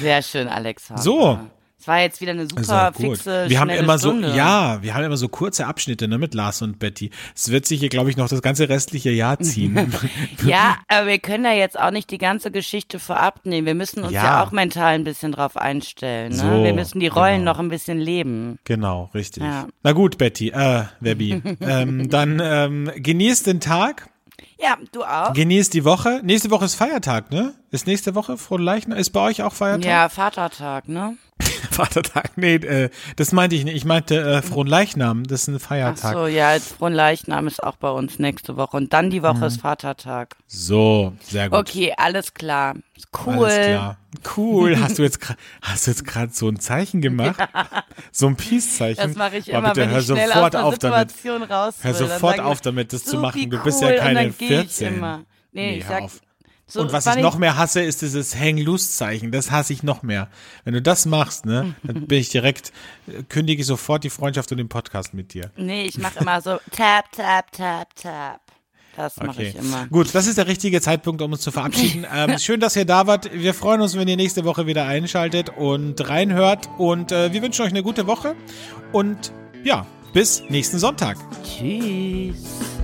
Sehr 0.00 0.22
schön, 0.22 0.46
Alex. 0.46 0.84
So. 0.96 1.36
Es 1.80 1.88
war 1.88 2.00
jetzt 2.00 2.20
wieder 2.20 2.30
eine 2.30 2.46
super 2.46 2.92
gut. 2.92 3.16
fixe, 3.16 3.46
wir 3.48 3.58
haben 3.58 3.68
immer 3.68 3.98
Stunde. 3.98 4.30
so, 4.30 4.36
ja, 4.36 4.80
wir 4.84 4.94
haben 4.94 5.02
immer 5.02 5.16
so 5.16 5.26
kurze 5.28 5.66
Abschnitte 5.66 6.06
ne, 6.06 6.16
mit 6.16 6.32
Lars 6.32 6.62
und 6.62 6.78
Betty. 6.78 7.10
Es 7.34 7.50
wird 7.50 7.66
sich 7.66 7.80
hier, 7.80 7.88
glaube 7.88 8.08
ich, 8.08 8.16
noch 8.16 8.28
das 8.28 8.40
ganze 8.40 8.68
restliche 8.68 9.10
Jahr 9.10 9.40
ziehen. 9.40 9.92
Ja, 10.46 10.76
aber 10.86 11.08
wir 11.08 11.18
können 11.18 11.42
da 11.42 11.52
jetzt 11.52 11.78
auch 11.78 11.90
nicht 11.90 12.08
die 12.12 12.18
ganze 12.18 12.52
Geschichte 12.52 13.00
vorab 13.00 13.44
nehmen. 13.46 13.66
Wir 13.66 13.74
müssen 13.74 14.04
uns 14.04 14.12
ja, 14.12 14.24
Ja. 14.24 14.44
auch 14.44 14.52
mental 14.52 14.94
ein 14.94 15.02
bisschen 15.02 15.32
drauf 15.32 15.56
einstellen. 15.56 16.30
Ne? 16.30 16.36
So, 16.36 16.62
wir 16.64 16.72
müssen 16.72 17.00
die 17.00 17.08
Rollen 17.08 17.40
genau. 17.40 17.52
noch 17.52 17.58
ein 17.58 17.68
bisschen 17.68 17.98
leben. 17.98 18.60
genau, 18.62 19.10
richtig. 19.12 19.42
Ja. 19.42 19.66
Na 19.82 19.90
gut, 19.90 20.18
Betty, 20.18 20.50
äh, 20.50 20.84
Webby, 21.00 21.42
ähm, 21.60 22.08
dann 22.08 22.40
ähm, 22.40 22.92
genießt 22.94 23.48
den 23.48 23.58
Tag, 23.58 24.08
Ja, 24.62 24.78
du 24.92 25.02
auch? 25.02 25.32
genießt 25.32 25.74
die 25.74 25.84
Woche. 25.84 26.20
Nächste 26.22 26.50
Woche 26.50 26.66
ist 26.66 26.76
Feiertag, 26.76 27.30
ne? 27.32 27.54
Ist 27.72 27.86
nächste 27.86 28.14
Woche 28.14 28.36
Frohenleichnam? 28.36 28.98
Ist 28.98 29.10
bei 29.10 29.20
euch 29.20 29.42
auch 29.42 29.54
Feiertag? 29.54 29.84
Ja, 29.90 30.08
Vatertag, 30.10 30.88
ne? 30.88 31.16
Vatertag, 31.70 32.32
nee, 32.36 32.56
äh, 32.56 32.90
das 33.16 33.32
meinte 33.32 33.56
ich 33.56 33.64
nicht. 33.64 33.74
Ich 33.74 33.86
meinte 33.86 34.20
äh, 34.20 34.42
Frohenleichnam, 34.42 35.24
das 35.24 35.42
ist 35.42 35.48
ein 35.48 35.56
Ach 35.56 35.60
Feiertag. 35.68 36.12
so, 36.12 36.26
ja, 36.26 36.52
jetzt 36.52 36.76
Fronleichnam 36.76 37.46
ist 37.46 37.62
auch 37.62 37.76
bei 37.76 37.90
uns 37.90 38.18
nächste 38.18 38.58
Woche. 38.58 38.76
Und 38.76 38.92
dann 38.92 39.08
die 39.08 39.22
Woche 39.22 39.38
Mhm. 39.38 39.42
ist 39.44 39.60
Vatertag. 39.62 40.36
So, 40.46 41.14
sehr 41.22 41.48
gut. 41.48 41.58
Okay, 41.60 41.94
alles 41.96 42.34
klar. 42.34 42.74
Cool. 43.26 43.44
Alles 43.46 43.66
klar. 43.66 43.98
Cool. 44.36 44.76
Hast 44.80 44.98
du 44.98 45.02
jetzt 45.02 45.18
hast 45.62 45.86
du 45.86 45.90
jetzt 45.92 46.04
gerade 46.04 46.30
so 46.32 46.48
ein 46.48 46.60
Zeichen 46.60 47.00
gemacht? 47.00 47.36
So 48.12 48.26
ein 48.26 48.36
Peace-Zeichen? 48.36 49.00
Das 49.02 49.16
mache 49.16 49.38
ich 49.38 49.46
Boah, 49.46 49.58
immer, 49.58 49.68
bitte, 49.70 49.80
wenn 49.80 49.90
hör 49.90 49.98
ich 50.00 50.04
schnell 50.06 50.26
sofort 50.28 50.44
aus 50.44 50.50
der 50.52 50.64
auf 50.66 50.78
damit. 50.78 51.10
Situation 51.10 51.42
raus 51.42 51.74
will. 51.82 51.84
Hör 51.92 51.94
sofort 51.94 52.40
auf 52.40 52.60
damit, 52.60 52.92
das 52.92 53.04
zu 53.04 53.16
machen. 53.18 53.48
Du 53.48 53.62
bist 53.62 53.80
ja 53.80 53.92
keine 53.96 54.08
und 54.20 54.26
dann 54.26 54.34
geh 54.38 54.46
14. 54.48 54.88
Ich 54.92 54.96
immer. 54.98 55.18
Nee, 55.52 55.70
Nee, 55.70 55.78
ich 55.78 55.86
sag, 55.86 56.02
auf. 56.02 56.20
So, 56.66 56.80
und 56.80 56.92
was 56.92 57.06
ich 57.06 57.16
noch 57.16 57.36
mehr 57.36 57.58
hasse, 57.58 57.82
ist 57.82 58.00
dieses 58.00 58.34
Hang-Loose-Zeichen. 58.34 59.30
Das 59.30 59.50
hasse 59.50 59.72
ich 59.74 59.82
noch 59.82 60.02
mehr. 60.02 60.28
Wenn 60.64 60.72
du 60.74 60.80
das 60.80 61.04
machst, 61.04 61.44
ne, 61.44 61.74
dann 61.82 62.06
bin 62.06 62.18
ich 62.18 62.30
direkt, 62.30 62.72
kündige 63.28 63.62
sofort 63.64 64.04
die 64.04 64.10
Freundschaft 64.10 64.50
und 64.52 64.58
den 64.58 64.68
Podcast 64.70 65.12
mit 65.12 65.34
dir. 65.34 65.50
Nee, 65.56 65.84
ich 65.84 65.98
mache 65.98 66.20
immer 66.20 66.40
so 66.40 66.58
tap, 66.70 67.12
tap, 67.12 67.52
tap, 67.52 67.94
tap. 67.94 68.40
Das 68.96 69.16
mache 69.16 69.30
Okay. 69.30 69.48
ich 69.48 69.56
immer. 69.56 69.86
Gut, 69.88 70.14
das 70.14 70.26
ist 70.26 70.36
der 70.38 70.46
richtige 70.46 70.80
Zeitpunkt, 70.80 71.22
um 71.22 71.32
uns 71.32 71.40
zu 71.40 71.50
verabschieden. 71.50 72.06
ähm, 72.14 72.38
schön, 72.38 72.60
dass 72.60 72.76
ihr 72.76 72.84
da 72.84 73.06
wart. 73.06 73.30
Wir 73.32 73.54
freuen 73.54 73.80
uns, 73.80 73.96
wenn 73.96 74.06
ihr 74.08 74.16
nächste 74.16 74.44
Woche 74.44 74.66
wieder 74.66 74.86
einschaltet 74.86 75.50
und 75.56 76.08
reinhört. 76.08 76.68
Und 76.78 77.10
äh, 77.10 77.32
wir 77.32 77.42
wünschen 77.42 77.62
euch 77.62 77.70
eine 77.70 77.82
gute 77.82 78.06
Woche. 78.06 78.34
Und 78.92 79.32
ja, 79.64 79.86
bis 80.12 80.42
nächsten 80.50 80.78
Sonntag. 80.78 81.16
Tschüss. 81.42 82.81